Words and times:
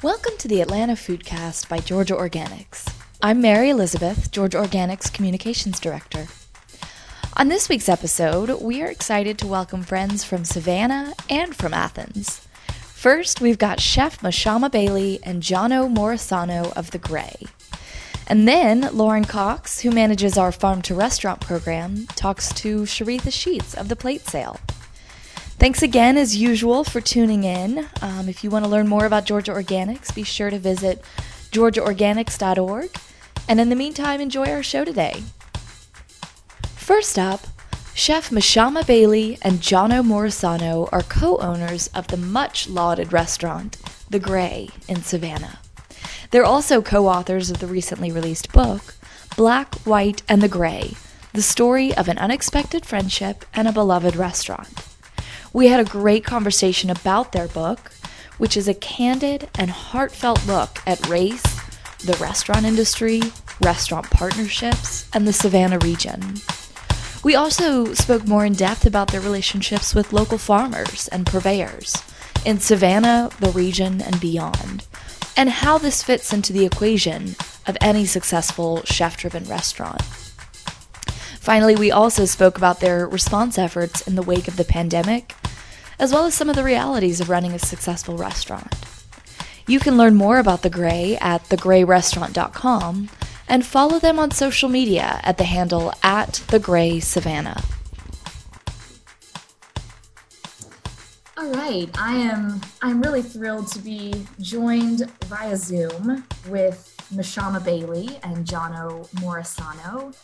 Welcome 0.00 0.36
to 0.38 0.46
the 0.46 0.60
Atlanta 0.60 0.92
Foodcast 0.92 1.68
by 1.68 1.80
Georgia 1.80 2.14
Organics. 2.14 2.88
I'm 3.20 3.40
Mary 3.40 3.68
Elizabeth, 3.70 4.30
Georgia 4.30 4.58
Organics 4.58 5.12
Communications 5.12 5.80
Director. 5.80 6.28
On 7.36 7.48
this 7.48 7.68
week's 7.68 7.88
episode, 7.88 8.62
we 8.62 8.80
are 8.80 8.86
excited 8.86 9.38
to 9.38 9.48
welcome 9.48 9.82
friends 9.82 10.22
from 10.22 10.44
Savannah 10.44 11.14
and 11.28 11.56
from 11.56 11.74
Athens. 11.74 12.46
First, 12.68 13.40
we've 13.40 13.58
got 13.58 13.80
Chef 13.80 14.20
Mashama 14.20 14.70
Bailey 14.70 15.18
and 15.24 15.42
Johno 15.42 15.92
Morisano 15.92 16.72
of 16.76 16.92
The 16.92 16.98
Grey. 16.98 17.34
And 18.28 18.46
then 18.46 18.88
Lauren 18.92 19.24
Cox, 19.24 19.80
who 19.80 19.90
manages 19.90 20.38
our 20.38 20.52
farm 20.52 20.80
to 20.82 20.94
restaurant 20.94 21.40
program, 21.40 22.06
talks 22.14 22.52
to 22.54 22.82
Shyretha 22.82 23.32
Sheats 23.32 23.74
of 23.74 23.88
The 23.88 23.96
Plate 23.96 24.24
Sale. 24.28 24.60
Thanks 25.58 25.82
again, 25.82 26.16
as 26.16 26.36
usual, 26.36 26.84
for 26.84 27.00
tuning 27.00 27.42
in. 27.42 27.88
Um, 28.00 28.28
if 28.28 28.44
you 28.44 28.50
want 28.50 28.64
to 28.64 28.70
learn 28.70 28.86
more 28.86 29.06
about 29.06 29.24
Georgia 29.24 29.50
Organics, 29.50 30.14
be 30.14 30.22
sure 30.22 30.50
to 30.50 30.58
visit 30.58 31.02
georgiaorganics.org. 31.50 32.90
And 33.48 33.58
in 33.58 33.68
the 33.68 33.74
meantime, 33.74 34.20
enjoy 34.20 34.46
our 34.50 34.62
show 34.62 34.84
today. 34.84 35.24
First 36.76 37.18
up, 37.18 37.40
Chef 37.92 38.30
Mashama 38.30 38.86
Bailey 38.86 39.36
and 39.42 39.58
Johno 39.58 40.06
Morisano 40.06 40.88
are 40.92 41.02
co 41.02 41.38
owners 41.38 41.88
of 41.88 42.06
the 42.06 42.16
much 42.16 42.68
lauded 42.68 43.12
restaurant, 43.12 43.78
The 44.08 44.20
Grey, 44.20 44.68
in 44.86 45.02
Savannah. 45.02 45.58
They're 46.30 46.44
also 46.44 46.80
co 46.80 47.08
authors 47.08 47.50
of 47.50 47.58
the 47.58 47.66
recently 47.66 48.12
released 48.12 48.52
book, 48.52 48.94
Black, 49.36 49.74
White, 49.80 50.22
and 50.28 50.40
the 50.40 50.48
Grey 50.48 50.92
The 51.32 51.42
Story 51.42 51.92
of 51.96 52.06
an 52.06 52.18
Unexpected 52.18 52.86
Friendship 52.86 53.44
and 53.52 53.66
a 53.66 53.72
Beloved 53.72 54.14
Restaurant. 54.14 54.87
We 55.52 55.68
had 55.68 55.80
a 55.80 55.90
great 55.90 56.24
conversation 56.24 56.90
about 56.90 57.32
their 57.32 57.48
book, 57.48 57.90
which 58.36 58.56
is 58.56 58.68
a 58.68 58.74
candid 58.74 59.48
and 59.58 59.70
heartfelt 59.70 60.46
look 60.46 60.80
at 60.86 61.08
race, 61.08 61.42
the 62.04 62.16
restaurant 62.20 62.64
industry, 62.64 63.22
restaurant 63.62 64.10
partnerships, 64.10 65.08
and 65.14 65.26
the 65.26 65.32
Savannah 65.32 65.78
region. 65.78 66.36
We 67.24 67.34
also 67.34 67.94
spoke 67.94 68.26
more 68.26 68.44
in 68.44 68.52
depth 68.52 68.86
about 68.86 69.08
their 69.08 69.20
relationships 69.20 69.94
with 69.94 70.12
local 70.12 70.38
farmers 70.38 71.08
and 71.08 71.26
purveyors 71.26 71.96
in 72.44 72.60
Savannah, 72.60 73.30
the 73.40 73.50
region, 73.50 74.00
and 74.00 74.20
beyond, 74.20 74.86
and 75.36 75.50
how 75.50 75.78
this 75.78 76.02
fits 76.02 76.32
into 76.32 76.52
the 76.52 76.64
equation 76.64 77.34
of 77.66 77.76
any 77.80 78.04
successful 78.04 78.82
chef 78.84 79.16
driven 79.16 79.44
restaurant. 79.44 80.27
Finally, 81.48 81.76
we 81.76 81.90
also 81.90 82.26
spoke 82.26 82.58
about 82.58 82.80
their 82.80 83.08
response 83.08 83.56
efforts 83.56 84.06
in 84.06 84.16
the 84.16 84.22
wake 84.22 84.48
of 84.48 84.58
the 84.58 84.64
pandemic, 84.66 85.34
as 85.98 86.12
well 86.12 86.26
as 86.26 86.34
some 86.34 86.50
of 86.50 86.56
the 86.56 86.62
realities 86.62 87.22
of 87.22 87.30
running 87.30 87.54
a 87.54 87.58
successful 87.58 88.18
restaurant. 88.18 88.74
You 89.66 89.80
can 89.80 89.96
learn 89.96 90.14
more 90.14 90.40
about 90.40 90.60
The 90.60 90.68
Grey 90.68 91.16
at 91.22 91.42
thegreyrestaurant.com 91.44 93.08
and 93.48 93.64
follow 93.64 93.98
them 93.98 94.18
on 94.18 94.30
social 94.30 94.68
media 94.68 95.22
at 95.24 95.38
the 95.38 95.44
handle 95.44 95.90
at 96.02 96.44
The 96.48 96.58
Grey 96.58 97.00
Savannah. 97.00 97.62
All 101.38 101.50
right, 101.52 101.88
I 101.98 102.14
am 102.14 102.60
I'm 102.82 103.00
really 103.00 103.22
thrilled 103.22 103.68
to 103.68 103.78
be 103.78 104.26
joined 104.38 105.10
via 105.24 105.56
Zoom 105.56 106.24
with 106.46 106.94
Mashama 107.10 107.64
Bailey 107.64 108.20
and 108.22 108.46
Johno 108.46 109.08
Morisano 109.14 110.14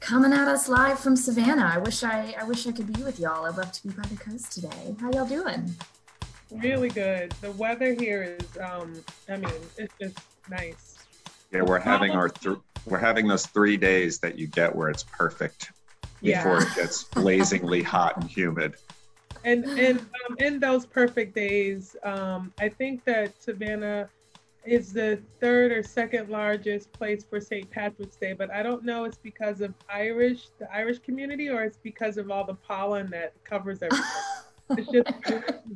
coming 0.00 0.32
at 0.32 0.48
us 0.48 0.68
live 0.68 0.98
from 0.98 1.16
Savannah. 1.16 1.70
I 1.74 1.78
wish 1.78 2.04
I 2.04 2.34
I 2.38 2.44
wish 2.44 2.66
I 2.66 2.72
could 2.72 2.92
be 2.92 3.02
with 3.02 3.18
y'all. 3.18 3.46
I'd 3.46 3.56
love 3.56 3.72
to 3.72 3.86
be 3.86 3.92
by 3.92 4.02
the 4.02 4.16
coast 4.16 4.52
today. 4.52 4.96
How 5.00 5.10
y'all 5.10 5.26
doing? 5.26 5.74
Really 6.50 6.88
good. 6.88 7.32
The 7.40 7.52
weather 7.52 7.94
here 7.94 8.36
is 8.38 8.58
um 8.58 9.02
I 9.28 9.36
mean, 9.36 9.52
it's 9.76 9.94
just 10.00 10.18
nice. 10.50 10.98
Yeah, 11.52 11.62
we're 11.62 11.78
having 11.78 12.12
our 12.12 12.28
th- 12.28 12.58
we're 12.86 12.98
having 12.98 13.26
those 13.26 13.46
3 13.46 13.76
days 13.76 14.18
that 14.20 14.38
you 14.38 14.46
get 14.46 14.74
where 14.74 14.88
it's 14.88 15.02
perfect 15.02 15.72
before 16.22 16.60
yeah. 16.60 16.62
it 16.62 16.68
gets 16.76 17.04
blazingly 17.04 17.82
hot 17.82 18.16
and 18.16 18.30
humid. 18.30 18.76
And 19.44 19.64
and 19.64 20.00
um, 20.00 20.36
in 20.38 20.58
those 20.58 20.86
perfect 20.86 21.34
days, 21.34 21.96
um, 22.02 22.52
I 22.60 22.68
think 22.68 23.04
that 23.04 23.40
Savannah 23.42 24.08
is 24.68 24.92
the 24.92 25.20
third 25.40 25.72
or 25.72 25.82
second 25.82 26.28
largest 26.28 26.92
place 26.92 27.24
for 27.24 27.40
St. 27.40 27.68
Patrick's 27.70 28.16
Day, 28.16 28.32
but 28.32 28.50
I 28.50 28.62
don't 28.62 28.84
know 28.84 29.04
it's 29.04 29.18
because 29.18 29.60
of 29.60 29.74
Irish, 29.88 30.48
the 30.58 30.72
Irish 30.72 30.98
community, 30.98 31.48
or 31.48 31.62
it's 31.62 31.78
because 31.78 32.18
of 32.18 32.30
all 32.30 32.44
the 32.44 32.54
pollen 32.54 33.10
that 33.10 33.32
covers 33.44 33.82
everything. 33.82 34.06
it's 34.70 34.90
just 34.90 35.08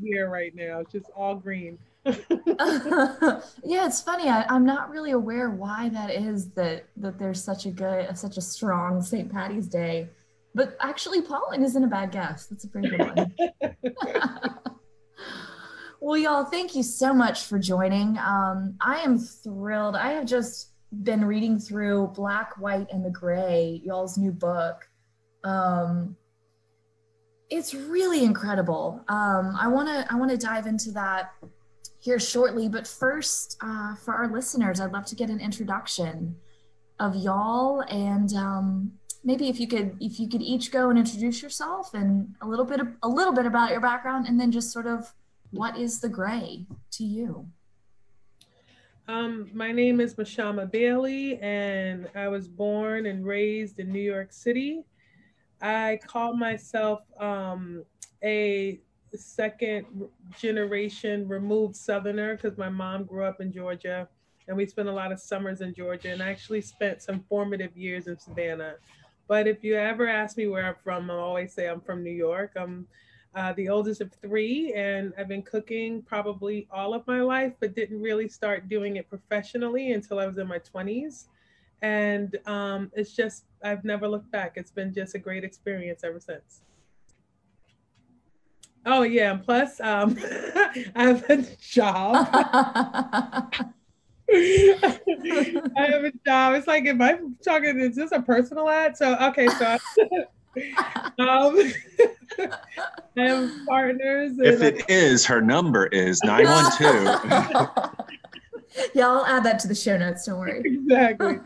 here 0.03 0.29
right 0.29 0.55
now. 0.55 0.81
It's 0.81 0.93
just 0.93 1.11
all 1.17 1.35
green. 1.35 1.79
yeah, 2.05 3.87
it's 3.87 4.01
funny. 4.01 4.29
I, 4.29 4.45
am 4.49 4.67
not 4.67 4.91
really 4.91 5.13
aware 5.13 5.51
why 5.51 5.89
that 5.91 6.11
is 6.11 6.51
that 6.51 6.85
that 6.97 7.19
there's 7.19 7.43
such 7.43 7.67
a 7.67 7.71
good, 7.71 8.17
such 8.19 8.37
a 8.37 8.43
strong 8.43 9.01
St. 9.03 9.31
Patty's 9.31 9.69
Day, 9.69 10.09
but 10.55 10.77
actually, 10.81 11.23
pollen 11.23 11.63
isn't 11.65 11.83
a 11.83 11.87
bad 11.87 12.11
guess. 12.11 12.47
That's 12.47 12.65
a 12.65 12.69
pretty 12.69 12.91
good 12.91 13.17
one. 13.17 13.35
Well, 16.05 16.19
y'all, 16.19 16.45
thank 16.45 16.75
you 16.75 16.83
so 16.83 17.15
much 17.15 17.45
for 17.45 17.61
joining. 17.61 18.19
Um, 18.19 18.75
I 18.81 19.03
am 19.05 19.21
thrilled. 19.21 19.95
I 19.95 20.11
have 20.15 20.27
just 20.27 20.73
been 21.05 21.25
reading 21.25 21.61
through 21.61 22.09
Black, 22.09 22.59
White, 22.59 22.89
and 22.91 23.05
the 23.05 23.11
Grey, 23.11 23.81
y'all's 23.85 24.19
new 24.19 24.33
book. 24.33 24.89
Um, 25.45 26.17
it's 27.51 27.73
really 27.73 28.25
incredible. 28.25 29.05
Um, 29.07 29.55
I 29.57 29.69
want 29.69 29.89
to 29.91 30.13
I 30.13 30.17
want 30.17 30.33
to 30.33 30.37
dive 30.37 30.67
into 30.67 30.91
that 30.91 31.35
here 32.01 32.19
shortly, 32.19 32.69
but 32.69 32.85
first, 32.85 33.57
uh, 33.61 33.95
for 33.95 34.13
our 34.13 34.27
listeners, 34.27 34.81
I'd 34.81 34.93
love 34.93 35.07
to 35.07 35.15
get 35.15 35.31
an 35.31 35.39
introduction 35.39 36.35
of 36.99 37.15
y'all, 37.15 37.83
and 37.83 38.35
um, 38.35 38.91
maybe 39.23 39.49
if 39.49 39.61
you 39.61 39.69
could 39.69 39.97
if 40.01 40.19
you 40.19 40.29
could 40.29 40.43
each 40.43 40.73
go 40.73 40.91
and 40.91 40.99
introduce 40.99 41.41
yourself 41.41 41.95
and 41.95 42.35
a 42.41 42.49
little 42.49 42.65
bit 42.65 42.81
of, 42.81 42.89
a 43.05 43.09
little 43.09 43.33
bit 43.33 43.47
about 43.47 43.71
your 43.71 43.81
background, 43.81 44.27
and 44.27 44.41
then 44.41 44.51
just 44.51 44.73
sort 44.73 44.89
of 44.89 45.15
what 45.53 45.77
is 45.77 46.01
the 46.01 46.09
grey 46.09 46.67
to 46.93 47.05
you? 47.05 47.47
Um, 49.07 49.51
my 49.53 49.71
name 49.71 50.01
is 50.01 50.15
Mashama 50.15 50.71
Bailey, 50.71 51.39
and 51.41 52.09
I 52.15 52.29
was 52.29 52.49
born 52.49 53.07
and 53.07 53.25
raised 53.25 53.79
in 53.79 53.93
New 53.93 54.01
York 54.01 54.33
City. 54.33 54.85
I 55.61 56.01
call 56.07 56.35
myself 56.35 57.01
um, 57.21 57.85
a 58.25 58.81
second 59.15 59.87
generation 60.39 61.29
removed 61.29 61.77
Southerner 61.77 62.37
because 62.37 62.57
my 62.57 62.71
mom 62.71 63.05
grew 63.05 63.25
up 63.25 63.41
in 63.41 63.53
Georgia 63.53 64.09
and 64.49 64.57
we 64.57 64.67
spent 64.67 64.89
a 64.89 64.93
lot 64.93 65.13
of 65.13 65.21
summers 65.21 65.61
in 65.61 65.75
Georgia 65.75 66.11
and 66.11 66.23
I 66.23 66.31
actually 66.31 66.63
spent 66.63 67.03
some 67.03 67.23
formative 67.29 67.77
years 67.77 68.07
in 68.07 68.19
Savannah. 68.19 68.77
But 69.29 69.47
if 69.47 69.63
you 69.63 69.77
ever 69.77 70.09
ask 70.09 70.37
me 70.37 70.47
where 70.47 70.67
I'm 70.67 70.75
from, 70.83 71.11
I 71.11 71.15
always 71.15 71.53
say 71.53 71.69
I'm 71.69 71.81
from 71.83 72.03
New 72.03 72.11
York. 72.11 72.53
I'm 72.57 72.87
uh, 73.35 73.53
the 73.55 73.69
oldest 73.69 74.01
of 74.01 74.13
three, 74.13 74.73
and 74.75 75.13
I've 75.19 75.29
been 75.29 75.43
cooking 75.43 76.03
probably 76.03 76.67
all 76.71 76.95
of 76.95 77.07
my 77.07 77.21
life, 77.21 77.53
but 77.61 77.75
didn't 77.75 78.01
really 78.01 78.29
start 78.29 78.69
doing 78.69 78.97
it 78.97 79.09
professionally 79.09 79.93
until 79.93 80.19
I 80.19 80.27
was 80.27 80.39
in 80.39 80.47
my 80.47 80.59
20s. 80.59 81.27
And 81.81 82.37
um, 82.47 82.91
it's 82.95 83.15
just, 83.15 83.45
I've 83.65 83.85
never 83.85 84.07
looked 84.07 84.31
back. 84.31 84.53
It's 84.57 84.71
been 84.71 84.93
just 84.93 85.15
a 85.15 85.19
great 85.19 85.45
experience 85.45 86.05
ever 86.05 86.21
since. 86.21 86.61
Oh, 88.85 89.03
yeah. 89.03 89.33
And 89.33 89.45
plus, 89.45 89.81
um, 89.81 90.17
I 90.95 91.05
have 91.05 91.29
a 91.31 91.43
job. 91.61 92.29
I 94.35 95.01
have 95.77 96.05
a 96.05 96.13
job. 96.25 96.55
It's 96.55 96.67
like, 96.67 96.87
am 96.87 97.03
I 97.03 97.19
talking? 97.45 97.79
Is 97.81 97.97
this 97.97 98.13
a 98.13 98.21
personal 98.21 98.69
ad? 98.69 98.97
So, 98.97 99.17
okay. 99.17 99.49
So, 99.49 99.79
um, 100.57 100.63
I 102.39 102.53
have 103.17 103.51
partners. 103.67 104.33
If 104.39 104.63
it 104.63 104.89
is, 104.89 105.25
her 105.27 105.41
number 105.41 105.87
is 105.87 106.21
912. 106.25 107.81
yeah, 108.95 109.09
I'll 109.09 109.25
add 109.27 109.45
that 109.45 109.59
to 109.61 109.69
the 109.69 109.75
show 109.75 109.97
notes. 109.97 110.27
Don't 110.27 110.39
worry. 110.39 110.63
Exactly. 110.65 111.39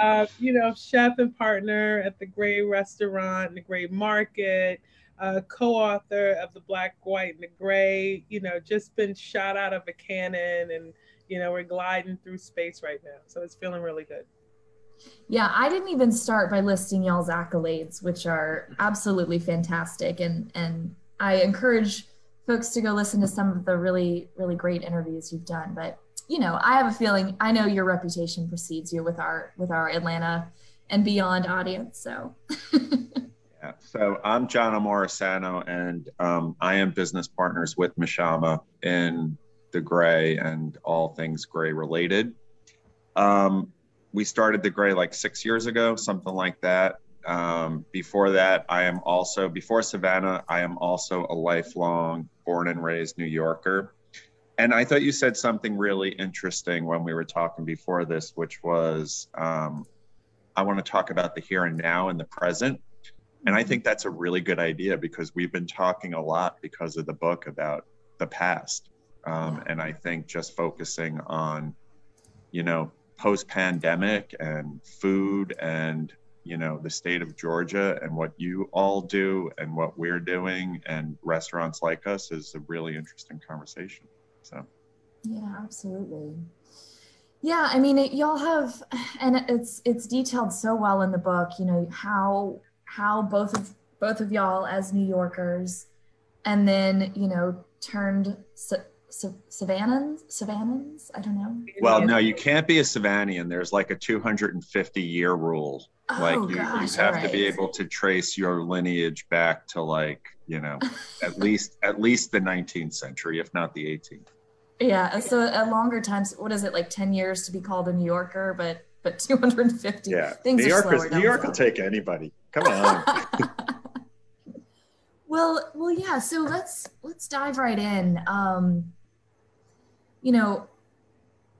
uh, 0.00 0.26
you 0.38 0.52
know, 0.52 0.74
chef 0.74 1.18
and 1.18 1.36
partner 1.36 2.02
at 2.04 2.18
the 2.18 2.26
Grey 2.26 2.62
Restaurant, 2.62 3.54
the 3.54 3.60
Grey 3.60 3.86
Market, 3.86 4.80
uh, 5.18 5.40
co-author 5.48 6.32
of 6.42 6.52
the 6.54 6.60
Black, 6.60 6.96
White, 7.02 7.34
and 7.34 7.42
the 7.42 7.50
Grey. 7.58 8.24
You 8.28 8.40
know, 8.40 8.60
just 8.60 8.94
been 8.96 9.14
shot 9.14 9.56
out 9.56 9.72
of 9.72 9.82
a 9.88 9.92
cannon, 9.92 10.70
and 10.70 10.92
you 11.28 11.38
know, 11.38 11.52
we're 11.52 11.62
gliding 11.64 12.18
through 12.22 12.38
space 12.38 12.82
right 12.82 13.00
now. 13.04 13.18
So 13.26 13.42
it's 13.42 13.54
feeling 13.54 13.82
really 13.82 14.04
good. 14.04 14.24
Yeah, 15.28 15.50
I 15.54 15.68
didn't 15.68 15.88
even 15.88 16.12
start 16.12 16.50
by 16.50 16.60
listing 16.60 17.02
y'all's 17.02 17.28
accolades, 17.28 18.02
which 18.02 18.26
are 18.26 18.68
absolutely 18.78 19.38
fantastic. 19.38 20.20
And 20.20 20.50
and 20.54 20.94
I 21.20 21.36
encourage 21.36 22.06
folks 22.46 22.68
to 22.70 22.80
go 22.80 22.92
listen 22.92 23.20
to 23.20 23.28
some 23.28 23.50
of 23.50 23.64
the 23.64 23.76
really, 23.76 24.28
really 24.36 24.54
great 24.54 24.82
interviews 24.82 25.32
you've 25.32 25.46
done. 25.46 25.72
But 25.74 25.98
you 26.28 26.38
know, 26.38 26.58
I 26.62 26.76
have 26.76 26.86
a 26.86 26.92
feeling 26.92 27.36
I 27.40 27.52
know 27.52 27.66
your 27.66 27.84
reputation 27.84 28.48
precedes 28.48 28.92
you 28.92 29.02
with 29.02 29.18
our 29.18 29.52
with 29.56 29.70
our 29.70 29.90
Atlanta 29.90 30.48
and 30.90 31.04
beyond 31.04 31.46
audience. 31.46 31.98
So 31.98 32.34
yeah. 32.72 33.72
So 33.78 34.20
I'm 34.24 34.46
Johno 34.46 34.80
Morisano 34.80 35.66
and 35.66 36.08
um, 36.18 36.56
I 36.60 36.76
am 36.76 36.90
business 36.90 37.28
partners 37.28 37.76
with 37.76 37.96
Mashama 37.96 38.60
in 38.82 39.36
the 39.72 39.80
Grey 39.80 40.38
and 40.38 40.76
all 40.84 41.08
things 41.08 41.44
Grey 41.44 41.72
related. 41.72 42.32
Um, 43.16 43.72
we 44.14 44.24
started 44.24 44.62
the 44.62 44.70
Grey 44.70 44.94
like 44.94 45.12
six 45.12 45.44
years 45.44 45.66
ago, 45.66 45.96
something 45.96 46.32
like 46.32 46.60
that. 46.60 47.00
Um, 47.26 47.84
before 47.90 48.30
that, 48.30 48.64
I 48.68 48.84
am 48.84 49.00
also, 49.02 49.48
before 49.48 49.82
Savannah, 49.82 50.44
I 50.48 50.60
am 50.60 50.78
also 50.78 51.26
a 51.28 51.34
lifelong 51.34 52.28
born 52.46 52.68
and 52.68 52.82
raised 52.82 53.18
New 53.18 53.24
Yorker. 53.24 53.92
And 54.56 54.72
I 54.72 54.84
thought 54.84 55.02
you 55.02 55.10
said 55.10 55.36
something 55.36 55.76
really 55.76 56.10
interesting 56.10 56.84
when 56.84 57.02
we 57.02 57.12
were 57.12 57.24
talking 57.24 57.64
before 57.64 58.04
this, 58.04 58.32
which 58.36 58.62
was 58.62 59.26
um, 59.34 59.84
I 60.54 60.62
want 60.62 60.78
to 60.78 60.88
talk 60.88 61.10
about 61.10 61.34
the 61.34 61.40
here 61.40 61.64
and 61.64 61.76
now 61.76 62.08
and 62.08 62.20
the 62.20 62.24
present. 62.26 62.80
And 63.46 63.56
I 63.56 63.64
think 63.64 63.82
that's 63.82 64.04
a 64.04 64.10
really 64.10 64.40
good 64.40 64.60
idea 64.60 64.96
because 64.96 65.34
we've 65.34 65.50
been 65.50 65.66
talking 65.66 66.14
a 66.14 66.22
lot 66.22 66.58
because 66.62 66.96
of 66.96 67.06
the 67.06 67.12
book 67.12 67.48
about 67.48 67.84
the 68.18 68.28
past. 68.28 68.90
Um, 69.26 69.64
and 69.66 69.82
I 69.82 69.90
think 69.90 70.28
just 70.28 70.54
focusing 70.54 71.18
on, 71.26 71.74
you 72.52 72.62
know, 72.62 72.92
post 73.16 73.48
pandemic 73.48 74.34
and 74.40 74.80
food 74.84 75.54
and 75.60 76.12
you 76.42 76.56
know 76.56 76.78
the 76.82 76.90
state 76.90 77.22
of 77.22 77.36
Georgia 77.36 77.98
and 78.02 78.14
what 78.14 78.32
you 78.36 78.68
all 78.72 79.00
do 79.00 79.50
and 79.58 79.74
what 79.74 79.98
we're 79.98 80.20
doing 80.20 80.80
and 80.86 81.16
restaurants 81.22 81.82
like 81.82 82.06
us 82.06 82.30
is 82.30 82.54
a 82.54 82.60
really 82.60 82.96
interesting 82.96 83.40
conversation. 83.46 84.06
So 84.42 84.66
yeah, 85.24 85.56
absolutely. 85.62 86.34
Yeah, 87.40 87.68
I 87.70 87.78
mean, 87.78 87.98
it, 87.98 88.14
y'all 88.14 88.38
have, 88.38 88.82
and 89.20 89.44
it's 89.48 89.82
it's 89.84 90.06
detailed 90.06 90.52
so 90.52 90.74
well 90.74 91.02
in 91.02 91.12
the 91.12 91.18
book. 91.18 91.50
You 91.58 91.66
know 91.66 91.88
how 91.90 92.60
how 92.84 93.22
both 93.22 93.54
of 93.54 93.74
both 94.00 94.20
of 94.20 94.32
y'all 94.32 94.66
as 94.66 94.92
New 94.92 95.06
Yorkers, 95.06 95.86
and 96.44 96.66
then 96.68 97.12
you 97.14 97.28
know 97.28 97.64
turned 97.80 98.36
Savannans, 99.48 100.24
Savannans. 100.28 101.10
I 101.14 101.20
don't 101.20 101.36
know. 101.36 101.56
Well, 101.80 102.02
no, 102.02 102.18
you 102.18 102.34
can't 102.34 102.66
be 102.66 102.78
a 102.78 102.82
Savannian. 102.82 103.48
There's 103.48 103.72
like 103.72 103.90
a 103.90 103.94
250 103.94 105.02
year 105.02 105.34
rule. 105.34 105.86
Oh, 106.10 106.18
like 106.20 106.50
you, 106.50 106.56
gosh, 106.56 106.96
you 106.96 107.02
have 107.02 107.14
right. 107.14 107.24
to 107.24 107.32
be 107.32 107.46
able 107.46 107.68
to 107.68 107.84
trace 107.84 108.36
your 108.36 108.62
lineage 108.62 109.26
back 109.30 109.66
to 109.68 109.80
like 109.82 110.20
you 110.46 110.60
know 110.60 110.78
at 111.22 111.38
least 111.38 111.78
at 111.82 112.00
least 112.00 112.32
the 112.32 112.40
19th 112.40 112.94
century, 112.94 113.38
if 113.40 113.52
not 113.54 113.72
the 113.74 113.84
18th. 113.84 114.28
Yeah, 114.80 115.18
so 115.20 115.40
a 115.40 115.70
longer 115.70 116.00
time. 116.00 116.24
What 116.36 116.52
is 116.52 116.64
it 116.64 116.72
like 116.72 116.90
10 116.90 117.12
years 117.12 117.46
to 117.46 117.52
be 117.52 117.60
called 117.60 117.88
a 117.88 117.92
New 117.92 118.04
Yorker, 118.04 118.54
but 118.58 118.84
but 119.04 119.18
250. 119.18 120.10
Yeah, 120.10 120.32
things 120.32 120.62
New 120.62 120.68
York, 120.68 121.12
New 121.12 121.20
York 121.20 121.44
will 121.44 121.52
take 121.52 121.78
anybody. 121.78 122.32
Come 122.52 122.64
on. 122.64 123.04
well, 125.28 125.70
well, 125.74 125.92
yeah. 125.92 126.18
So 126.18 126.40
let's 126.40 126.88
let's 127.02 127.28
dive 127.28 127.58
right 127.58 127.78
in. 127.78 128.20
Um, 128.26 128.92
you 130.24 130.32
know, 130.32 130.66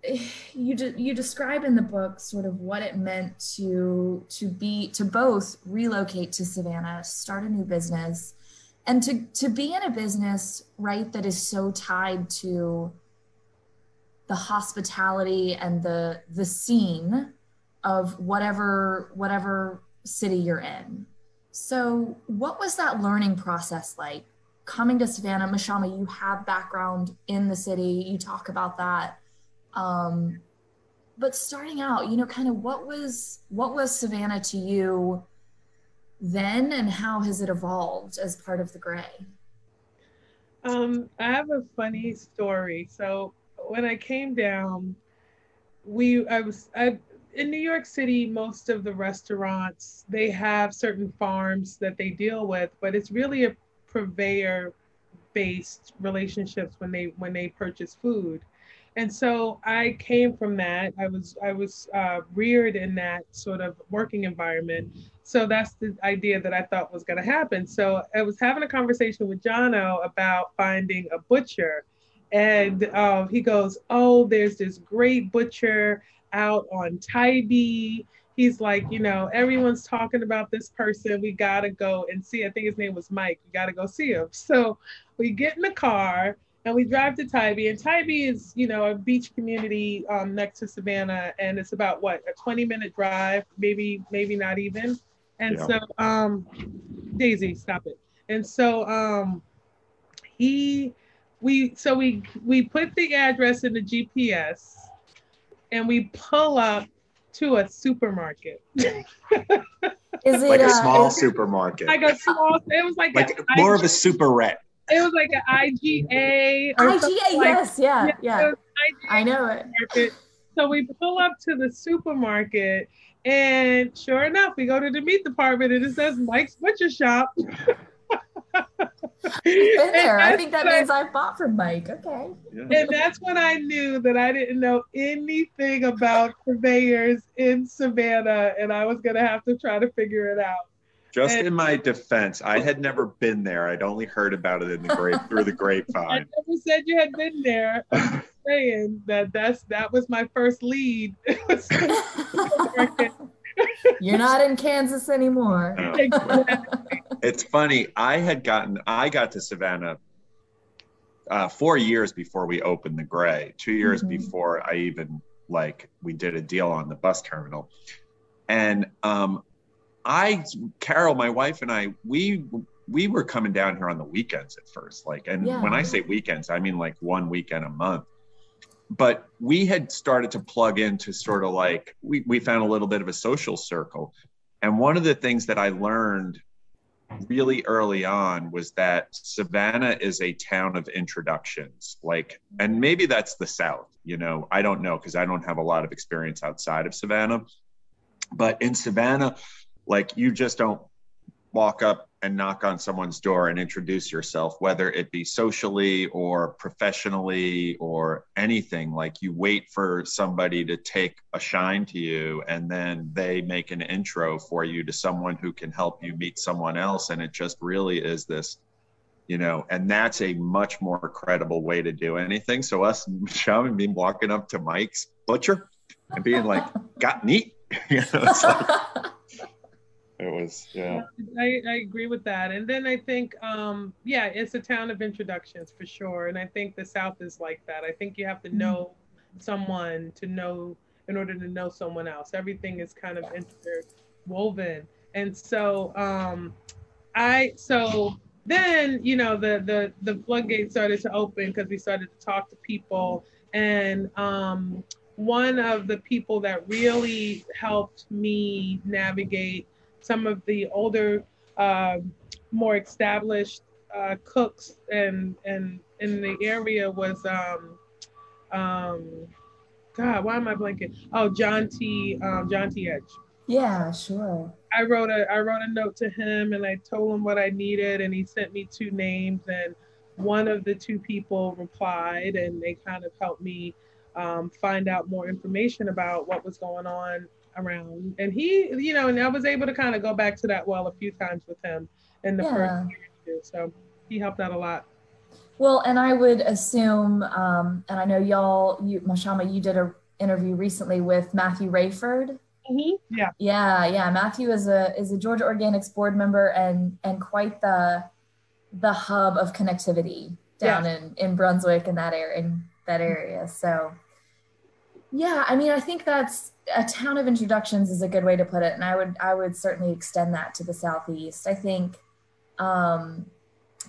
you 0.55 0.75
de- 0.75 1.01
you 1.01 1.15
describe 1.15 1.63
in 1.63 1.77
the 1.77 1.83
book 1.83 2.19
sort 2.19 2.45
of 2.45 2.59
what 2.59 2.83
it 2.83 2.97
meant 2.97 3.39
to 3.57 4.27
to 4.31 4.49
be 4.49 4.89
to 4.89 5.05
both 5.05 5.59
relocate 5.65 6.33
to 6.33 6.45
Savannah, 6.45 7.05
start 7.05 7.45
a 7.45 7.49
new 7.49 7.65
business, 7.65 8.35
and 8.87 9.01
to 9.05 9.23
to 9.35 9.49
be 9.49 9.73
in 9.73 9.83
a 9.85 9.91
business 9.91 10.65
right 10.79 11.13
that 11.13 11.25
is 11.25 11.41
so 11.41 11.71
tied 11.71 12.29
to 12.43 12.93
the 14.27 14.35
hospitality 14.35 15.55
and 15.55 15.83
the 15.83 16.23
the 16.31 16.45
scene 16.45 17.33
of 17.85 18.19
whatever 18.19 19.13
whatever 19.15 19.83
city 20.05 20.37
you're 20.37 20.61
in. 20.61 21.07
So, 21.53 22.17
what 22.27 22.59
was 22.59 22.77
that 22.77 23.01
learning 23.01 23.37
process 23.37 23.97
like? 23.97 24.25
Coming 24.65 24.99
to 24.99 25.07
Savannah, 25.07 25.49
Mashama, 25.49 25.99
you 25.99 26.07
have 26.07 26.47
background 26.47 27.17
in 27.29 27.49
the 27.49 27.57
city. 27.57 28.05
You 28.07 28.19
talk 28.19 28.49
about 28.49 28.77
that. 28.79 29.19
Um, 29.75 30.41
but 31.19 31.35
starting 31.35 31.81
out, 31.81 32.09
you 32.09 32.17
know, 32.17 32.27
kind 32.27 32.49
of 32.49 32.57
what 32.57 32.87
was 32.87 33.41
what 33.49 33.75
was 33.75 33.95
Savannah 33.95 34.41
to 34.41 34.57
you 34.57 35.23
then, 36.21 36.73
and 36.73 36.91
how 36.91 37.21
has 37.21 37.41
it 37.41 37.49
evolved 37.49 38.19
as 38.19 38.37
part 38.37 38.61
of 38.61 38.73
the 38.73 38.79
Grey? 38.79 39.05
Um, 40.65 41.11
I 41.19 41.25
have 41.25 41.51
a 41.51 41.63
funny 41.77 42.15
story. 42.15 42.89
So 42.91 43.35
when 43.57 43.85
I 43.85 43.97
came 43.97 44.35
down, 44.35 44.97
we 45.85 46.27
I 46.27 46.41
was 46.41 46.71
I 46.75 46.99
in 47.35 47.51
New 47.51 47.61
York 47.61 47.85
City, 47.85 48.27
most 48.27 48.69
of 48.69 48.85
the 48.85 48.93
restaurants 48.93 50.05
they 50.09 50.31
have 50.31 50.75
certain 50.75 51.13
farms 51.19 51.77
that 51.79 51.97
they 51.97 52.11
deal 52.11 52.47
with, 52.47 52.71
but 52.81 52.95
it's 52.95 53.11
really 53.11 53.45
a 53.45 53.57
purveyor 53.95 54.75
based 55.35 55.95
relationships 56.01 56.75
when 56.79 56.91
they 56.91 57.13
when 57.17 57.33
they 57.33 57.49
purchase 57.49 57.97
food. 58.03 58.41
And 58.97 59.13
so 59.13 59.61
i 59.65 59.97
came 59.99 60.37
from 60.37 60.57
that. 60.57 60.93
I 60.99 61.07
was 61.07 61.37
i 61.43 61.53
was 61.53 61.89
uh, 61.95 62.21
reared 62.35 62.77
in 62.77 62.95
that 62.97 63.23
sort 63.31 63.61
of 63.61 63.81
working 63.91 64.25
environment. 64.25 64.91
So 65.23 65.47
that's 65.47 65.75
the 65.75 65.97
idea 66.03 66.41
that 66.41 66.53
i 66.53 66.63
thought 66.63 66.93
was 66.93 67.05
going 67.05 67.17
to 67.23 67.25
happen. 67.25 67.67
So 67.67 68.03
i 68.15 68.23
was 68.23 68.39
having 68.39 68.65
a 68.65 68.69
conversation 68.69 69.29
with 69.29 69.41
Johno 69.43 70.05
about 70.05 70.53
finding 70.57 71.09
a 71.13 71.19
butcher. 71.19 71.85
And 72.33 72.85
um, 72.95 73.29
he 73.29 73.41
goes 73.41 73.79
oh 73.91 74.27
there's 74.27 74.57
this 74.57 74.79
great 74.79 75.31
butcher 75.33 76.03
out 76.33 76.67
on 76.73 76.99
tybee 76.99 78.05
he's 78.37 78.61
like, 78.61 78.87
you 78.91 78.99
know, 78.99 79.31
everyone's 79.33 79.85
talking 79.85 80.23
about 80.23 80.51
this 80.51 80.71
person. 80.71 81.21
We 81.21 81.33
gotta 81.33 81.71
go 81.71 82.07
and 82.11 82.25
see. 82.25 82.45
I 82.45 82.51
think 82.51 82.67
his 82.67 82.79
name 82.79 82.95
was 82.95 83.11
Mike. 83.11 83.41
We 83.45 83.53
gotta 83.53 83.73
go 83.73 83.87
see 83.87 84.13
him. 84.13 84.29
So 84.33 84.79
we 85.17 85.31
get 85.31 85.57
in 85.57 85.63
the 85.63 85.71
car 85.71 86.37
and 86.65 86.75
we 86.75 86.85
drive 86.85 87.15
to 87.17 87.27
Tybee. 87.27 87.69
And 87.69 87.79
Tybee 87.79 88.25
is, 88.25 88.53
you 88.57 88.67
know, 88.67 88.87
a 88.87 88.95
beach 88.95 89.35
community 89.35 90.05
um, 90.09 90.35
next 90.35 90.61
to 90.61 90.69
Savannah, 90.69 91.33
and 91.39 91.59
it's 91.59 91.73
about 91.73 92.03
what 92.03 92.23
a 92.29 92.33
20 92.33 92.65
minute 92.65 92.95
drive, 92.95 93.45
maybe 93.59 94.03
maybe 94.11 94.37
not 94.37 94.59
even. 94.59 94.99
And 95.41 95.59
yeah. 95.59 95.67
so, 95.67 95.81
um, 95.99 96.47
Daisy, 97.17 97.55
stop 97.55 97.87
it. 97.87 97.99
And 98.29 98.47
so, 98.47 98.87
um, 98.87 99.43
he, 100.39 100.95
we, 101.41 101.75
so 101.75 101.95
we 101.95 102.23
we 102.45 102.63
put 102.63 102.95
the 102.95 103.15
address 103.15 103.65
in 103.65 103.75
the 103.75 103.83
GPS, 103.83 104.75
and 105.71 105.87
we 105.87 106.11
pull 106.13 106.59
up 106.59 106.87
to 107.35 107.57
a 107.57 107.69
supermarket. 107.69 108.63
Is 108.77 110.43
it 110.43 110.49
like 110.49 110.61
a 110.61 110.67
uh, 110.67 110.83
small 110.83 111.11
supermarket? 111.11 111.89
Like 111.89 112.03
a 112.03 112.17
small. 112.17 112.59
It 112.69 112.85
was 112.85 112.97
like 112.97 113.15
like 113.15 113.39
more 113.57 113.75
of 113.75 113.83
a 113.83 113.87
superette. 113.87 114.57
It 114.91 115.03
was 115.03 115.13
like 115.13 115.31
an 115.33 115.43
IGA. 115.49 116.75
IGA, 116.77 117.33
yes, 117.33 117.79
yeah, 117.79 118.11
yeah. 118.23 118.53
I 119.11 119.23
know 119.23 119.47
it. 119.95 120.13
So 120.57 120.69
we 120.69 120.87
pull 121.01 121.19
up 121.19 121.33
to 121.47 121.57
the 121.57 121.71
supermarket, 121.73 122.89
and 123.25 123.97
sure 123.97 124.25
enough, 124.25 124.55
we 124.57 124.67
go 124.67 124.79
to 124.79 124.91
the 124.91 125.01
meat 125.01 125.25
department, 125.25 125.73
and 125.73 125.85
it 125.85 125.95
says 125.95 126.17
Mike's 126.17 126.57
Butcher 126.57 126.91
Shop. 126.91 127.33
been 129.45 129.93
there. 129.93 130.19
I 130.19 130.37
think 130.37 130.53
that 130.53 130.67
means 130.67 130.91
I 130.91 131.09
bought 131.11 131.37
from 131.37 131.57
Mike. 131.57 131.89
Okay. 131.89 132.31
Yeah. 132.53 132.63
And 132.63 132.89
that's 132.91 133.21
when 133.21 133.37
I 133.37 133.55
knew 133.55 134.01
that 134.01 134.17
I 134.17 134.33
didn't 134.33 134.61
know 134.61 134.83
anything 134.95 135.85
about 135.85 136.35
purveyors 136.45 137.23
in 137.37 137.67
Savannah, 137.67 138.55
and 138.59 138.73
I 138.73 138.85
was 138.85 139.01
going 139.01 139.17
to 139.17 139.27
have 139.27 139.45
to 139.45 139.57
try 139.57 139.79
to 139.79 139.91
figure 139.93 140.33
it 140.33 140.39
out. 140.39 140.67
Just 141.15 141.37
and, 141.37 141.47
in 141.47 141.55
my 141.55 141.77
defense, 141.77 142.43
I 142.43 142.59
had 142.59 142.81
never 142.81 143.07
been 143.07 143.45
there. 143.45 143.69
I'd 143.69 143.85
only 143.85 144.05
heard 144.05 144.35
about 144.35 144.63
it 144.63 144.73
in 144.73 144.83
the 144.83 144.97
grape 144.97 145.21
through 145.29 145.45
the 145.45 145.53
grapevine. 145.53 146.11
I 146.11 146.19
never 146.19 146.61
said 146.67 146.83
you 146.87 146.99
had 146.99 147.13
been 147.13 147.41
there. 147.43 147.85
I'm 147.93 148.25
saying 148.47 149.01
that 149.07 149.33
that's 149.33 149.63
that 149.65 149.93
was 149.93 150.09
my 150.09 150.29
first 150.35 150.65
lead. 150.65 151.15
You're 154.01 154.19
not 154.19 154.41
in 154.41 154.57
Kansas 154.57 155.09
anymore. 155.09 155.75
it's 157.23 157.43
funny. 157.43 157.89
I 157.97 158.19
had 158.19 158.45
gotten, 158.45 158.79
I 158.87 159.09
got 159.09 159.33
to 159.33 159.41
Savannah 159.41 159.99
uh, 161.31 161.49
four 161.49 161.77
years 161.77 162.13
before 162.13 162.47
we 162.47 162.63
opened 162.63 162.99
the 162.99 163.05
Grey. 163.05 163.55
Two 163.59 163.73
years 163.73 164.01
mm-hmm. 164.01 164.11
before 164.11 164.69
I 164.69 164.77
even 164.77 165.21
like 165.49 165.89
we 166.03 166.13
did 166.13 166.37
a 166.37 166.41
deal 166.41 166.71
on 166.71 166.89
the 166.89 166.95
bus 166.95 167.23
terminal, 167.23 167.69
and 168.49 168.87
um, 169.03 169.43
I, 170.05 170.45
Carol, 170.81 171.15
my 171.15 171.31
wife, 171.31 171.63
and 171.63 171.71
I, 171.71 171.89
we 172.05 172.45
we 172.89 173.09
were 173.09 173.25
coming 173.25 173.53
down 173.53 173.77
here 173.77 173.89
on 173.89 173.99
the 173.99 174.05
weekends 174.05 174.57
at 174.59 174.69
first. 174.69 175.07
Like, 175.07 175.27
and 175.27 175.47
yeah. 175.47 175.63
when 175.63 175.73
I 175.73 175.83
say 175.83 176.03
weekends, 176.03 176.51
I 176.51 176.59
mean 176.59 176.79
like 176.79 176.97
one 177.01 177.31
weekend 177.31 177.65
a 177.65 177.71
month 177.71 178.05
but 178.91 179.29
we 179.41 179.67
had 179.67 179.91
started 179.91 180.31
to 180.33 180.41
plug 180.41 180.79
into 180.79 181.13
sort 181.13 181.45
of 181.45 181.51
like 181.51 181.97
we, 182.03 182.23
we 182.27 182.41
found 182.41 182.63
a 182.63 182.67
little 182.67 182.89
bit 182.89 183.01
of 183.01 183.09
a 183.09 183.13
social 183.13 183.57
circle. 183.57 184.15
And 184.63 184.79
one 184.79 184.97
of 184.97 185.05
the 185.05 185.15
things 185.15 185.47
that 185.47 185.59
i 185.59 185.69
learned 185.69 186.41
really 187.29 187.63
early 187.67 188.05
on 188.05 188.51
was 188.51 188.73
that 188.73 189.09
savannah 189.13 189.97
is 190.01 190.21
a 190.21 190.33
town 190.33 190.77
of 190.77 190.89
introductions 190.89 191.99
like 192.03 192.41
and 192.59 192.81
maybe 192.81 193.07
that's 193.07 193.37
the 193.37 193.47
south 193.47 193.87
you 194.05 194.17
know 194.17 194.49
i 194.51 194.63
don't 194.63 194.81
know 194.81 194.97
because 194.97 195.15
i 195.15 195.25
don't 195.25 195.45
have 195.45 195.59
a 195.59 195.63
lot 195.63 195.85
of 195.85 195.93
experience 195.93 196.43
outside 196.43 196.87
of 196.87 196.95
savannah. 196.95 197.45
But 198.33 198.63
in 198.63 198.75
savannah 198.75 199.37
like 199.87 200.17
you 200.17 200.33
just 200.33 200.59
don't 200.59 200.81
walk 201.53 201.83
up 201.83 202.09
and 202.25 202.35
knock 202.35 202.65
on 202.65 202.79
someone's 202.79 203.21
door 203.21 203.49
and 203.49 203.59
introduce 203.59 204.11
yourself, 204.11 204.57
whether 204.59 204.91
it 204.91 205.11
be 205.11 205.23
socially 205.25 206.07
or 206.07 206.55
professionally 206.55 207.77
or 207.77 208.25
anything. 208.35 208.93
Like 208.93 209.21
you 209.21 209.31
wait 209.31 209.69
for 209.71 210.07
somebody 210.07 210.65
to 210.65 210.79
take 210.79 211.17
a 211.35 211.39
shine 211.39 211.85
to 211.87 211.99
you, 211.99 212.43
and 212.49 212.71
then 212.71 213.11
they 213.13 213.43
make 213.43 213.73
an 213.73 213.83
intro 213.83 214.39
for 214.39 214.65
you 214.65 214.83
to 214.85 214.93
someone 214.93 215.37
who 215.37 215.53
can 215.53 215.71
help 215.71 216.03
you 216.03 216.17
meet 216.17 216.39
someone 216.39 216.79
else. 216.79 217.11
And 217.11 217.21
it 217.21 217.35
just 217.35 217.59
really 217.61 218.03
is 218.03 218.25
this, 218.25 218.57
you 219.29 219.37
know, 219.37 219.67
and 219.69 219.91
that's 219.91 220.23
a 220.23 220.33
much 220.33 220.81
more 220.81 220.99
credible 220.99 221.63
way 221.63 221.83
to 221.83 221.93
do 221.93 222.17
anything. 222.17 222.63
So, 222.63 222.85
us, 222.85 223.07
Shaman, 223.29 223.77
being 223.77 223.93
walking 223.93 224.31
up 224.31 224.49
to 224.49 224.59
Mike's 224.59 225.09
butcher 225.27 225.69
and 226.11 226.25
being 226.25 226.45
like, 226.45 226.65
got 226.99 227.23
neat. 227.23 227.53
you 227.91 228.01
know, 228.15 228.33
it 230.19 230.31
was 230.31 230.69
yeah. 230.73 231.03
I, 231.39 231.61
I 231.69 231.75
agree 231.77 232.07
with 232.07 232.25
that. 232.25 232.53
And 232.53 232.69
then 232.69 232.87
i 232.87 232.97
think 232.97 233.35
um 233.43 233.93
yeah 234.05 234.27
it's 234.27 234.55
a 234.55 234.61
town 234.61 234.91
of 234.91 235.03
introductions 235.03 235.73
for 235.77 235.87
sure. 235.87 236.29
And 236.29 236.39
i 236.39 236.47
think 236.47 236.77
the 236.77 236.85
south 236.85 237.17
is 237.21 237.41
like 237.41 237.61
that. 237.67 237.85
I 237.85 237.93
think 237.93 238.17
you 238.17 238.27
have 238.27 238.43
to 238.43 238.55
know 238.55 238.93
someone 239.39 240.13
to 240.17 240.27
know 240.27 240.77
in 241.09 241.17
order 241.17 241.35
to 241.35 241.49
know 241.49 241.69
someone 241.69 242.09
else. 242.09 242.31
Everything 242.33 242.81
is 242.81 242.95
kind 242.95 243.19
of 243.19 243.25
interwoven. 243.35 244.87
And 245.15 245.37
so 245.37 245.93
um 245.97 246.55
i 247.17 247.53
so 247.57 248.17
then 248.47 249.01
you 249.03 249.17
know 249.17 249.37
the 249.37 249.63
the 249.65 249.93
the 250.03 250.23
floodgates 250.25 250.75
started 250.75 251.01
to 251.01 251.13
open 251.13 251.47
because 251.47 251.69
we 251.69 251.79
started 251.79 252.09
to 252.19 252.25
talk 252.25 252.49
to 252.51 252.57
people. 252.57 253.25
And 253.53 254.11
um 254.17 254.85
one 255.17 255.59
of 255.59 255.87
the 255.87 255.99
people 255.99 256.41
that 256.41 256.69
really 256.69 257.45
helped 257.59 258.11
me 258.11 258.81
navigate 258.85 259.67
some 260.05 260.27
of 260.27 260.43
the 260.45 260.69
older, 260.69 261.25
uh, 261.57 261.97
more 262.53 262.77
established 262.77 263.63
uh, 263.95 264.17
cooks 264.25 264.77
and 264.93 265.35
and 265.45 265.81
in 266.01 266.21
the 266.21 266.37
area 266.43 266.91
was 266.91 267.25
um, 267.25 267.79
um, 268.53 269.27
God, 269.95 270.25
why 270.25 270.37
am 270.37 270.47
I 270.47 270.55
blanking? 270.55 270.95
Oh, 271.13 271.31
John 271.31 271.69
T. 271.69 272.19
Um, 272.23 272.51
John 272.51 272.71
T. 272.71 272.91
Edge. 272.91 273.03
Yeah, 273.47 273.93
sure. 273.93 274.53
I 274.73 274.83
wrote 274.83 275.09
a 275.09 275.27
I 275.31 275.41
wrote 275.41 275.63
a 275.63 275.73
note 275.73 275.97
to 275.97 276.11
him 276.11 276.53
and 276.53 276.67
I 276.67 276.77
told 276.77 277.15
him 277.15 277.25
what 277.25 277.39
I 277.39 277.49
needed 277.49 278.01
and 278.03 278.13
he 278.13 278.25
sent 278.25 278.53
me 278.53 278.69
two 278.71 278.91
names 278.91 279.43
and 279.49 279.75
one 280.17 280.49
of 280.49 280.65
the 280.65 280.75
two 280.75 280.99
people 280.99 281.55
replied 281.57 282.37
and 282.37 282.63
they 282.63 282.75
kind 282.87 283.05
of 283.05 283.13
helped 283.21 283.41
me 283.41 283.75
um, 284.17 284.51
find 284.61 284.87
out 284.87 285.09
more 285.09 285.29
information 285.29 285.89
about 285.89 286.29
what 286.29 286.45
was 286.45 286.59
going 286.59 286.87
on 286.87 287.27
around. 287.57 288.15
And 288.19 288.33
he, 288.33 288.69
you 288.77 288.95
know, 288.95 289.09
and 289.09 289.19
I 289.21 289.29
was 289.29 289.45
able 289.45 289.67
to 289.67 289.75
kind 289.75 289.95
of 289.95 290.03
go 290.03 290.15
back 290.15 290.37
to 290.41 290.47
that 290.49 290.67
well 290.67 290.87
a 290.87 290.93
few 290.93 291.13
times 291.13 291.45
with 291.47 291.59
him 291.65 291.89
in 292.25 292.37
the 292.37 292.45
yeah. 292.45 292.55
first 292.55 292.91
year. 293.27 293.41
So 293.43 293.73
he 294.09 294.19
helped 294.19 294.41
out 294.41 294.53
a 294.53 294.59
lot. 294.59 294.87
Well, 295.59 295.81
and 295.81 295.99
I 295.99 296.13
would 296.13 296.41
assume, 296.41 297.23
um, 297.23 297.85
and 297.89 298.01
I 298.01 298.05
know 298.05 298.19
y'all, 298.19 298.81
you, 298.85 299.01
Mashama, 299.01 299.53
you 299.53 299.61
did 299.61 299.77
an 299.77 299.95
interview 300.19 300.55
recently 300.55 301.01
with 301.01 301.33
Matthew 301.33 301.71
Raiford. 301.71 302.39
Mm-hmm. 302.71 303.17
Yeah. 303.17 303.31
Yeah, 303.39 303.87
yeah. 303.87 304.11
Matthew 304.11 304.51
is 304.51 304.69
a 304.69 304.99
is 304.99 305.13
a 305.13 305.19
Georgia 305.19 305.45
Organics 305.45 305.95
board 305.95 306.17
member 306.17 306.49
and 306.49 306.99
and 307.05 307.21
quite 307.21 307.61
the 307.61 308.05
the 308.73 308.93
hub 308.93 309.37
of 309.37 309.53
connectivity 309.53 310.37
down 310.59 310.85
yeah. 310.85 310.97
in 310.97 311.15
in 311.19 311.37
Brunswick 311.37 311.87
and 311.87 311.99
that 311.99 312.15
area 312.15 312.39
in 312.39 312.65
that 312.87 313.01
area. 313.01 313.47
So 313.47 313.93
yeah, 315.17 315.45
I 315.47 315.55
mean, 315.55 315.71
I 315.71 315.79
think 315.79 316.05
that's 316.05 316.51
a 316.75 316.83
town 316.83 317.19
of 317.19 317.29
introductions 317.29 317.89
is 317.89 318.03
a 318.03 318.09
good 318.09 318.25
way 318.25 318.35
to 318.35 318.45
put 318.45 318.65
it, 318.65 318.73
and 318.73 318.83
I 318.83 318.97
would 318.97 319.17
I 319.21 319.33
would 319.33 319.57
certainly 319.57 319.93
extend 319.93 320.35
that 320.35 320.57
to 320.57 320.65
the 320.65 320.75
southeast. 320.75 321.47
I 321.47 321.55
think, 321.55 321.99
um, 322.59 323.27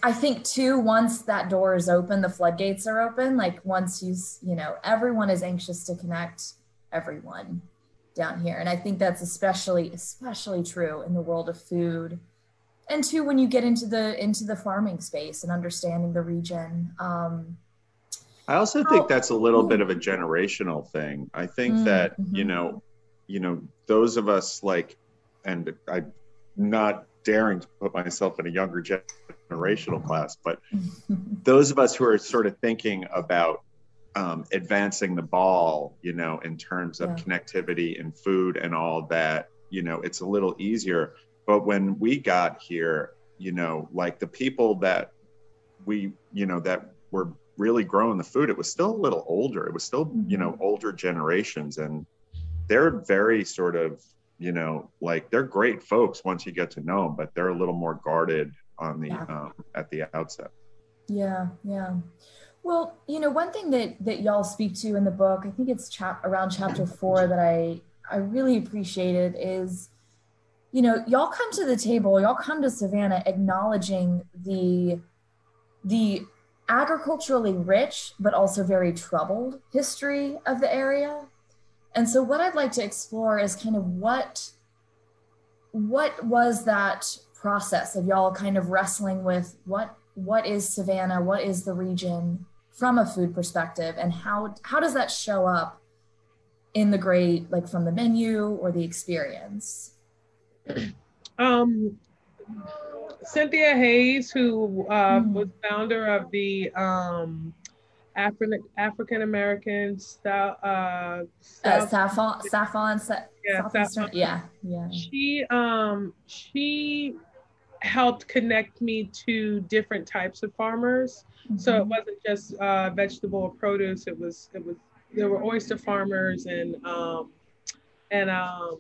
I 0.03 0.13
think 0.13 0.43
too. 0.43 0.77
Once 0.77 1.23
that 1.23 1.49
door 1.49 1.75
is 1.75 1.89
open, 1.89 2.21
the 2.21 2.29
floodgates 2.29 2.85
are 2.85 3.01
open. 3.01 3.37
Like 3.37 3.59
once 3.65 4.03
you 4.03 4.15
you 4.47 4.55
know 4.55 4.75
everyone 4.83 5.31
is 5.31 5.41
anxious 5.41 5.83
to 5.85 5.95
connect 5.95 6.53
everyone 6.91 7.63
down 8.13 8.41
here, 8.41 8.57
and 8.57 8.69
I 8.69 8.75
think 8.75 8.99
that's 8.99 9.23
especially 9.23 9.89
especially 9.93 10.61
true 10.61 11.01
in 11.01 11.15
the 11.15 11.21
world 11.21 11.49
of 11.49 11.59
food, 11.59 12.19
and 12.87 13.03
two 13.03 13.23
when 13.23 13.39
you 13.39 13.47
get 13.47 13.63
into 13.63 13.87
the 13.87 14.23
into 14.23 14.43
the 14.43 14.55
farming 14.55 14.99
space 14.99 15.41
and 15.41 15.51
understanding 15.51 16.13
the 16.13 16.21
region. 16.21 16.93
Um, 16.99 17.57
I 18.47 18.55
also 18.55 18.83
think 18.83 19.07
that's 19.07 19.29
a 19.29 19.35
little 19.35 19.63
bit 19.63 19.81
of 19.81 19.89
a 19.89 19.95
generational 19.95 20.89
thing. 20.91 21.29
I 21.33 21.47
think 21.47 21.75
mm-hmm. 21.75 21.85
that, 21.85 22.15
you 22.31 22.43
know, 22.43 22.83
you 23.27 23.39
know, 23.39 23.61
those 23.87 24.17
of 24.17 24.29
us 24.29 24.61
like, 24.61 24.97
and 25.45 25.73
I'm 25.87 26.13
not 26.55 27.05
daring 27.23 27.59
to 27.59 27.67
put 27.79 27.93
myself 27.93 28.39
in 28.39 28.45
a 28.45 28.49
younger 28.49 28.83
generational 29.49 30.03
class, 30.05 30.37
but 30.43 30.59
those 31.43 31.71
of 31.71 31.79
us 31.79 31.95
who 31.95 32.05
are 32.05 32.17
sort 32.17 32.45
of 32.45 32.57
thinking 32.59 33.05
about 33.13 33.63
um, 34.15 34.45
advancing 34.53 35.15
the 35.15 35.21
ball, 35.21 35.97
you 36.01 36.13
know, 36.13 36.39
in 36.39 36.55
terms 36.57 37.01
of 37.01 37.09
yeah. 37.09 37.15
connectivity 37.15 37.99
and 37.99 38.15
food 38.15 38.57
and 38.57 38.73
all 38.73 39.01
that, 39.07 39.49
you 39.69 39.81
know, 39.81 39.99
it's 40.01 40.21
a 40.21 40.25
little 40.25 40.55
easier. 40.57 41.15
But 41.45 41.65
when 41.65 41.99
we 41.99 42.17
got 42.17 42.61
here, 42.61 43.13
you 43.37 43.51
know, 43.51 43.89
like 43.91 44.19
the 44.19 44.27
people 44.27 44.75
that 44.75 45.11
we, 45.85 46.13
you 46.31 46.45
know, 46.45 46.59
that 46.61 46.91
were 47.11 47.33
really 47.57 47.83
growing 47.83 48.17
the 48.17 48.23
food, 48.23 48.49
it 48.49 48.57
was 48.57 48.69
still 48.69 48.91
a 48.91 48.97
little 48.97 49.23
older. 49.27 49.65
It 49.67 49.73
was 49.73 49.83
still, 49.83 50.11
you 50.27 50.37
know, 50.37 50.51
mm-hmm. 50.51 50.61
older 50.61 50.91
generations. 50.91 51.77
And 51.77 52.05
they're 52.67 52.91
very 52.91 53.45
sort 53.45 53.75
of, 53.75 54.01
you 54.37 54.51
know, 54.51 54.89
like 55.01 55.29
they're 55.29 55.43
great 55.43 55.81
folks 55.81 56.23
once 56.23 56.45
you 56.45 56.51
get 56.51 56.71
to 56.71 56.81
know 56.81 57.03
them, 57.03 57.15
but 57.15 57.33
they're 57.33 57.49
a 57.49 57.57
little 57.57 57.73
more 57.75 57.99
guarded 58.03 58.51
on 58.77 58.99
the 58.99 59.07
yeah. 59.09 59.25
um, 59.29 59.53
at 59.75 59.89
the 59.89 60.03
outset. 60.15 60.51
Yeah, 61.07 61.47
yeah. 61.63 61.95
Well, 62.63 62.97
you 63.07 63.19
know, 63.19 63.29
one 63.29 63.51
thing 63.51 63.69
that 63.71 64.03
that 64.03 64.21
y'all 64.21 64.43
speak 64.43 64.73
to 64.81 64.95
in 64.95 65.03
the 65.03 65.11
book, 65.11 65.43
I 65.45 65.51
think 65.51 65.69
it's 65.69 65.87
chap 65.87 66.25
around 66.25 66.49
chapter 66.49 66.85
four 66.85 67.27
that 67.27 67.39
I 67.39 67.81
I 68.09 68.17
really 68.17 68.57
appreciated 68.57 69.35
is, 69.37 69.89
you 70.71 70.81
know, 70.81 71.03
y'all 71.07 71.27
come 71.27 71.51
to 71.53 71.65
the 71.65 71.77
table, 71.77 72.19
y'all 72.19 72.35
come 72.35 72.61
to 72.63 72.69
Savannah 72.69 73.23
acknowledging 73.25 74.23
the 74.33 74.99
the 75.83 76.25
agriculturally 76.67 77.53
rich, 77.53 78.13
but 78.19 78.33
also 78.33 78.63
very 78.63 78.93
troubled 78.93 79.61
history 79.71 80.37
of 80.45 80.59
the 80.59 80.73
area. 80.73 81.25
And 81.93 82.09
so 82.09 82.21
what 82.23 82.41
I'd 82.41 82.55
like 82.55 82.71
to 82.73 82.83
explore 82.83 83.39
is 83.39 83.55
kind 83.55 83.75
of 83.75 83.85
what 83.85 84.51
what 85.71 86.23
was 86.25 86.63
that 86.65 87.05
process 87.33 87.97
of 87.97 88.05
y'all 88.05 88.33
kind 88.33 88.57
of 88.57 88.69
wrestling 88.69 89.23
with 89.23 89.57
what 89.65 89.95
what 90.15 90.45
is 90.45 90.67
Savannah, 90.67 91.21
what 91.21 91.43
is 91.43 91.63
the 91.63 91.73
region 91.73 92.45
from 92.71 92.97
a 92.97 93.05
food 93.05 93.33
perspective, 93.33 93.95
and 93.97 94.11
how 94.11 94.55
how 94.63 94.79
does 94.79 94.93
that 94.93 95.11
show 95.11 95.45
up 95.45 95.81
in 96.73 96.91
the 96.91 96.97
great 96.97 97.49
like 97.51 97.67
from 97.67 97.85
the 97.85 97.91
menu 97.91 98.47
or 98.47 98.71
the 98.71 98.83
experience? 98.83 99.91
Um 101.37 101.99
Cynthia 103.25 103.75
Hayes, 103.75 104.31
who 104.31 104.85
uh, 104.89 105.19
mm. 105.19 105.33
was 105.33 105.49
founder 105.67 106.05
of 106.07 106.31
the 106.31 106.71
um, 106.75 107.53
African 108.15 108.61
African 108.77 109.21
American 109.21 109.99
South, 109.99 110.63
uh, 110.63 111.23
South, 111.41 111.93
uh, 111.93 112.09
SAAFON, 112.09 112.41
SAAFON, 112.49 113.25
yeah, 113.43 113.61
SAAFON. 113.69 114.09
yeah, 114.13 114.41
yeah. 114.63 114.87
She 114.91 115.45
um 115.49 116.13
she 116.27 117.15
helped 117.81 118.27
connect 118.27 118.81
me 118.81 119.09
to 119.25 119.61
different 119.61 120.07
types 120.07 120.43
of 120.43 120.53
farmers. 120.55 121.25
Mm-hmm. 121.45 121.57
So 121.57 121.75
it 121.75 121.79
mm-hmm. 121.81 121.89
wasn't 121.89 122.23
just 122.25 122.55
uh, 122.55 122.89
vegetable 122.91 123.39
or 123.39 123.51
produce. 123.51 124.07
It 124.07 124.17
was 124.19 124.49
it 124.53 124.65
was 124.65 124.75
there 125.13 125.29
were 125.29 125.43
oyster 125.43 125.77
farmers 125.77 126.45
and 126.45 126.83
um 126.85 127.31
and 128.11 128.29
um 128.29 128.79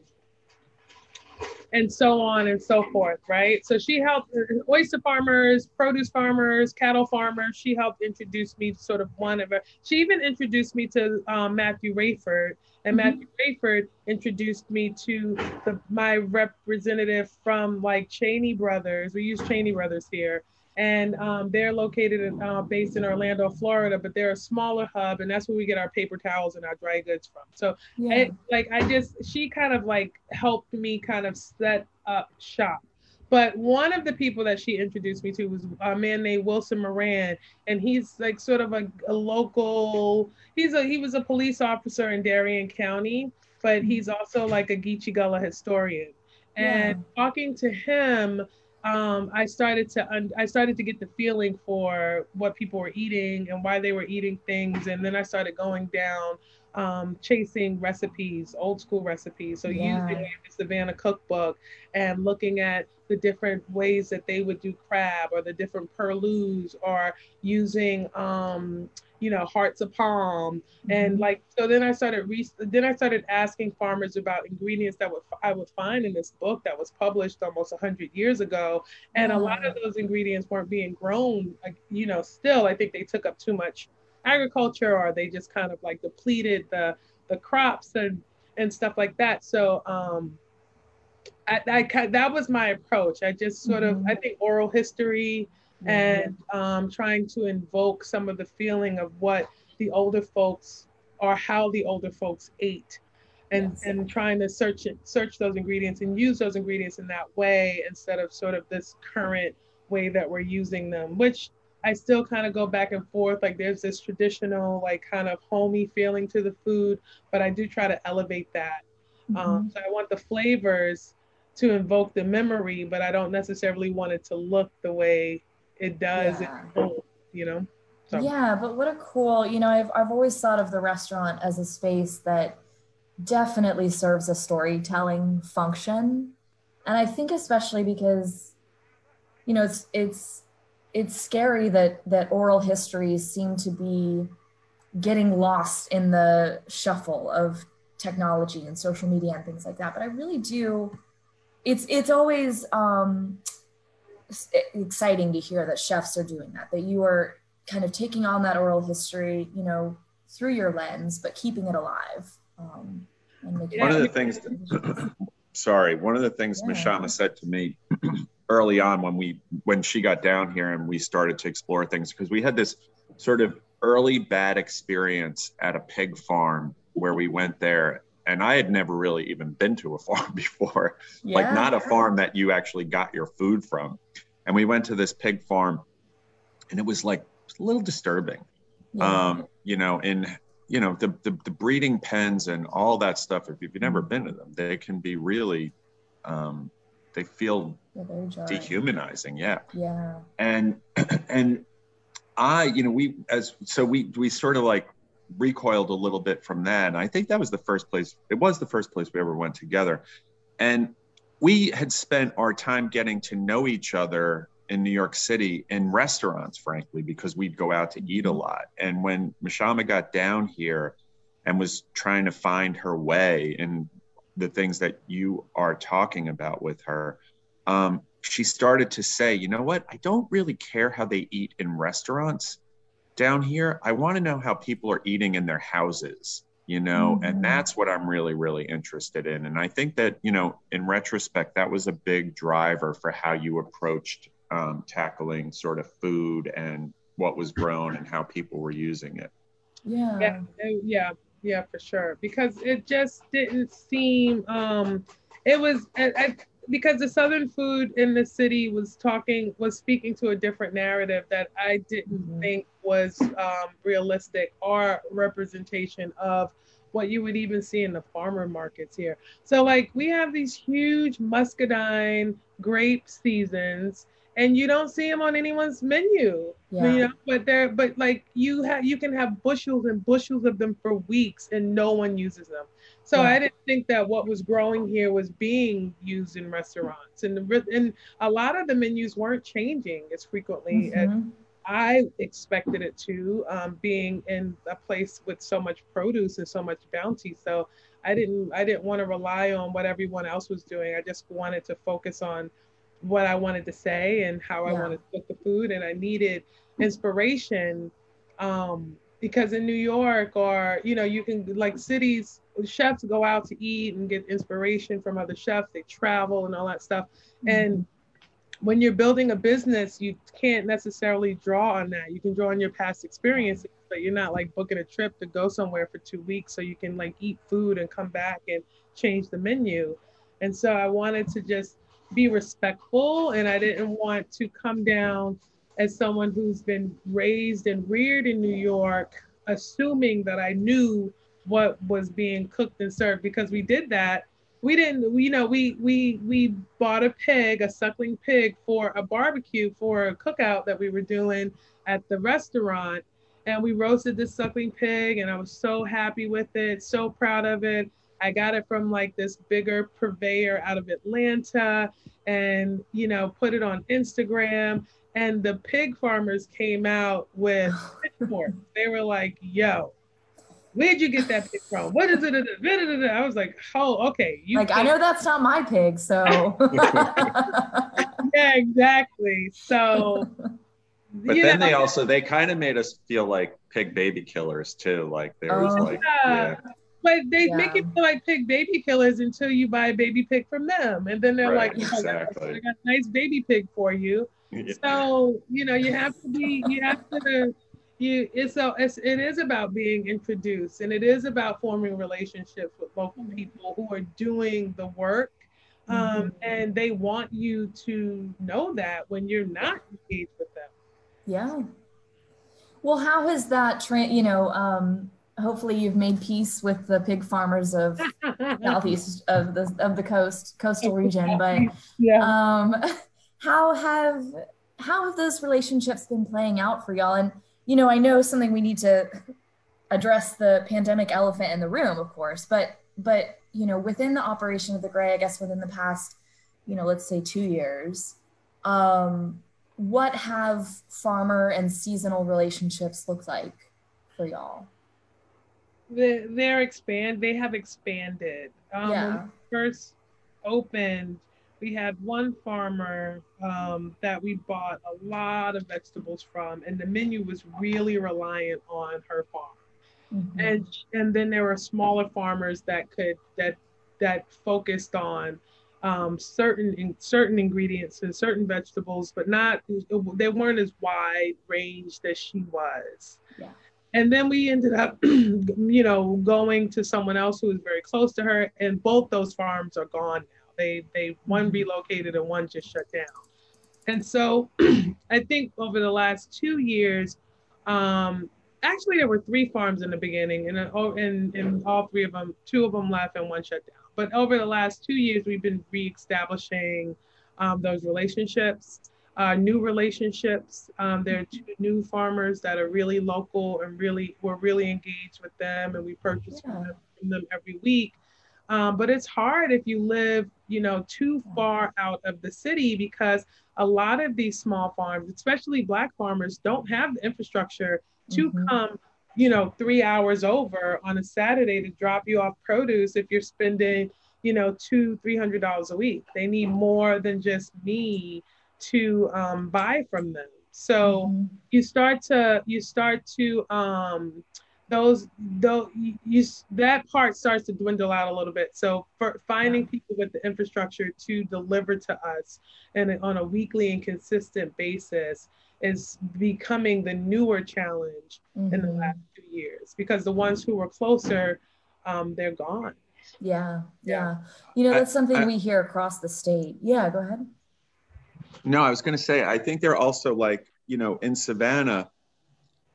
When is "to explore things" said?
171.39-172.11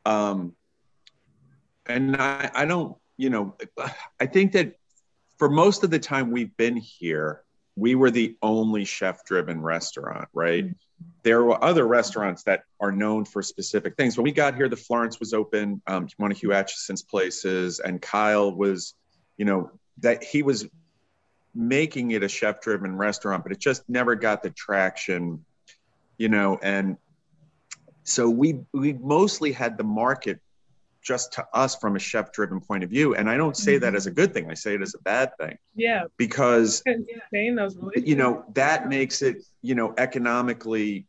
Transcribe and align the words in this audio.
um, 0.07 0.55
and 1.91 2.17
I, 2.17 2.51
I 2.55 2.65
don't, 2.65 2.97
you 3.17 3.31
know, 3.31 3.57
I 4.21 4.27
think 4.27 4.53
that 4.53 4.77
for 5.39 5.49
most 5.49 5.85
of 5.85 5.91
the 5.91 5.99
time 5.99 6.31
we've 6.31 6.57
been 6.57 6.77
here, 6.77 7.43
we 7.77 7.95
were 7.95 8.11
the 8.11 8.37
only 8.43 8.85
chef 8.85 9.25
driven 9.25 9.61
restaurant, 9.63 10.29
right? 10.33 10.65
Mm-hmm. 10.65 10.75
There 11.23 11.43
were 11.43 11.63
other 11.63 11.87
restaurants 11.87 12.43
that 12.45 12.65
are 12.79 12.93
known 12.93 13.25
for 13.25 13.43
specific 13.43 13.97
things. 13.97 14.17
When 14.17 14.25
we 14.25 14.33
got 14.33 14.55
here, 14.55 14.69
the 14.69 14.77
Florence 14.77 15.19
was 15.19 15.33
open, 15.33 15.81
um, 15.87 16.09
one 16.19 16.31
of 16.31 16.39
Hugh 16.39 16.51
Acheson's 16.51 17.03
places, 17.03 17.81
and 17.81 18.01
Kyle 18.03 18.55
was, 18.55 18.95
you 19.39 19.45
know, 19.45 19.71
that 19.99 20.23
he 20.23 20.43
was 20.43 20.67
making 21.55 22.11
it 22.11 22.23
a 22.23 22.29
chef 22.29 22.61
driven 22.61 22.97
restaurant, 22.97 23.43
but 23.43 23.53
it 23.53 23.59
just 23.59 23.89
never 23.89 24.15
got 24.15 24.43
the 24.43 24.51
traction, 24.51 25.45
you 26.19 26.29
know, 26.29 26.59
and 26.63 26.97
so 28.05 28.29
we 28.29 28.61
we 28.73 28.93
mostly 28.95 29.53
had 29.53 29.79
the 29.79 29.85
market 29.85 30.41
just 31.03 31.33
to 31.35 31.47
us 31.53 31.77
from 31.77 31.97
a 31.97 31.99
chef 31.99 32.33
driven 32.33 32.61
point 32.61 32.85
of 32.85 32.91
view. 32.91 33.15
And 33.15 33.29
i 33.29 33.37
don't 33.37 33.57
say 33.57 33.75
mm-hmm. 33.75 33.85
that 33.85 33.95
as 33.95 34.07
a 34.07 34.11
good 34.11 34.33
thing. 34.33 34.51
I 34.51 34.55
say 34.55 34.75
it 34.75 34.83
as 34.83 34.95
a 34.95 35.03
bad 35.03 35.37
thing. 35.39 35.59
Yeah. 35.75 36.05
Because 36.17 36.83
you 37.33 38.17
know 38.17 38.45
that 38.55 38.89
makes 38.89 39.23
it 39.23 39.39
you 39.63 39.75
know 39.75 39.95
economically 39.97 41.07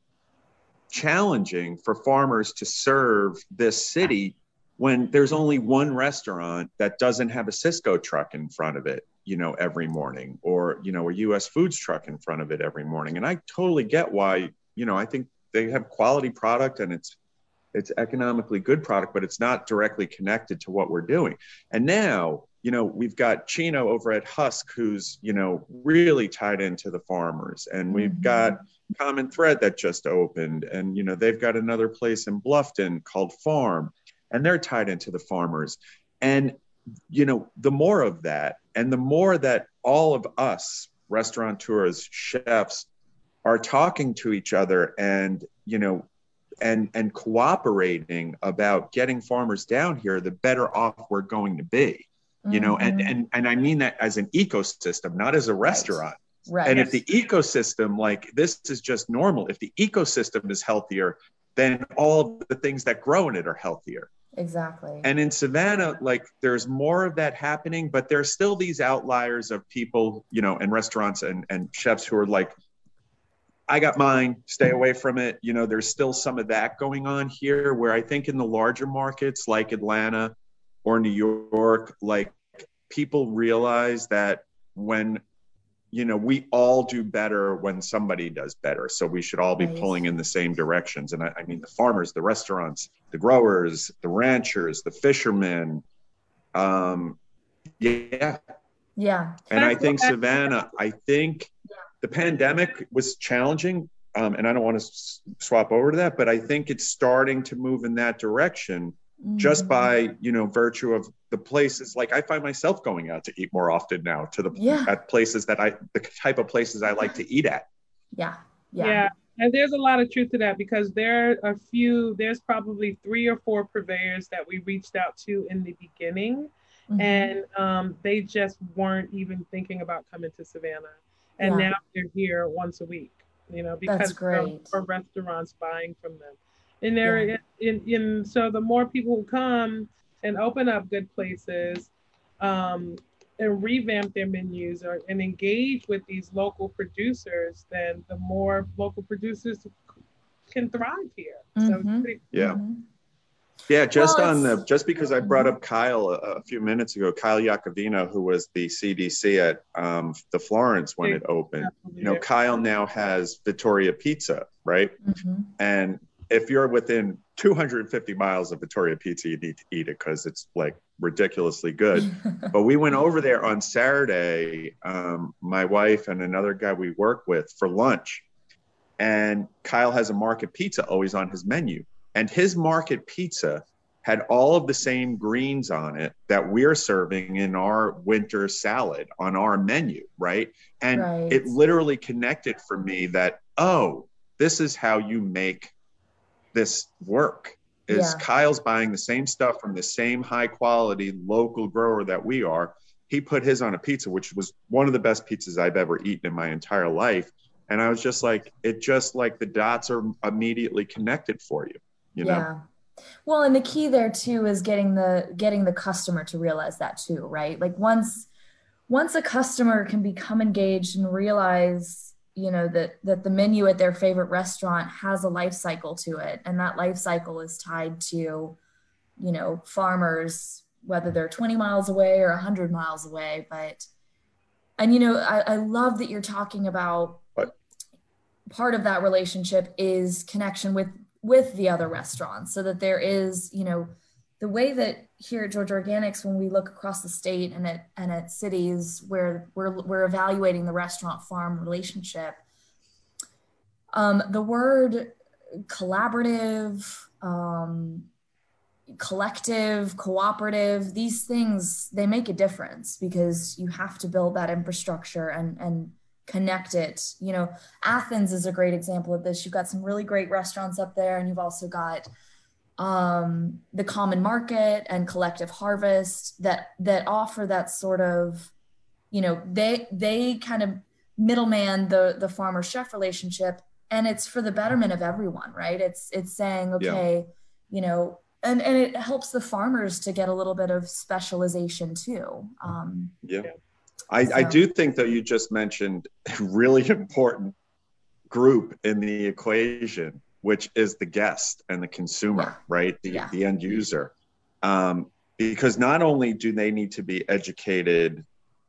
challenging 0.89 1.77
for 1.77 1.95
farmers 1.95 2.53
to 2.53 2.65
serve 2.65 3.37
this 3.49 3.85
city 3.85 4.35
when 4.77 5.09
there's 5.11 5.31
only 5.31 5.59
one 5.59 5.93
restaurant 5.93 6.69
that 6.79 6.97
doesn't 6.99 7.29
have 7.29 7.47
a 7.47 7.51
Sysco 7.51 8.01
truck 8.01 8.33
in 8.33 8.49
front 8.49 8.77
of 8.77 8.87
it 8.87 9.07
you 9.23 9.37
know 9.37 9.53
every 9.53 9.87
morning 9.87 10.39
or 10.41 10.79
you 10.83 10.91
know 10.91 11.09
a 11.09 11.13
us 11.13 11.47
foods 11.47 11.77
truck 11.77 12.07
in 12.07 12.17
front 12.17 12.41
of 12.41 12.51
it 12.51 12.61
every 12.61 12.83
morning. 12.83 13.17
And 13.17 13.25
i 13.25 13.39
totally 13.47 13.83
get 13.83 14.11
why 14.11 14.49
you 14.75 14.85
know 14.85 14.97
i 14.97 15.05
think 15.05 15.27
they 15.53 15.69
have 15.69 15.89
quality 15.89 16.29
product 16.29 16.79
and 16.79 16.93
it's 16.93 17.17
it's 17.73 17.91
economically 17.97 18.59
good 18.59 18.83
product, 18.83 19.13
but 19.13 19.23
it's 19.23 19.39
not 19.39 19.67
directly 19.67 20.07
connected 20.07 20.61
to 20.61 20.71
what 20.71 20.89
we're 20.89 21.01
doing. 21.01 21.37
And 21.71 21.85
now, 21.85 22.43
you 22.63 22.71
know, 22.71 22.83
we've 22.83 23.15
got 23.15 23.47
Chino 23.47 23.89
over 23.89 24.11
at 24.11 24.27
Husk, 24.27 24.71
who's, 24.73 25.17
you 25.21 25.33
know, 25.33 25.65
really 25.69 26.27
tied 26.27 26.61
into 26.61 26.91
the 26.91 26.99
farmers. 26.99 27.67
And 27.71 27.93
we've 27.93 28.11
mm-hmm. 28.11 28.21
got 28.21 28.59
Common 28.97 29.31
Thread 29.31 29.61
that 29.61 29.77
just 29.77 30.05
opened. 30.05 30.65
And, 30.65 30.95
you 30.95 31.03
know, 31.03 31.15
they've 31.15 31.39
got 31.39 31.55
another 31.55 31.87
place 31.87 32.27
in 32.27 32.41
Bluffton 32.41 33.03
called 33.03 33.33
Farm, 33.43 33.91
and 34.31 34.45
they're 34.45 34.59
tied 34.59 34.89
into 34.89 35.11
the 35.11 35.19
farmers. 35.19 35.77
And 36.21 36.55
you 37.09 37.25
know, 37.25 37.47
the 37.57 37.71
more 37.71 38.01
of 38.01 38.23
that, 38.23 38.57
and 38.75 38.91
the 38.91 38.97
more 38.97 39.37
that 39.37 39.67
all 39.83 40.15
of 40.15 40.25
us 40.37 40.89
restaurateurs, 41.09 42.07
chefs, 42.09 42.85
are 43.43 43.57
talking 43.57 44.13
to 44.13 44.33
each 44.33 44.53
other 44.53 44.93
and 44.99 45.43
you 45.65 45.79
know 45.79 46.05
and 46.61 46.89
and 46.93 47.13
cooperating 47.13 48.35
about 48.41 48.91
getting 48.91 49.19
farmers 49.19 49.65
down 49.65 49.97
here 49.97 50.21
the 50.21 50.31
better 50.31 50.75
off 50.75 51.05
we're 51.09 51.21
going 51.21 51.57
to 51.57 51.63
be 51.63 52.05
you 52.49 52.59
know 52.59 52.75
mm-hmm. 52.75 52.99
and 52.99 53.01
and 53.01 53.27
and 53.33 53.47
i 53.47 53.55
mean 53.55 53.79
that 53.79 53.95
as 53.99 54.17
an 54.17 54.27
ecosystem 54.27 55.15
not 55.15 55.35
as 55.35 55.47
a 55.47 55.53
restaurant. 55.53 56.15
Right, 56.49 56.63
right. 56.63 56.71
and 56.71 56.79
if 56.79 56.89
the 56.89 57.01
ecosystem 57.01 57.97
like 57.97 58.31
this 58.33 58.59
is 58.69 58.81
just 58.81 59.09
normal 59.09 59.47
if 59.47 59.59
the 59.59 59.71
ecosystem 59.79 60.49
is 60.49 60.61
healthier 60.61 61.17
then 61.55 61.85
all 61.97 62.41
the 62.49 62.55
things 62.55 62.85
that 62.85 63.01
grow 63.01 63.27
in 63.27 63.35
it 63.35 63.45
are 63.45 63.53
healthier. 63.53 64.09
Exactly. 64.37 65.01
And 65.03 65.19
in 65.19 65.29
savannah 65.29 65.97
like 66.01 66.25
there's 66.41 66.67
more 66.67 67.05
of 67.05 67.15
that 67.15 67.35
happening 67.35 67.89
but 67.89 68.09
there's 68.09 68.31
still 68.31 68.55
these 68.55 68.79
outliers 68.81 69.51
of 69.51 69.67
people 69.69 70.25
you 70.31 70.41
know 70.41 70.57
and 70.57 70.71
restaurants 70.71 71.21
and 71.21 71.45
and 71.49 71.69
chefs 71.73 72.05
who 72.05 72.15
are 72.15 72.25
like 72.25 72.51
I 73.71 73.79
got 73.79 73.97
mine, 73.97 74.35
stay 74.47 74.71
away 74.71 74.91
from 74.91 75.17
it. 75.17 75.39
You 75.41 75.53
know, 75.53 75.65
there's 75.65 75.87
still 75.87 76.11
some 76.11 76.37
of 76.37 76.49
that 76.49 76.77
going 76.77 77.07
on 77.07 77.29
here 77.29 77.73
where 77.73 77.93
I 77.93 78.01
think 78.01 78.27
in 78.27 78.35
the 78.35 78.45
larger 78.45 78.85
markets 78.85 79.47
like 79.47 79.71
Atlanta 79.71 80.35
or 80.83 80.99
New 80.99 81.09
York, 81.09 81.95
like 82.01 82.33
people 82.89 83.27
realize 83.27 84.07
that 84.07 84.43
when, 84.73 85.21
you 85.89 86.03
know, 86.03 86.17
we 86.17 86.47
all 86.51 86.83
do 86.83 87.01
better 87.01 87.55
when 87.55 87.81
somebody 87.81 88.29
does 88.29 88.55
better. 88.55 88.89
So 88.89 89.07
we 89.07 89.21
should 89.21 89.39
all 89.39 89.55
be 89.55 89.67
nice. 89.67 89.79
pulling 89.79 90.05
in 90.05 90.17
the 90.17 90.23
same 90.25 90.53
directions. 90.53 91.13
And 91.13 91.23
I, 91.23 91.31
I, 91.37 91.43
mean, 91.43 91.61
the 91.61 91.67
farmers, 91.67 92.11
the 92.11 92.21
restaurants, 92.21 92.89
the 93.11 93.17
growers, 93.17 93.89
the 94.01 94.09
ranchers, 94.09 94.81
the 94.81 94.91
fishermen. 94.91 95.81
Um, 96.53 97.17
yeah. 97.79 98.37
Yeah. 98.97 99.37
And 99.49 99.63
I 99.63 99.75
think 99.75 99.99
Savannah, 99.99 100.69
I 100.77 100.91
think 101.07 101.49
the 102.01 102.07
pandemic 102.07 102.87
was 102.91 103.15
challenging, 103.15 103.89
um, 104.15 104.33
and 104.33 104.47
I 104.47 104.53
don't 104.53 104.63
want 104.63 104.79
to 104.79 104.83
s- 104.83 105.21
swap 105.39 105.71
over 105.71 105.91
to 105.91 105.97
that, 105.97 106.17
but 106.17 106.27
I 106.27 106.37
think 106.37 106.69
it's 106.69 106.87
starting 106.87 107.43
to 107.43 107.55
move 107.55 107.83
in 107.83 107.95
that 107.95 108.19
direction 108.19 108.93
mm-hmm. 109.23 109.37
just 109.37 109.67
by 109.67 110.09
you 110.19 110.31
know 110.31 110.47
virtue 110.47 110.93
of 110.93 111.07
the 111.29 111.37
places. 111.37 111.95
Like 111.95 112.11
I 112.11 112.21
find 112.21 112.43
myself 112.43 112.83
going 112.83 113.09
out 113.09 113.23
to 113.25 113.33
eat 113.37 113.51
more 113.53 113.71
often 113.71 114.03
now 114.03 114.25
to 114.25 114.43
the 114.43 114.51
yeah. 114.55 114.85
at 114.87 115.07
places 115.07 115.45
that 115.45 115.59
I 115.59 115.75
the 115.93 115.99
type 116.21 116.37
of 116.37 116.47
places 116.47 116.83
I 116.83 116.91
like 116.91 117.13
to 117.15 117.31
eat 117.31 117.45
at. 117.45 117.67
Yeah. 118.15 118.35
Yeah. 118.71 118.85
yeah. 118.85 119.09
And 119.39 119.51
there's 119.51 119.71
a 119.71 119.77
lot 119.77 119.99
of 119.99 120.11
truth 120.11 120.29
to 120.31 120.37
that 120.39 120.57
because 120.57 120.91
there 120.93 121.37
are 121.43 121.51
a 121.51 121.57
few, 121.57 122.15
there's 122.15 122.39
probably 122.39 122.97
three 123.03 123.27
or 123.27 123.37
four 123.37 123.65
purveyors 123.65 124.27
that 124.27 124.45
we 124.47 124.59
reached 124.59 124.95
out 124.95 125.17
to 125.25 125.47
in 125.49 125.63
the 125.63 125.75
beginning. 125.79 126.49
Mm-hmm. 126.91 127.01
And 127.01 127.45
um, 127.57 127.97
they 128.03 128.21
just 128.21 128.57
weren't 128.75 129.09
even 129.13 129.45
thinking 129.49 129.81
about 129.81 130.05
coming 130.11 130.31
to 130.37 130.45
Savannah 130.45 130.93
and 131.41 131.59
yeah. 131.59 131.69
now 131.69 131.75
they're 131.93 132.05
here 132.13 132.47
once 132.47 132.79
a 132.81 132.85
week 132.85 133.11
you 133.51 133.63
know 133.63 133.75
because 133.75 134.11
of 134.11 134.87
restaurants 134.87 135.55
buying 135.59 135.95
from 136.01 136.13
them 136.19 136.33
and 136.81 136.97
they're 136.97 137.23
yeah. 137.25 137.37
in, 137.59 137.81
in, 137.85 137.93
in 137.93 138.25
so 138.25 138.49
the 138.49 138.61
more 138.61 138.85
people 138.85 139.15
who 139.15 139.23
come 139.23 139.89
and 140.23 140.37
open 140.37 140.69
up 140.69 140.89
good 140.89 141.13
places 141.15 141.89
um, 142.39 142.95
and 143.39 143.63
revamp 143.63 144.13
their 144.13 144.27
menus 144.27 144.83
or, 144.83 144.99
and 145.09 145.19
engage 145.21 145.87
with 145.87 146.01
these 146.07 146.31
local 146.33 146.69
producers 146.69 147.65
then 147.69 148.03
the 148.07 148.17
more 148.17 148.67
local 148.77 149.03
producers 149.03 149.57
can 150.51 150.69
thrive 150.69 150.95
here 151.15 151.41
mm-hmm. 151.57 151.67
so 151.67 152.01
pretty- 152.01 152.21
yeah 152.31 152.53
mm-hmm. 152.53 152.73
Yeah, 153.71 153.85
just 153.85 154.17
well, 154.17 154.31
on 154.31 154.43
the 154.43 154.65
just 154.65 154.85
because 154.85 155.13
I 155.13 155.21
brought 155.21 155.47
up 155.47 155.61
Kyle 155.61 156.09
a, 156.09 156.15
a, 156.15 156.41
few 156.41 156.59
minutes 156.59 156.97
ago, 156.97 157.13
Kyle 157.13 157.39
Jacovino, 157.39 158.11
who 158.11 158.21
was 158.21 158.49
the 158.53 158.67
CDC 158.67 159.39
at 159.39 159.63
um, 159.81 160.13
the 160.33 160.39
Florence 160.39 160.97
when 160.97 161.13
it 161.13 161.23
opened. 161.29 161.67
You 161.95 162.03
know, 162.03 162.17
Kyle 162.17 162.57
now 162.57 162.85
has 162.87 163.39
Vittoria 163.45 163.93
Pizza, 163.93 164.47
right? 164.65 164.91
Mm-hmm. 165.07 165.41
And 165.59 165.99
if 166.29 166.49
you're 166.49 166.67
within 166.67 167.19
250 167.37 168.13
miles 168.15 168.51
of 168.51 168.59
Vittoria 168.59 168.97
Pizza, 168.97 169.29
you 169.29 169.37
need 169.37 169.57
to 169.59 169.65
eat 169.71 169.87
it 169.87 169.97
because 169.99 170.25
it's 170.25 170.47
like 170.53 170.75
ridiculously 170.99 171.71
good. 171.71 172.13
but 172.51 172.63
we 172.63 172.75
went 172.75 172.95
over 172.95 173.21
there 173.21 173.45
on 173.45 173.61
Saturday, 173.61 174.75
um, 174.83 175.33
my 175.39 175.63
wife 175.63 176.09
and 176.09 176.21
another 176.21 176.53
guy 176.53 176.73
we 176.73 176.91
work 176.91 177.23
with 177.25 177.53
for 177.57 177.69
lunch. 177.69 178.21
And 178.99 179.47
Kyle 179.63 179.91
has 179.91 180.09
a 180.09 180.13
market 180.13 180.51
pizza 180.51 180.85
always 180.85 181.15
on 181.15 181.29
his 181.29 181.45
menu 181.45 181.85
and 182.15 182.29
his 182.29 182.55
market 182.55 183.07
pizza 183.07 183.63
had 184.01 184.21
all 184.29 184.55
of 184.55 184.67
the 184.67 184.73
same 184.73 185.15
greens 185.15 185.69
on 185.69 185.95
it 185.95 186.13
that 186.27 186.49
we're 186.49 186.75
serving 186.75 187.35
in 187.35 187.55
our 187.55 187.91
winter 188.03 188.47
salad 188.47 189.07
on 189.19 189.35
our 189.35 189.57
menu, 189.57 190.05
right? 190.17 190.51
And 190.81 191.01
right. 191.01 191.31
it 191.31 191.45
literally 191.45 191.97
connected 191.97 192.59
for 192.67 192.77
me 192.77 193.05
that, 193.07 193.39
oh, 193.57 194.07
this 194.39 194.59
is 194.59 194.75
how 194.75 194.97
you 194.97 195.21
make 195.21 195.71
this 196.53 196.87
work. 197.05 197.57
Is 197.87 198.15
yeah. 198.17 198.19
Kyle's 198.19 198.59
buying 198.59 198.91
the 198.91 198.97
same 198.97 199.27
stuff 199.27 199.59
from 199.59 199.75
the 199.75 199.83
same 199.83 200.23
high 200.23 200.47
quality 200.47 201.11
local 201.25 201.67
grower 201.67 202.03
that 202.05 202.25
we 202.25 202.43
are. 202.43 202.73
He 203.07 203.21
put 203.21 203.43
his 203.43 203.61
on 203.61 203.75
a 203.75 203.79
pizza, 203.79 204.09
which 204.09 204.33
was 204.33 204.53
one 204.69 204.87
of 204.87 204.93
the 204.93 204.99
best 204.99 205.27
pizzas 205.27 205.59
I've 205.59 205.77
ever 205.77 206.01
eaten 206.01 206.27
in 206.27 206.33
my 206.33 206.49
entire 206.49 206.87
life. 206.87 207.29
And 207.69 207.81
I 207.81 207.89
was 207.89 208.01
just 208.01 208.23
like, 208.23 208.51
it 208.63 208.81
just 208.81 209.13
like 209.13 209.37
the 209.37 209.45
dots 209.45 209.91
are 209.91 210.03
immediately 210.23 210.85
connected 210.85 211.41
for 211.41 211.67
you 211.67 211.79
you 212.15 212.25
know? 212.25 212.31
Yeah. 212.31 212.59
Well 213.25 213.43
and 213.43 213.55
the 213.55 213.61
key 213.61 213.87
there 213.87 214.11
too 214.11 214.45
is 214.45 214.61
getting 214.61 214.95
the 214.95 215.33
getting 215.35 215.65
the 215.65 215.73
customer 215.73 216.23
to 216.25 216.37
realize 216.37 216.77
that 216.79 216.97
too 216.97 217.25
right? 217.25 217.59
Like 217.59 217.77
once 217.77 218.27
once 218.89 219.15
a 219.15 219.21
customer 219.21 219.85
can 219.85 220.03
become 220.03 220.41
engaged 220.41 220.97
and 220.97 221.11
realize 221.11 222.13
you 222.35 222.51
know 222.51 222.67
that 222.67 222.95
that 223.03 223.23
the 223.23 223.29
menu 223.29 223.67
at 223.67 223.77
their 223.77 223.93
favorite 223.93 224.29
restaurant 224.29 224.89
has 224.89 225.23
a 225.23 225.29
life 225.29 225.53
cycle 225.53 225.95
to 225.95 226.17
it 226.17 226.41
and 226.45 226.59
that 226.59 226.77
life 226.77 226.97
cycle 226.97 227.39
is 227.39 227.57
tied 227.57 227.99
to 227.99 228.17
you 228.17 229.31
know 229.31 229.61
farmers 229.65 230.63
whether 230.85 231.11
they're 231.11 231.29
20 231.29 231.55
miles 231.55 231.89
away 231.89 232.19
or 232.19 232.29
100 232.29 232.71
miles 232.71 233.05
away 233.05 233.45
but 233.49 233.85
and 234.79 234.93
you 234.93 234.99
know 234.99 235.17
i, 235.17 235.41
I 235.41 235.55
love 235.57 235.97
that 235.99 236.09
you're 236.09 236.21
talking 236.21 236.67
about 236.67 237.19
part 238.49 238.75
of 238.75 238.83
that 238.83 239.01
relationship 239.01 239.73
is 239.77 240.23
connection 240.23 240.73
with 240.73 240.87
with 241.21 241.53
the 241.55 241.69
other 241.69 241.87
restaurants 241.87 242.53
so 242.53 242.63
that 242.63 242.79
there 242.79 242.99
is 242.99 243.49
you 243.53 243.63
know 243.63 243.87
the 244.41 244.47
way 244.47 244.73
that 244.73 245.07
here 245.17 245.43
at 245.43 245.51
Georgia 245.51 245.75
Organics, 245.75 246.25
when 246.25 246.35
we 246.35 246.49
look 246.49 246.67
across 246.67 247.01
the 247.01 247.09
state 247.09 247.53
and 247.53 247.65
at 247.67 247.89
and 247.95 248.11
at 248.11 248.31
cities 248.31 249.03
where 249.07 249.49
we're 249.53 249.79
we're 249.81 250.03
evaluating 250.03 250.65
the 250.65 250.71
restaurant 250.73 251.21
farm 251.23 251.59
relationship, 251.59 252.33
um, 253.93 254.23
the 254.31 254.41
word 254.41 255.13
collaborative, 255.67 256.83
um, 257.21 258.03
collective, 258.97 259.95
cooperative, 259.95 260.95
these 260.95 261.25
things 261.25 261.89
they 261.91 262.07
make 262.07 262.27
a 262.27 262.33
difference 262.33 262.97
because 262.97 263.59
you 263.59 263.67
have 263.67 263.99
to 263.99 264.07
build 264.07 264.35
that 264.35 264.49
infrastructure 264.49 265.29
and 265.29 265.57
and 265.59 265.91
connect 266.27 266.75
it. 266.75 267.13
You 267.19 267.33
know, 267.33 267.49
Athens 267.83 268.33
is 268.33 268.45
a 268.45 268.51
great 268.51 268.73
example 268.73 269.13
of 269.13 269.23
this. 269.23 269.45
You've 269.45 269.53
got 269.53 269.67
some 269.67 269.83
really 269.83 270.03
great 270.03 270.29
restaurants 270.29 270.79
up 270.79 270.95
there, 270.95 271.17
and 271.17 271.27
you've 271.27 271.39
also 271.39 271.67
got 271.67 272.07
um, 272.77 273.59
the 273.73 273.83
Common 273.83 274.21
Market 274.21 274.85
and 274.89 275.07
Collective 275.07 275.49
Harvest 275.49 276.41
that 276.41 276.69
that 276.79 277.07
offer 277.07 277.45
that 277.45 277.69
sort 277.69 278.01
of, 278.01 278.51
you 279.09 279.21
know, 279.21 279.41
they 279.45 279.87
they 279.91 280.35
kind 280.35 280.63
of 280.63 280.69
middleman 281.17 281.89
the 281.89 282.15
the 282.19 282.29
farmer 282.29 282.63
chef 282.63 282.93
relationship, 282.93 283.61
and 283.89 284.07
it's 284.07 284.27
for 284.27 284.41
the 284.41 284.51
betterment 284.51 284.93
of 284.93 285.01
everyone, 285.01 285.53
right? 285.53 285.81
It's 285.81 286.09
it's 286.11 286.33
saying, 286.33 286.73
okay, 286.75 287.25
yeah. 287.25 287.75
you 287.75 287.81
know. 287.81 288.19
And, 288.43 288.59
and 288.59 288.75
it 288.75 288.95
helps 288.95 289.29
the 289.29 289.39
farmers 289.39 289.99
to 289.99 290.11
get 290.11 290.27
a 290.27 290.33
little 290.33 290.55
bit 290.55 290.71
of 290.71 290.89
specialization 290.89 291.93
too. 291.93 292.49
Um, 292.63 293.11
yeah. 293.21 293.43
I, 294.09 294.25
so. 294.25 294.35
I 294.35 294.43
do 294.43 294.67
think 294.67 294.95
that 294.95 295.09
you 295.09 295.21
just 295.21 295.51
mentioned 295.51 296.07
a 296.27 296.43
really 296.43 296.87
important 296.89 297.55
group 298.29 298.77
in 298.83 298.99
the 298.99 299.25
equation, 299.25 300.21
which 300.41 300.69
is 300.75 300.97
the 300.97 301.05
guest 301.05 301.63
and 301.69 301.81
the 301.81 301.87
consumer, 301.87 302.57
right? 302.67 302.97
The, 303.03 303.11
yeah. 303.11 303.29
the 303.31 303.45
end 303.45 303.61
user. 303.61 304.13
Um, 304.63 305.07
because 305.37 305.77
not 305.77 306.01
only 306.01 306.33
do 306.33 306.51
they 306.51 306.71
need 306.71 306.91
to 306.93 307.03
be 307.03 307.27
educated 307.27 308.25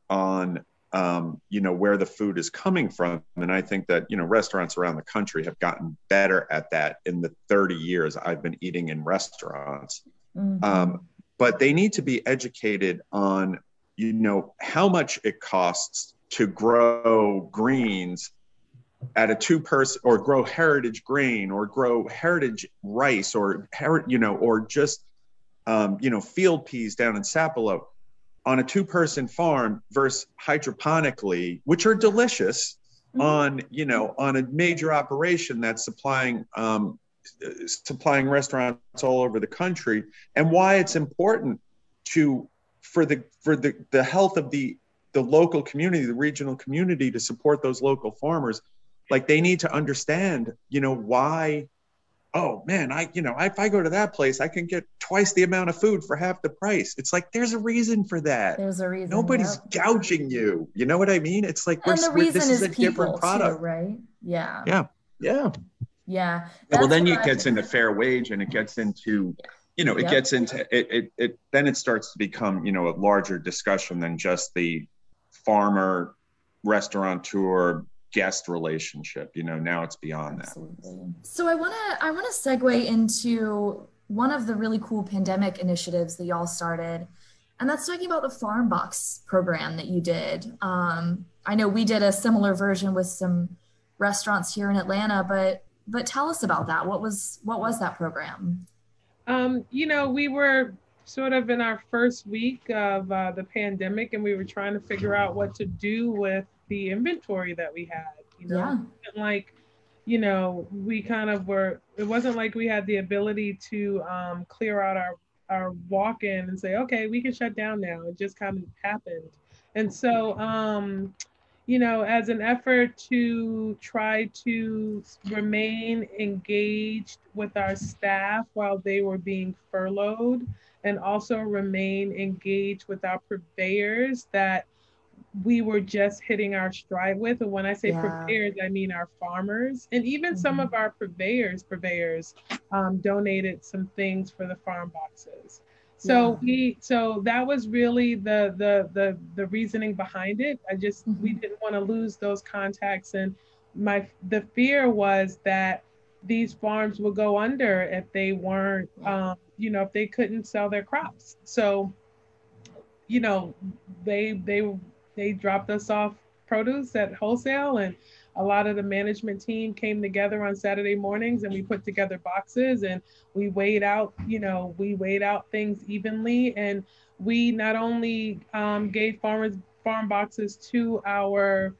on 0.09 0.63
um, 0.91 1.41
you 1.49 1.61
know 1.61 1.73
where 1.73 1.97
the 1.97 2.05
food 2.05 2.37
is 2.37 2.49
coming 2.51 2.89
from 2.89 3.23
and 3.35 3.51
i 3.51 3.61
think 3.61 3.87
that 3.87 4.05
you 4.09 4.17
know 4.17 4.23
restaurants 4.23 4.77
around 4.77 4.95
the 4.95 5.01
country 5.03 5.43
have 5.43 5.57
gotten 5.59 5.97
better 6.07 6.47
at 6.51 6.69
that 6.69 6.97
in 7.05 7.21
the 7.21 7.33
30 7.49 7.75
years 7.75 8.15
i've 8.15 8.43
been 8.43 8.55
eating 8.61 8.89
in 8.89 9.03
restaurants 9.03 10.03
mm-hmm. 10.37 10.63
um, 10.63 11.07
but 11.39 11.57
they 11.57 11.73
need 11.73 11.93
to 11.93 12.03
be 12.03 12.25
educated 12.27 13.01
on 13.11 13.59
you 13.95 14.13
know 14.13 14.53
how 14.59 14.89
much 14.89 15.19
it 15.23 15.39
costs 15.39 16.13
to 16.31 16.47
grow 16.47 17.41
greens 17.51 18.31
at 19.15 19.29
a 19.29 19.35
two 19.35 19.59
person 19.59 20.01
or 20.03 20.17
grow 20.17 20.43
heritage 20.43 21.03
grain 21.03 21.51
or 21.51 21.65
grow 21.65 22.07
heritage 22.07 22.65
rice 22.83 23.35
or 23.35 23.69
you 24.07 24.17
know 24.17 24.35
or 24.37 24.65
just 24.65 25.03
um, 25.67 25.97
you 26.01 26.09
know 26.09 26.21
field 26.21 26.65
peas 26.65 26.95
down 26.95 27.15
in 27.15 27.21
Sapelo 27.21 27.85
on 28.45 28.59
a 28.59 28.63
two 28.63 28.83
person 28.83 29.27
farm 29.27 29.81
versus 29.91 30.27
hydroponically, 30.41 31.61
which 31.65 31.85
are 31.85 31.95
delicious 31.95 32.77
mm-hmm. 33.15 33.21
on, 33.21 33.61
you 33.69 33.85
know, 33.85 34.13
on 34.17 34.35
a 34.35 34.43
major 34.43 34.93
operation 34.93 35.61
that's 35.61 35.85
supplying, 35.85 36.45
um, 36.55 36.99
supplying 37.65 38.27
restaurants 38.27 39.03
all 39.03 39.21
over 39.21 39.39
the 39.39 39.47
country 39.47 40.03
and 40.35 40.51
why 40.51 40.75
it's 40.75 40.95
important 40.95 41.59
to 42.05 42.49
for 42.93 43.05
the 43.05 43.23
for 43.41 43.55
the 43.55 43.73
the 43.91 44.03
health 44.03 44.37
of 44.37 44.49
the 44.51 44.77
the 45.13 45.21
local 45.21 45.61
community 45.61 46.05
the 46.05 46.13
regional 46.13 46.55
community 46.55 47.11
to 47.11 47.19
support 47.19 47.61
those 47.61 47.81
local 47.81 48.11
farmers 48.11 48.61
like 49.11 49.27
they 49.27 49.41
need 49.41 49.59
to 49.59 49.73
understand 49.73 50.53
you 50.69 50.79
know 50.79 50.95
why 50.95 51.67
oh 52.33 52.63
man, 52.65 52.91
I, 52.91 53.09
you 53.13 53.21
know, 53.21 53.35
if 53.39 53.59
I 53.59 53.69
go 53.69 53.81
to 53.81 53.89
that 53.91 54.13
place, 54.13 54.41
I 54.41 54.47
can 54.47 54.65
get 54.65 54.85
twice 54.99 55.33
the 55.33 55.43
amount 55.43 55.69
of 55.69 55.75
food 55.75 56.03
for 56.03 56.15
half 56.15 56.41
the 56.41 56.49
price. 56.49 56.95
It's 56.97 57.13
like, 57.13 57.31
there's 57.31 57.53
a 57.53 57.59
reason 57.59 58.03
for 58.03 58.19
that. 58.21 58.57
There's 58.57 58.79
a 58.79 58.89
reason. 58.89 59.09
Nobody's 59.09 59.59
yep. 59.71 59.85
gouging 59.85 60.31
you. 60.31 60.67
You 60.73 60.85
know 60.85 60.97
what 60.97 61.09
I 61.09 61.19
mean? 61.19 61.43
It's 61.43 61.67
like, 61.67 61.85
and 61.85 61.97
the 61.97 62.11
reason 62.11 62.33
this 62.33 62.49
is, 62.49 62.61
is 62.61 62.63
a 62.63 62.69
different 62.69 63.19
product, 63.19 63.57
too, 63.57 63.63
right? 63.63 63.97
Yeah. 64.21 64.63
Yeah. 64.65 64.85
Yeah. 65.19 65.51
Yeah. 66.05 66.49
well, 66.71 66.87
then 66.87 67.07
it 67.07 67.23
gets 67.23 67.45
into 67.45 67.63
fair 67.63 67.93
wage 67.93 68.31
and 68.31 68.41
it 68.41 68.49
gets 68.49 68.77
into, 68.77 69.35
you 69.77 69.85
know, 69.85 69.95
it 69.95 70.03
yep. 70.03 70.11
gets 70.11 70.33
into 70.33 70.59
it, 70.71 70.87
it, 70.91 71.11
it, 71.17 71.39
then 71.51 71.67
it 71.67 71.77
starts 71.77 72.11
to 72.13 72.19
become, 72.19 72.65
you 72.65 72.71
know, 72.71 72.87
a 72.87 72.95
larger 72.95 73.39
discussion 73.39 73.99
than 73.99 74.17
just 74.17 74.53
the 74.53 74.87
farmer 75.31 76.15
restaurateur 76.63 77.85
guest 78.13 78.47
relationship 78.47 79.31
you 79.35 79.43
know 79.43 79.57
now 79.57 79.81
it's 79.83 79.95
beyond 79.95 80.39
Absolutely. 80.39 80.75
that 80.81 81.27
so 81.27 81.47
i 81.47 81.55
want 81.55 81.73
to 81.73 82.05
i 82.05 82.11
want 82.11 82.25
to 82.25 82.31
segue 82.31 82.85
into 82.85 83.87
one 84.07 84.31
of 84.31 84.45
the 84.45 84.55
really 84.55 84.79
cool 84.79 85.03
pandemic 85.03 85.57
initiatives 85.57 86.15
that 86.17 86.25
y'all 86.25 86.45
started 86.45 87.07
and 87.59 87.67
that's 87.67 87.87
talking 87.87 88.05
about 88.05 88.21
the 88.21 88.29
farm 88.29 88.69
box 88.69 89.23
program 89.25 89.75
that 89.77 89.87
you 89.87 89.99
did 89.99 90.55
um, 90.61 91.25
i 91.47 91.55
know 91.55 91.67
we 91.67 91.83
did 91.83 92.03
a 92.03 92.11
similar 92.11 92.53
version 92.53 92.93
with 92.93 93.07
some 93.07 93.49
restaurants 93.97 94.53
here 94.53 94.69
in 94.69 94.77
atlanta 94.77 95.25
but 95.27 95.65
but 95.87 96.05
tell 96.05 96.29
us 96.29 96.43
about 96.43 96.67
that 96.67 96.85
what 96.85 97.01
was 97.01 97.39
what 97.43 97.59
was 97.59 97.79
that 97.79 97.97
program 97.97 98.67
um, 99.27 99.65
you 99.71 99.85
know 99.85 100.09
we 100.09 100.27
were 100.27 100.73
sort 101.05 101.33
of 101.33 101.49
in 101.49 101.61
our 101.61 101.83
first 101.91 102.25
week 102.27 102.69
of 102.69 103.11
uh, 103.11 103.31
the 103.31 103.43
pandemic 103.43 104.13
and 104.13 104.23
we 104.23 104.35
were 104.35 104.43
trying 104.43 104.73
to 104.73 104.79
figure 104.79 105.15
out 105.15 105.35
what 105.35 105.53
to 105.55 105.65
do 105.65 106.11
with 106.11 106.45
the 106.69 106.89
inventory 106.89 107.53
that 107.53 107.73
we 107.73 107.85
had. 107.85 108.23
You 108.39 108.47
know, 108.47 108.85
yeah. 109.15 109.21
like 109.21 109.53
you 110.05 110.17
know, 110.17 110.67
we 110.71 111.01
kind 111.01 111.29
of 111.29 111.47
were. 111.47 111.81
It 111.97 112.03
wasn't 112.03 112.35
like 112.35 112.55
we 112.55 112.67
had 112.67 112.85
the 112.87 112.97
ability 112.97 113.57
to 113.69 114.03
um, 114.03 114.45
clear 114.49 114.81
out 114.81 114.97
our 114.97 115.15
our 115.49 115.71
walk 115.89 116.23
in 116.23 116.49
and 116.49 116.59
say, 116.59 116.75
okay, 116.75 117.07
we 117.07 117.21
can 117.21 117.33
shut 117.33 117.55
down 117.55 117.79
now. 117.79 118.01
It 118.07 118.17
just 118.17 118.37
kind 118.37 118.57
of 118.57 118.63
happened, 118.83 119.29
and 119.75 119.93
so. 119.93 120.37
Um, 120.39 121.13
you 121.65 121.79
know, 121.79 122.01
as 122.01 122.29
an 122.29 122.41
effort 122.41 122.97
to 123.09 123.75
try 123.75 124.29
to 124.45 125.03
remain 125.29 126.07
engaged 126.19 127.19
with 127.33 127.55
our 127.55 127.75
staff 127.75 128.45
while 128.53 128.77
they 128.79 129.01
were 129.01 129.17
being 129.17 129.55
furloughed, 129.71 130.45
and 130.83 130.99
also 130.99 131.37
remain 131.37 132.11
engaged 132.11 132.85
with 132.87 133.05
our 133.05 133.19
purveyors 133.29 134.27
that 134.33 134.65
we 135.43 135.61
were 135.61 135.79
just 135.79 136.21
hitting 136.21 136.53
our 136.53 136.71
stride 136.71 137.17
with. 137.17 137.41
And 137.41 137.51
when 137.51 137.65
I 137.65 137.73
say 137.73 137.89
yeah. 137.89 138.01
purveyors, 138.01 138.55
I 138.61 138.69
mean 138.69 138.91
our 138.91 139.09
farmers 139.19 139.87
and 139.91 140.05
even 140.05 140.33
mm-hmm. 140.33 140.41
some 140.41 140.59
of 140.59 140.73
our 140.73 140.91
purveyors, 140.91 141.63
purveyors 141.63 142.35
um, 142.71 142.97
donated 142.97 143.63
some 143.65 143.89
things 143.95 144.29
for 144.29 144.45
the 144.45 144.55
farm 144.57 144.91
boxes. 144.93 145.61
So 146.03 146.31
yeah. 146.31 146.37
we 146.41 146.77
so 146.81 147.21
that 147.23 147.47
was 147.47 147.67
really 147.67 148.15
the 148.15 148.53
the 148.57 148.89
the 148.93 149.17
the 149.35 149.47
reasoning 149.47 149.93
behind 149.93 150.41
it. 150.41 150.59
I 150.69 150.75
just 150.75 151.07
mm-hmm. 151.07 151.23
we 151.23 151.33
didn't 151.33 151.61
want 151.61 151.75
to 151.75 151.79
lose 151.79 152.17
those 152.17 152.41
contacts 152.41 153.13
and 153.13 153.35
my 153.75 154.07
the 154.29 154.41
fear 154.53 154.89
was 154.89 155.39
that 155.43 155.83
these 156.25 156.53
farms 156.53 156.99
would 156.99 157.15
go 157.15 157.37
under 157.37 157.83
if 157.83 158.11
they 158.11 158.33
weren't 158.33 158.89
um, 159.03 159.35
you 159.57 159.69
know 159.69 159.81
if 159.83 159.93
they 159.93 160.07
couldn't 160.07 160.45
sell 160.45 160.69
their 160.69 160.83
crops. 160.83 161.37
So 161.45 161.93
you 163.07 163.19
know 163.19 163.53
they 164.03 164.33
they 164.33 164.75
they 165.15 165.31
dropped 165.31 165.69
us 165.69 165.89
off 165.89 166.15
produce 166.47 166.95
at 166.95 167.13
wholesale 167.13 167.77
and 167.77 167.95
a 168.35 168.43
lot 168.43 168.67
of 168.67 168.75
the 168.75 168.83
management 168.83 169.41
team 169.41 169.73
came 169.73 170.01
together 170.01 170.43
on 170.43 170.55
Saturday 170.55 170.95
mornings 170.95 171.43
and 171.43 171.53
we 171.53 171.61
put 171.61 171.83
together 171.83 172.17
boxes 172.17 172.83
and 172.83 173.01
we 173.33 173.49
weighed 173.49 173.83
out, 173.83 174.13
you 174.27 174.39
know, 174.39 174.73
we 174.77 174.95
weighed 174.95 175.21
out 175.21 175.49
things 175.51 175.83
evenly 175.87 176.55
and 176.57 176.83
we 177.19 177.51
not 177.51 177.75
only 177.75 178.39
um, 178.53 178.89
gave 178.89 179.19
farmers 179.19 179.55
farm 179.83 180.07
boxes 180.07 180.55
to 180.55 181.01
our 181.05 181.75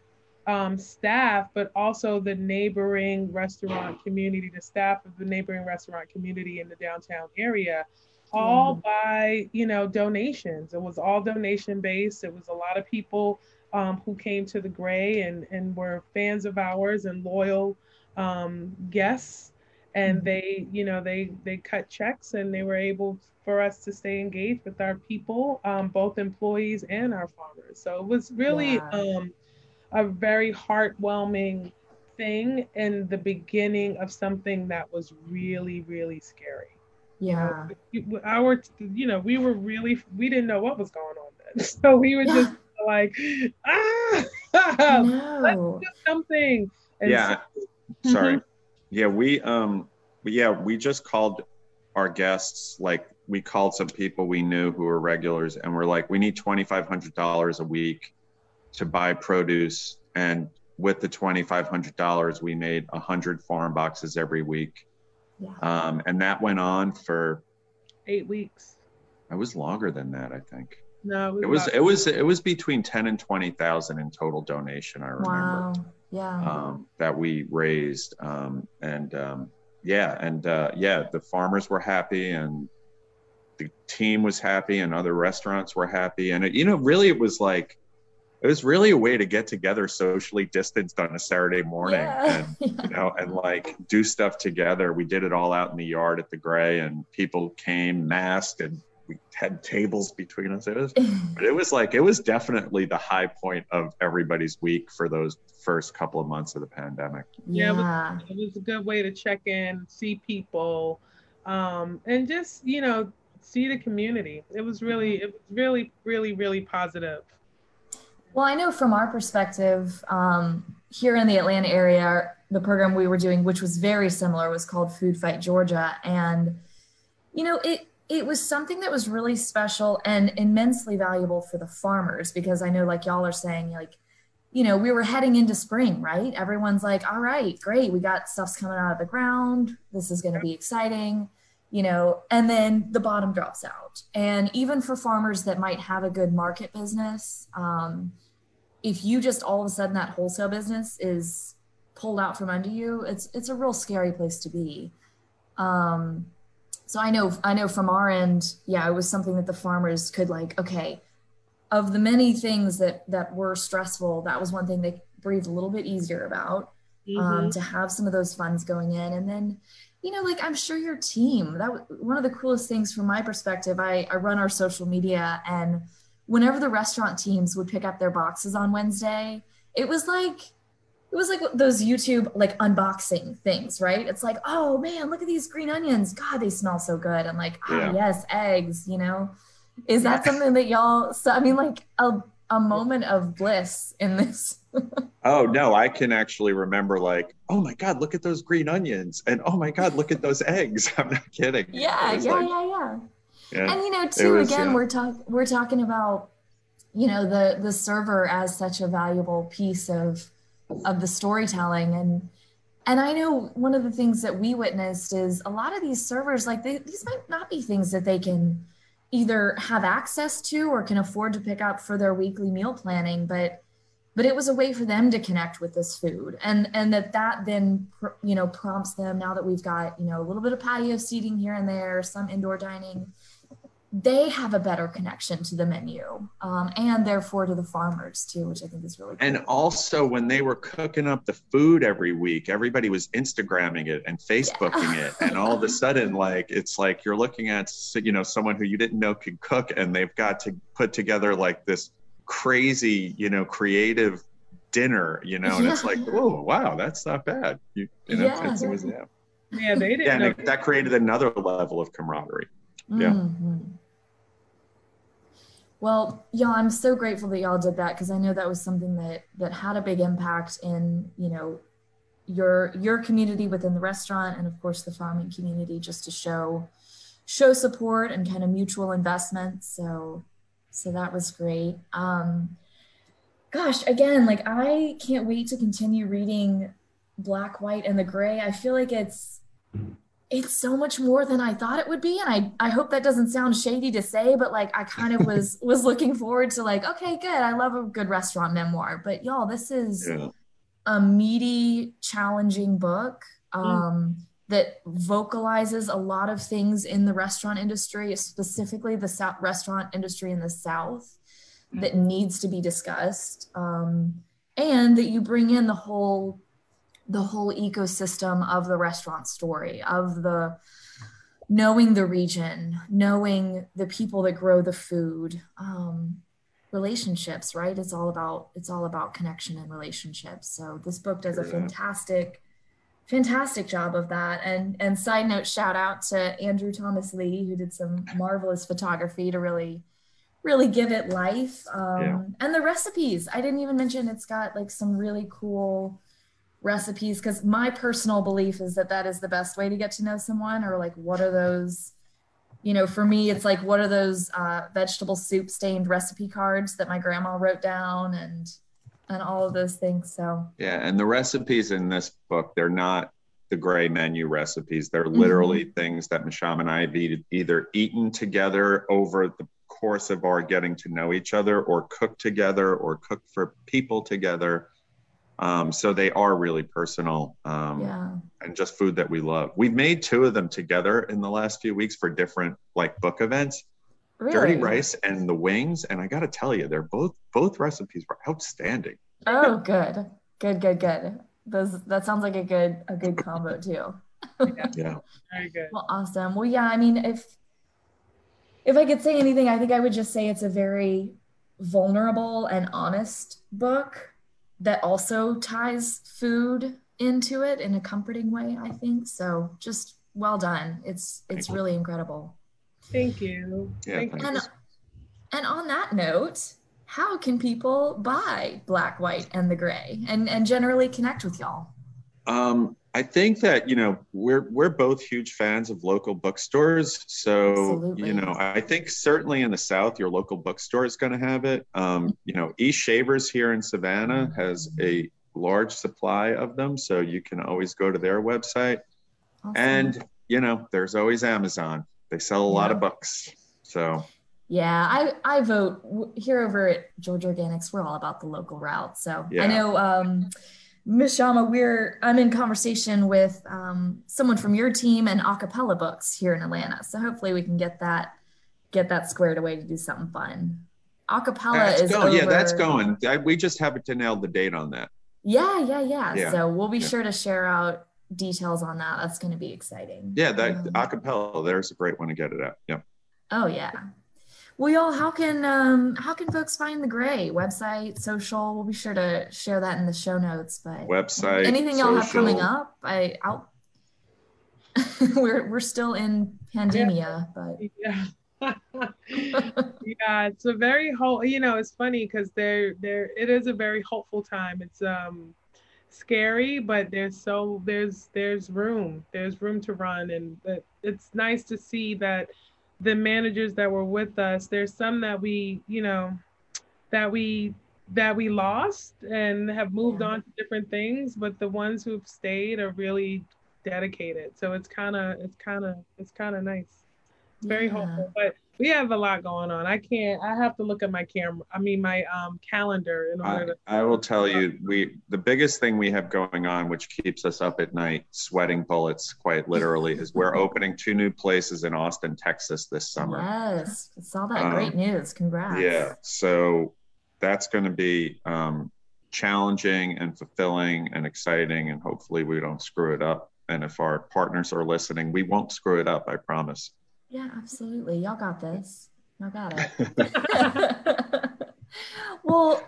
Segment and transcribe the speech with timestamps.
[0.45, 6.59] um, staff, but also the neighboring restaurant community, the staff of the neighboring restaurant community
[6.59, 7.85] in the downtown area,
[8.33, 8.83] all mm.
[8.83, 10.73] by you know donations.
[10.73, 12.23] It was all donation based.
[12.23, 13.39] It was a lot of people
[13.73, 17.75] um, who came to the Grey and and were fans of ours and loyal
[18.17, 19.51] um, guests.
[19.95, 20.23] And mm.
[20.23, 24.19] they, you know, they they cut checks and they were able for us to stay
[24.21, 27.79] engaged with our people, um, both employees and our farmers.
[27.79, 28.89] So it was really yeah.
[28.89, 29.33] um,
[29.91, 31.71] a very heartwarming
[32.15, 36.67] thing in the beginning of something that was really, really scary.
[37.19, 37.67] Yeah.
[38.23, 41.65] Our, you know, we were really, we didn't know what was going on then.
[41.81, 42.33] So we were yeah.
[42.33, 42.53] just
[42.85, 43.15] like,
[43.65, 44.25] ah,
[45.03, 45.39] no.
[45.41, 46.71] let's do something.
[47.01, 47.37] And yeah.
[48.03, 48.35] So, Sorry.
[48.35, 48.47] Mm-hmm.
[48.89, 49.07] Yeah.
[49.07, 49.87] We, um,
[50.23, 51.43] yeah, we just called
[51.95, 56.09] our guests, like, we called some people we knew who were regulars and we're like,
[56.09, 58.13] we need $2,500 a week
[58.73, 59.97] to buy produce.
[60.15, 64.85] And with the $2,500, we made 100 farm boxes every week
[65.39, 65.51] yeah.
[65.61, 67.43] Um, and that went on for
[68.07, 68.77] eight weeks.
[69.31, 70.82] It was longer than that, I think.
[71.03, 75.03] No, it was it was it was between ten and twenty thousand in total donation.
[75.03, 75.29] I remember.
[75.29, 75.73] Wow.
[76.11, 76.41] Yeah.
[76.43, 79.49] Um, that we raised, um, and um,
[79.83, 82.69] yeah, and uh, yeah, the farmers were happy, and
[83.57, 87.19] the team was happy, and other restaurants were happy, and it, you know, really, it
[87.19, 87.79] was like
[88.43, 92.45] it was really a way to get together socially distanced on a Saturday morning yeah.
[92.59, 94.91] and you know and like do stuff together.
[94.91, 98.59] We did it all out in the yard at the Grey and people came masked
[98.59, 100.67] and we had tables between us.
[100.67, 100.93] It was
[101.35, 105.37] but it was like it was definitely the high point of everybody's week for those
[105.63, 107.25] first couple of months of the pandemic.
[107.47, 108.13] Yeah, yeah.
[108.13, 110.99] It, was, it was a good way to check in, see people,
[111.45, 114.43] um, and just, you know, see the community.
[114.53, 117.21] It was really, it was really, really, really positive.
[118.33, 123.07] Well, I know from our perspective um, here in the Atlanta area, the program we
[123.07, 126.59] were doing, which was very similar, was called Food Fight Georgia, and
[127.33, 127.87] you know it
[128.17, 132.69] it was something that was really special and immensely valuable for the farmers because I
[132.69, 133.93] know, like y'all are saying, like
[134.51, 136.31] you know, we were heading into spring, right?
[136.35, 139.77] Everyone's like, all right, great, we got stuff's coming out of the ground.
[139.91, 141.27] This is going to be exciting
[141.73, 144.03] you know, and then the bottom drops out.
[144.13, 148.11] And even for farmers that might have a good market business, um,
[148.83, 151.55] if you just all of a sudden that wholesale business is
[151.95, 154.91] pulled out from under you, it's it's a real scary place to be.
[155.57, 156.27] Um,
[156.93, 160.11] so I know I know from our end, yeah, it was something that the farmers
[160.11, 161.01] could like, okay,
[161.71, 165.51] of the many things that that were stressful, that was one thing they breathed a
[165.51, 166.73] little bit easier about.
[167.09, 167.19] Um, mm-hmm.
[167.19, 169.57] Um, to have some of those funds going in, and then
[170.03, 173.23] you know, like I'm sure your team, that one of the coolest things from my
[173.23, 175.81] perspective, I, I run our social media and
[176.27, 179.43] whenever the restaurant teams would pick up their boxes on Wednesday,
[179.75, 180.41] it was like,
[181.13, 184.07] it was like those YouTube like unboxing things, right?
[184.07, 186.11] It's like, oh man, look at these green onions.
[186.11, 187.27] God, they smell so good.
[187.27, 187.93] I'm like, oh yeah.
[187.93, 189.29] yes, eggs, you know?
[189.87, 194.17] Is that something that y'all, so I mean, like a, a moment of bliss in
[194.17, 194.57] this
[195.23, 199.21] oh no, I can actually remember like, oh my god, look at those green onions,
[199.27, 200.91] and oh my god, look at those eggs.
[200.97, 201.67] I'm not kidding.
[201.71, 202.99] Yeah, yeah, like, yeah, yeah,
[203.51, 203.71] yeah.
[203.71, 204.73] And you know, too, was, again, yeah.
[204.73, 206.29] we're talking we're talking about
[206.93, 210.31] you know the the server as such a valuable piece of
[210.85, 211.93] of the storytelling.
[211.95, 212.29] And
[212.85, 216.05] and i know one of the things that we witnessed is a lot of these
[216.05, 218.65] servers like they, these might not be things that they can
[219.11, 223.25] either have access to or can afford to pick up for their weekly meal planning
[223.25, 223.63] but
[224.15, 226.37] but it was a way for them to connect with this food.
[226.43, 227.87] And and that that then
[228.23, 230.97] you know prompts them now that we've got you know a little bit of patio
[230.97, 233.11] seating here and there some indoor dining
[233.95, 236.03] they have a better connection to the menu
[236.41, 239.27] um, and therefore to the farmers too which i think is really cool.
[239.27, 244.01] and also when they were cooking up the food every week everybody was instagramming it
[244.07, 245.07] and facebooking yeah.
[245.07, 248.55] it and all of a sudden like it's like you're looking at you know someone
[248.55, 251.91] who you didn't know could cook and they've got to put together like this
[252.25, 254.23] crazy, you know, creative
[254.71, 255.71] dinner, you know, and yeah.
[255.71, 257.59] it's like, oh wow, that's not bad.
[257.75, 258.53] You, you know, yeah.
[258.53, 259.05] it was yeah.
[259.51, 260.05] Yeah, they didn't.
[260.05, 262.47] Yeah, and that created another level of camaraderie.
[262.89, 263.09] Yeah.
[263.09, 263.57] Mm-hmm.
[265.83, 268.95] Well, y'all, I'm so grateful that y'all did that because I know that was something
[268.95, 271.59] that that had a big impact in, you know,
[272.25, 276.69] your your community within the restaurant and of course the farming community just to show
[277.25, 279.61] show support and kind of mutual investment.
[279.65, 280.23] So
[280.69, 281.75] so that was great.
[281.91, 282.55] Um,
[283.51, 286.73] gosh, again, like I can't wait to continue reading
[287.17, 288.39] Black, White, and the Grey.
[288.39, 289.41] I feel like it's
[290.33, 292.27] it's so much more than I thought it would be, and
[292.59, 295.59] I I hope that doesn't sound shady to say, but like I kind of was
[295.61, 297.29] was looking forward to like, okay, good.
[297.29, 300.29] I love a good restaurant memoir, but y'all, this is yeah.
[300.87, 303.23] a meaty, challenging book.
[303.53, 303.65] Mm.
[303.65, 309.37] Um, mm that vocalizes a lot of things in the restaurant industry, specifically the South
[309.41, 311.17] restaurant industry in the South,
[311.71, 312.05] that mm-hmm.
[312.05, 314.13] needs to be discussed, um,
[314.57, 316.42] and that you bring in the whole
[317.13, 320.57] the whole ecosystem of the restaurant story of the
[321.49, 325.41] knowing the region, knowing the people that grow the food.
[325.57, 326.21] Um,
[326.71, 331.37] relationships right it's all about it's all about connection and relationships so this book does
[331.37, 332.41] a fantastic
[333.07, 334.41] fantastic job of that.
[334.43, 339.31] And and side note, shout out to Andrew Thomas Lee, who did some marvelous photography
[339.31, 339.83] to really
[340.43, 341.63] really give it life.
[341.73, 342.21] Um, yeah.
[342.41, 346.01] And the recipes, I didn't even mention it's got like some really cool
[346.63, 350.03] recipes because my personal belief is that that is the best way to get to
[350.03, 351.91] know someone or like what are those
[352.61, 356.77] you know for me it's like what are those uh, vegetable soup stained recipe cards
[356.77, 358.47] that my grandma wrote down and
[359.09, 360.13] and all of those things.
[360.13, 363.11] So yeah, and the recipes in this book, they're not
[363.49, 364.89] the grey menu recipes.
[364.89, 365.73] They're literally mm-hmm.
[365.73, 370.75] things that Mashama and I have either eaten together over the course of our getting
[370.77, 374.69] to know each other, or cooked together, or cooked for people together.
[375.39, 378.11] Um, so they are really personal um, yeah.
[378.41, 379.51] and just food that we love.
[379.55, 383.21] We've made two of them together in the last few weeks for different like book
[383.21, 383.63] events.
[384.19, 384.33] Really?
[384.33, 388.05] Dirty rice and the wings, and I got to tell you, they're both both recipes
[388.07, 388.95] were outstanding.
[389.25, 390.05] Oh, good,
[390.39, 391.19] good, good, good.
[391.45, 393.93] Those that sounds like a good a good combo too.
[394.39, 394.67] yeah.
[394.77, 394.95] yeah,
[395.31, 395.67] very good.
[395.73, 396.35] Well, awesome.
[396.35, 396.69] Well, yeah.
[396.69, 397.25] I mean, if
[398.63, 401.11] if I could say anything, I think I would just say it's a very
[401.59, 404.12] vulnerable and honest book
[404.59, 408.57] that also ties food into it in a comforting way.
[408.61, 409.55] I think so.
[409.59, 410.81] Just well done.
[410.85, 412.35] It's it's really incredible.
[412.91, 413.73] Thank you.
[413.85, 414.37] Yeah, Thank and,
[415.31, 416.53] and on that note,
[416.85, 421.69] how can people buy Black, White, and the Grey and, and generally connect with y'all?
[422.27, 427.03] Um, I think that you know we're we're both huge fans of local bookstores.
[427.07, 428.07] So Absolutely.
[428.07, 431.43] you know, I think certainly in the South, your local bookstore is going to have
[431.45, 431.65] it.
[431.73, 436.99] Um, you know, East Shavers here in Savannah has a large supply of them, so
[436.99, 438.81] you can always go to their website.
[439.43, 439.53] Awesome.
[439.55, 441.85] And you know, there's always Amazon.
[442.11, 442.53] They sell a yeah.
[442.53, 443.33] lot of books.
[443.63, 444.05] So
[444.49, 447.73] yeah, I I vote here over at Georgia Organics.
[447.73, 448.99] We're all about the local route.
[448.99, 449.45] So yeah.
[449.45, 450.29] I know um
[450.87, 456.13] Mashama, we're I'm in conversation with um, someone from your team and A Cappella Books
[456.15, 456.83] here in Atlanta.
[456.83, 458.13] So hopefully we can get that
[458.71, 460.59] get that squared away to do something fun.
[461.07, 462.07] A Cappella that's is going.
[462.07, 462.17] Over...
[462.17, 462.97] Yeah, that's going.
[463.23, 464.89] we just haven't to nail the date on that.
[465.23, 466.15] Yeah, yeah, yeah.
[466.15, 466.31] yeah.
[466.31, 466.87] So we'll be yeah.
[466.87, 468.97] sure to share out details on that.
[468.99, 470.13] That's going to be exciting.
[470.15, 471.43] Yeah, that um, A Cappella.
[471.43, 472.57] There's a great one to get it at.
[472.67, 472.81] Yeah.
[473.31, 473.71] Oh yeah.
[474.57, 478.53] Well, y'all, how can um how can folks find the grey website, social?
[478.55, 480.61] We'll be sure to share that in the show notes.
[480.63, 482.77] But website, anything y'all have coming up?
[482.83, 483.49] I out.
[485.15, 487.23] we're we're still in pandemia, yeah.
[487.35, 488.05] but yeah.
[489.85, 491.23] yeah, it's a very whole.
[491.23, 494.61] You know, it's funny because there, there, it is a very hopeful time.
[494.61, 495.33] It's um,
[495.89, 499.05] scary, but there's so there's there's room.
[499.13, 500.37] There's room to run, and
[500.83, 502.29] it's nice to see that
[502.81, 506.17] the managers that were with us, there's some that we, you know,
[506.91, 507.53] that we
[507.89, 512.59] that we lost and have moved on to different things, but the ones who've stayed
[512.59, 513.23] are really
[513.63, 514.37] dedicated.
[514.37, 516.83] So it's kind of it's kind of it's kind of nice.
[517.41, 517.73] Very yeah.
[517.73, 519.65] hopeful, but we have a lot going on.
[519.65, 520.21] I can't.
[520.21, 521.43] I have to look at my camera.
[521.51, 523.55] I mean, my um, calendar in order I, to.
[523.67, 527.41] I will tell you, we the biggest thing we have going on, which keeps us
[527.41, 532.15] up at night, sweating bullets, quite literally, is we're opening two new places in Austin,
[532.15, 533.21] Texas this summer.
[533.21, 534.43] Yes, I saw that.
[534.43, 535.13] Um, Great news.
[535.13, 535.59] Congrats.
[535.59, 535.95] Yeah.
[536.01, 536.73] So
[537.19, 538.71] that's going to be um,
[539.09, 543.31] challenging and fulfilling and exciting, and hopefully we don't screw it up.
[543.49, 546.05] And if our partners are listening, we won't screw it up.
[546.07, 546.71] I promise.
[547.13, 547.99] Yeah, absolutely.
[547.99, 548.89] Y'all got this.
[549.19, 549.69] Y'all got it.
[552.23, 552.59] well,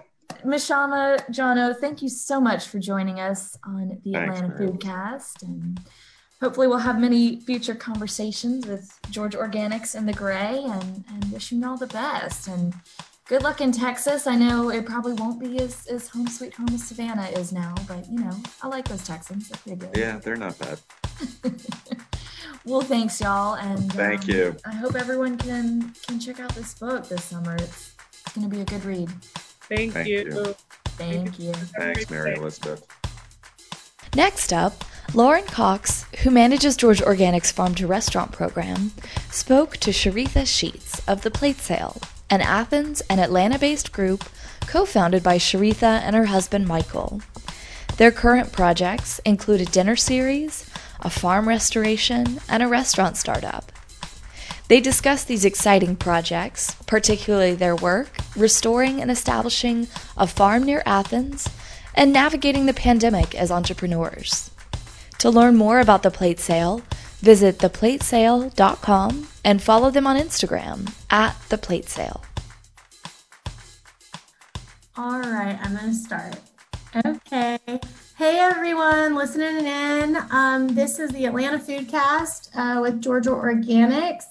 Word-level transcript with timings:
Mashama, 0.46 1.18
Johno, 1.32 1.76
thank 1.76 2.04
you 2.04 2.10
so 2.10 2.40
much 2.40 2.68
for 2.68 2.78
joining 2.78 3.20
us 3.20 3.58
on 3.66 4.00
the 4.04 4.12
Thanks, 4.12 4.40
Atlanta 4.40 4.60
man. 4.60 4.72
Foodcast. 4.74 5.42
And 5.42 5.80
hopefully 6.40 6.68
we'll 6.68 6.78
have 6.78 7.00
many 7.00 7.40
future 7.40 7.74
conversations 7.74 8.68
with 8.68 9.00
Georgia 9.10 9.40
Organics 9.40 9.96
and 9.96 10.08
the 10.08 10.14
Grey 10.14 10.62
and, 10.64 11.04
and 11.10 11.32
wishing 11.32 11.62
you 11.62 11.68
all 11.68 11.78
the 11.78 11.88
best. 11.88 12.48
And 12.48 12.72
good 13.28 13.42
luck 13.42 13.62
in 13.62 13.72
Texas. 13.72 14.28
I 14.28 14.36
know 14.36 14.70
it 14.70 14.86
probably 14.86 15.14
won't 15.14 15.40
be 15.40 15.58
as, 15.60 15.88
as 15.88 16.08
home 16.08 16.28
sweet 16.28 16.54
home 16.54 16.70
as 16.72 16.84
Savannah 16.84 17.30
is 17.30 17.52
now, 17.52 17.74
but 17.88 18.08
you 18.12 18.20
know, 18.20 18.38
I 18.62 18.68
like 18.68 18.88
those 18.88 19.04
Texans. 19.04 19.50
They're 19.50 19.76
pretty 19.76 19.88
good. 19.88 19.98
Yeah, 19.98 20.20
they're 20.20 20.36
not 20.36 20.56
bad. 20.60 20.78
Well, 22.66 22.82
thanks, 22.82 23.22
y'all, 23.22 23.56
and 23.56 23.94
thank 23.94 24.24
um, 24.24 24.30
you. 24.30 24.56
I 24.66 24.74
hope 24.74 24.96
everyone 24.96 25.38
can 25.38 25.94
can 26.08 26.20
check 26.20 26.40
out 26.40 26.56
this 26.56 26.74
book 26.74 27.08
this 27.08 27.24
summer. 27.24 27.56
It's, 27.56 27.94
it's 28.12 28.34
going 28.34 28.50
to 28.50 28.56
be 28.56 28.62
a 28.62 28.66
good 28.66 28.84
read. 28.84 29.10
Thank, 29.70 29.94
thank 29.94 30.08
you. 30.08 30.20
you. 30.20 30.56
Thank 30.98 31.40
you. 31.40 31.54
Thanks, 31.54 32.10
Mary 32.10 32.34
Elizabeth. 32.34 32.88
Next 34.16 34.52
up, 34.52 34.84
Lauren 35.14 35.46
Cox, 35.46 36.06
who 36.24 36.32
manages 36.32 36.76
Georgia 36.76 37.04
Organics 37.04 37.52
Farm 37.52 37.76
to 37.76 37.86
Restaurant 37.86 38.32
program, 38.32 38.92
spoke 39.30 39.78
to 39.78 39.92
Shyretha 39.92 40.48
Sheats 40.48 41.08
of 41.08 41.22
The 41.22 41.32
Plate 41.32 41.60
Sale, 41.60 42.02
an 42.32 42.42
Athens 42.42 43.02
and 43.10 43.20
Atlanta 43.20 43.60
based 43.60 43.92
group 43.92 44.24
co 44.62 44.86
founded 44.86 45.22
by 45.22 45.38
Shyretha 45.38 46.02
and 46.02 46.16
her 46.16 46.26
husband 46.26 46.68
Michael. 46.68 47.22
Their 47.98 48.12
current 48.12 48.52
projects 48.52 49.20
include 49.20 49.62
a 49.62 49.66
dinner 49.66 49.96
series, 49.96 50.70
a 51.02 51.10
farm 51.10 51.48
restoration, 51.48 52.40
and 52.50 52.64
a 52.64 52.68
restaurant 52.68 53.18
startup. 53.18 53.72
They 54.68 54.80
discuss 54.80 55.24
these 55.24 55.46
exciting 55.46 55.96
projects, 55.96 56.76
particularly 56.88 57.54
their 57.54 57.76
work 57.76 58.18
restoring 58.36 59.02
and 59.02 59.12
establishing 59.12 59.88
a 60.18 60.28
farm 60.28 60.64
near 60.64 60.82
Athens 60.86 61.48
and 61.94 62.12
navigating 62.12 62.66
the 62.66 62.74
pandemic 62.74 63.36
as 63.36 63.52
entrepreneurs. 63.52 64.52
To 65.20 65.30
learn 65.30 65.56
more 65.56 65.80
about 65.80 66.04
the 66.04 66.12
plate 66.12 66.40
sale, 66.40 66.82
visit 67.20 67.60
theplatesale.com 67.60 69.28
and 69.44 69.62
follow 69.62 69.92
them 69.92 70.08
on 70.08 70.18
Instagram 70.18 70.94
at 71.10 71.36
theplatesale. 71.50 72.24
All 74.98 75.20
right, 75.20 75.58
I'm 75.62 75.76
going 75.76 75.90
to 75.90 75.94
start. 75.94 76.36
Okay. 77.06 77.80
Hey 78.18 78.40
everyone, 78.40 79.14
listening 79.14 79.66
in. 79.66 80.18
Um, 80.32 80.70
this 80.70 81.00
is 81.00 81.12
the 81.12 81.26
Atlanta 81.26 81.60
Foodcast 81.60 82.50
uh, 82.56 82.80
with 82.80 83.02
Georgia 83.02 83.32
Organics. 83.32 84.24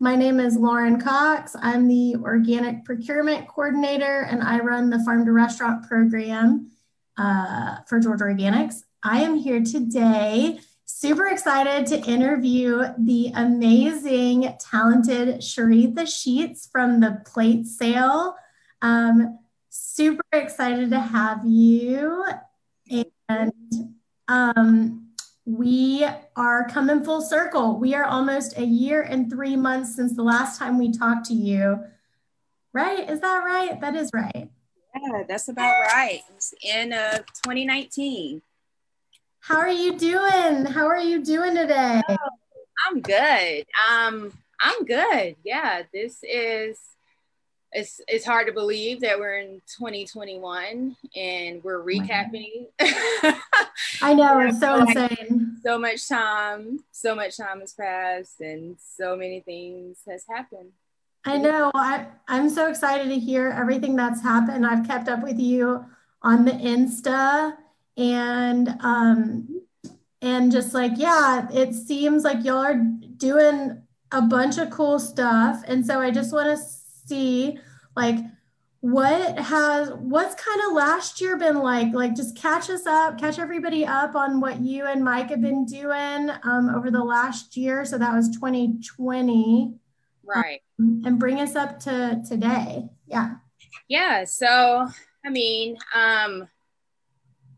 My 0.00 0.16
name 0.16 0.40
is 0.40 0.56
Lauren 0.56 1.00
Cox. 1.00 1.54
I'm 1.62 1.86
the 1.86 2.16
Organic 2.16 2.84
Procurement 2.84 3.46
Coordinator 3.46 4.22
and 4.28 4.42
I 4.42 4.58
run 4.58 4.90
the 4.90 4.98
Farm 5.04 5.24
to 5.24 5.30
Restaurant 5.30 5.86
program 5.86 6.72
uh, 7.16 7.76
for 7.86 8.00
Georgia 8.00 8.24
Organics. 8.24 8.82
I 9.04 9.22
am 9.22 9.36
here 9.36 9.62
today, 9.62 10.58
super 10.84 11.28
excited 11.28 11.86
to 11.86 12.10
interview 12.10 12.86
the 12.98 13.30
amazing, 13.36 14.52
talented 14.58 15.36
Shyretha 15.36 16.08
Sheats 16.08 16.66
from 16.66 16.98
the 16.98 17.22
Plate 17.24 17.66
Sale. 17.66 18.34
Um, 18.82 19.38
super 19.68 20.24
excited 20.32 20.90
to 20.90 20.98
have 20.98 21.46
you. 21.46 22.24
And 23.28 23.52
um, 24.28 25.08
we 25.44 26.06
are 26.36 26.68
coming 26.68 27.04
full 27.04 27.20
circle. 27.20 27.78
We 27.78 27.94
are 27.94 28.04
almost 28.04 28.58
a 28.58 28.64
year 28.64 29.02
and 29.02 29.30
three 29.30 29.56
months 29.56 29.96
since 29.96 30.14
the 30.14 30.22
last 30.22 30.58
time 30.58 30.78
we 30.78 30.92
talked 30.92 31.26
to 31.26 31.34
you. 31.34 31.80
Right? 32.72 33.08
Is 33.08 33.20
that 33.20 33.44
right? 33.44 33.80
That 33.80 33.96
is 33.96 34.10
right. 34.12 34.50
Yeah, 34.94 35.22
that's 35.28 35.48
about 35.48 35.72
right. 35.92 36.20
It's 36.36 36.54
in 36.62 36.92
uh, 36.92 37.18
2019. 37.44 38.42
How 39.40 39.56
are 39.56 39.70
you 39.70 39.98
doing? 39.98 40.66
How 40.66 40.86
are 40.86 40.98
you 40.98 41.24
doing 41.24 41.54
today? 41.54 42.02
Oh, 42.08 42.16
I'm 42.86 43.00
good. 43.00 43.66
Um, 43.90 44.32
I'm 44.60 44.84
good. 44.84 45.36
Yeah, 45.44 45.82
this 45.92 46.18
is 46.22 46.78
it's 47.78 48.00
it's 48.08 48.26
hard 48.26 48.48
to 48.48 48.52
believe 48.52 49.00
that 49.00 49.18
we're 49.18 49.38
in 49.38 49.62
2021 49.78 50.96
and 51.14 51.62
we're 51.62 51.80
recapping. 51.80 52.66
I 54.02 54.14
know 54.14 54.40
it's 54.40 54.58
so 54.60 54.80
insane. 54.80 55.58
So 55.62 55.78
much 55.78 56.08
time, 56.08 56.80
so 56.90 57.14
much 57.14 57.36
time 57.36 57.60
has 57.60 57.74
passed, 57.74 58.40
and 58.40 58.76
so 58.80 59.16
many 59.16 59.40
things 59.40 59.98
has 60.08 60.24
happened. 60.28 60.70
I 61.24 61.38
know. 61.38 61.70
I, 61.74 62.06
I'm 62.26 62.50
so 62.50 62.68
excited 62.68 63.08
to 63.10 63.18
hear 63.18 63.50
everything 63.50 63.94
that's 63.94 64.22
happened. 64.22 64.66
I've 64.66 64.86
kept 64.86 65.08
up 65.08 65.22
with 65.22 65.38
you 65.38 65.84
on 66.22 66.44
the 66.44 66.52
Insta 66.52 67.56
and 67.96 68.68
um 68.80 69.62
and 70.20 70.50
just 70.50 70.74
like 70.74 70.92
yeah, 70.96 71.46
it 71.52 71.74
seems 71.74 72.24
like 72.24 72.44
y'all 72.44 72.56
are 72.56 72.82
doing 73.16 73.82
a 74.10 74.22
bunch 74.22 74.58
of 74.58 74.70
cool 74.70 74.98
stuff. 74.98 75.62
And 75.68 75.86
so 75.86 76.00
I 76.00 76.10
just 76.10 76.32
want 76.32 76.58
to 76.58 76.64
see 77.06 77.58
like 77.98 78.16
what 78.80 79.36
has 79.40 79.90
what's 79.90 80.36
kind 80.36 80.60
of 80.68 80.72
last 80.72 81.20
year 81.20 81.36
been 81.36 81.58
like? 81.58 81.92
Like 81.92 82.14
just 82.14 82.36
catch 82.36 82.70
us 82.70 82.86
up 82.86 83.18
catch 83.18 83.40
everybody 83.40 83.84
up 83.84 84.14
on 84.14 84.40
what 84.40 84.60
you 84.60 84.86
and 84.86 85.04
mike 85.04 85.30
have 85.30 85.42
been 85.42 85.64
doing 85.64 86.30
um, 86.44 86.72
over 86.74 86.90
the 86.90 87.02
last 87.02 87.56
year. 87.56 87.84
So 87.84 87.98
that 87.98 88.14
was 88.14 88.28
2020 88.30 89.74
right. 90.24 90.60
Um, 90.78 91.02
and 91.04 91.18
bring 91.18 91.40
us 91.40 91.56
up 91.56 91.80
to 91.80 92.22
today. 92.26 92.88
Yeah. 93.06 93.36
Yeah 93.88 94.24
so 94.24 94.88
i 95.24 95.30
mean 95.30 95.76
um 95.94 96.48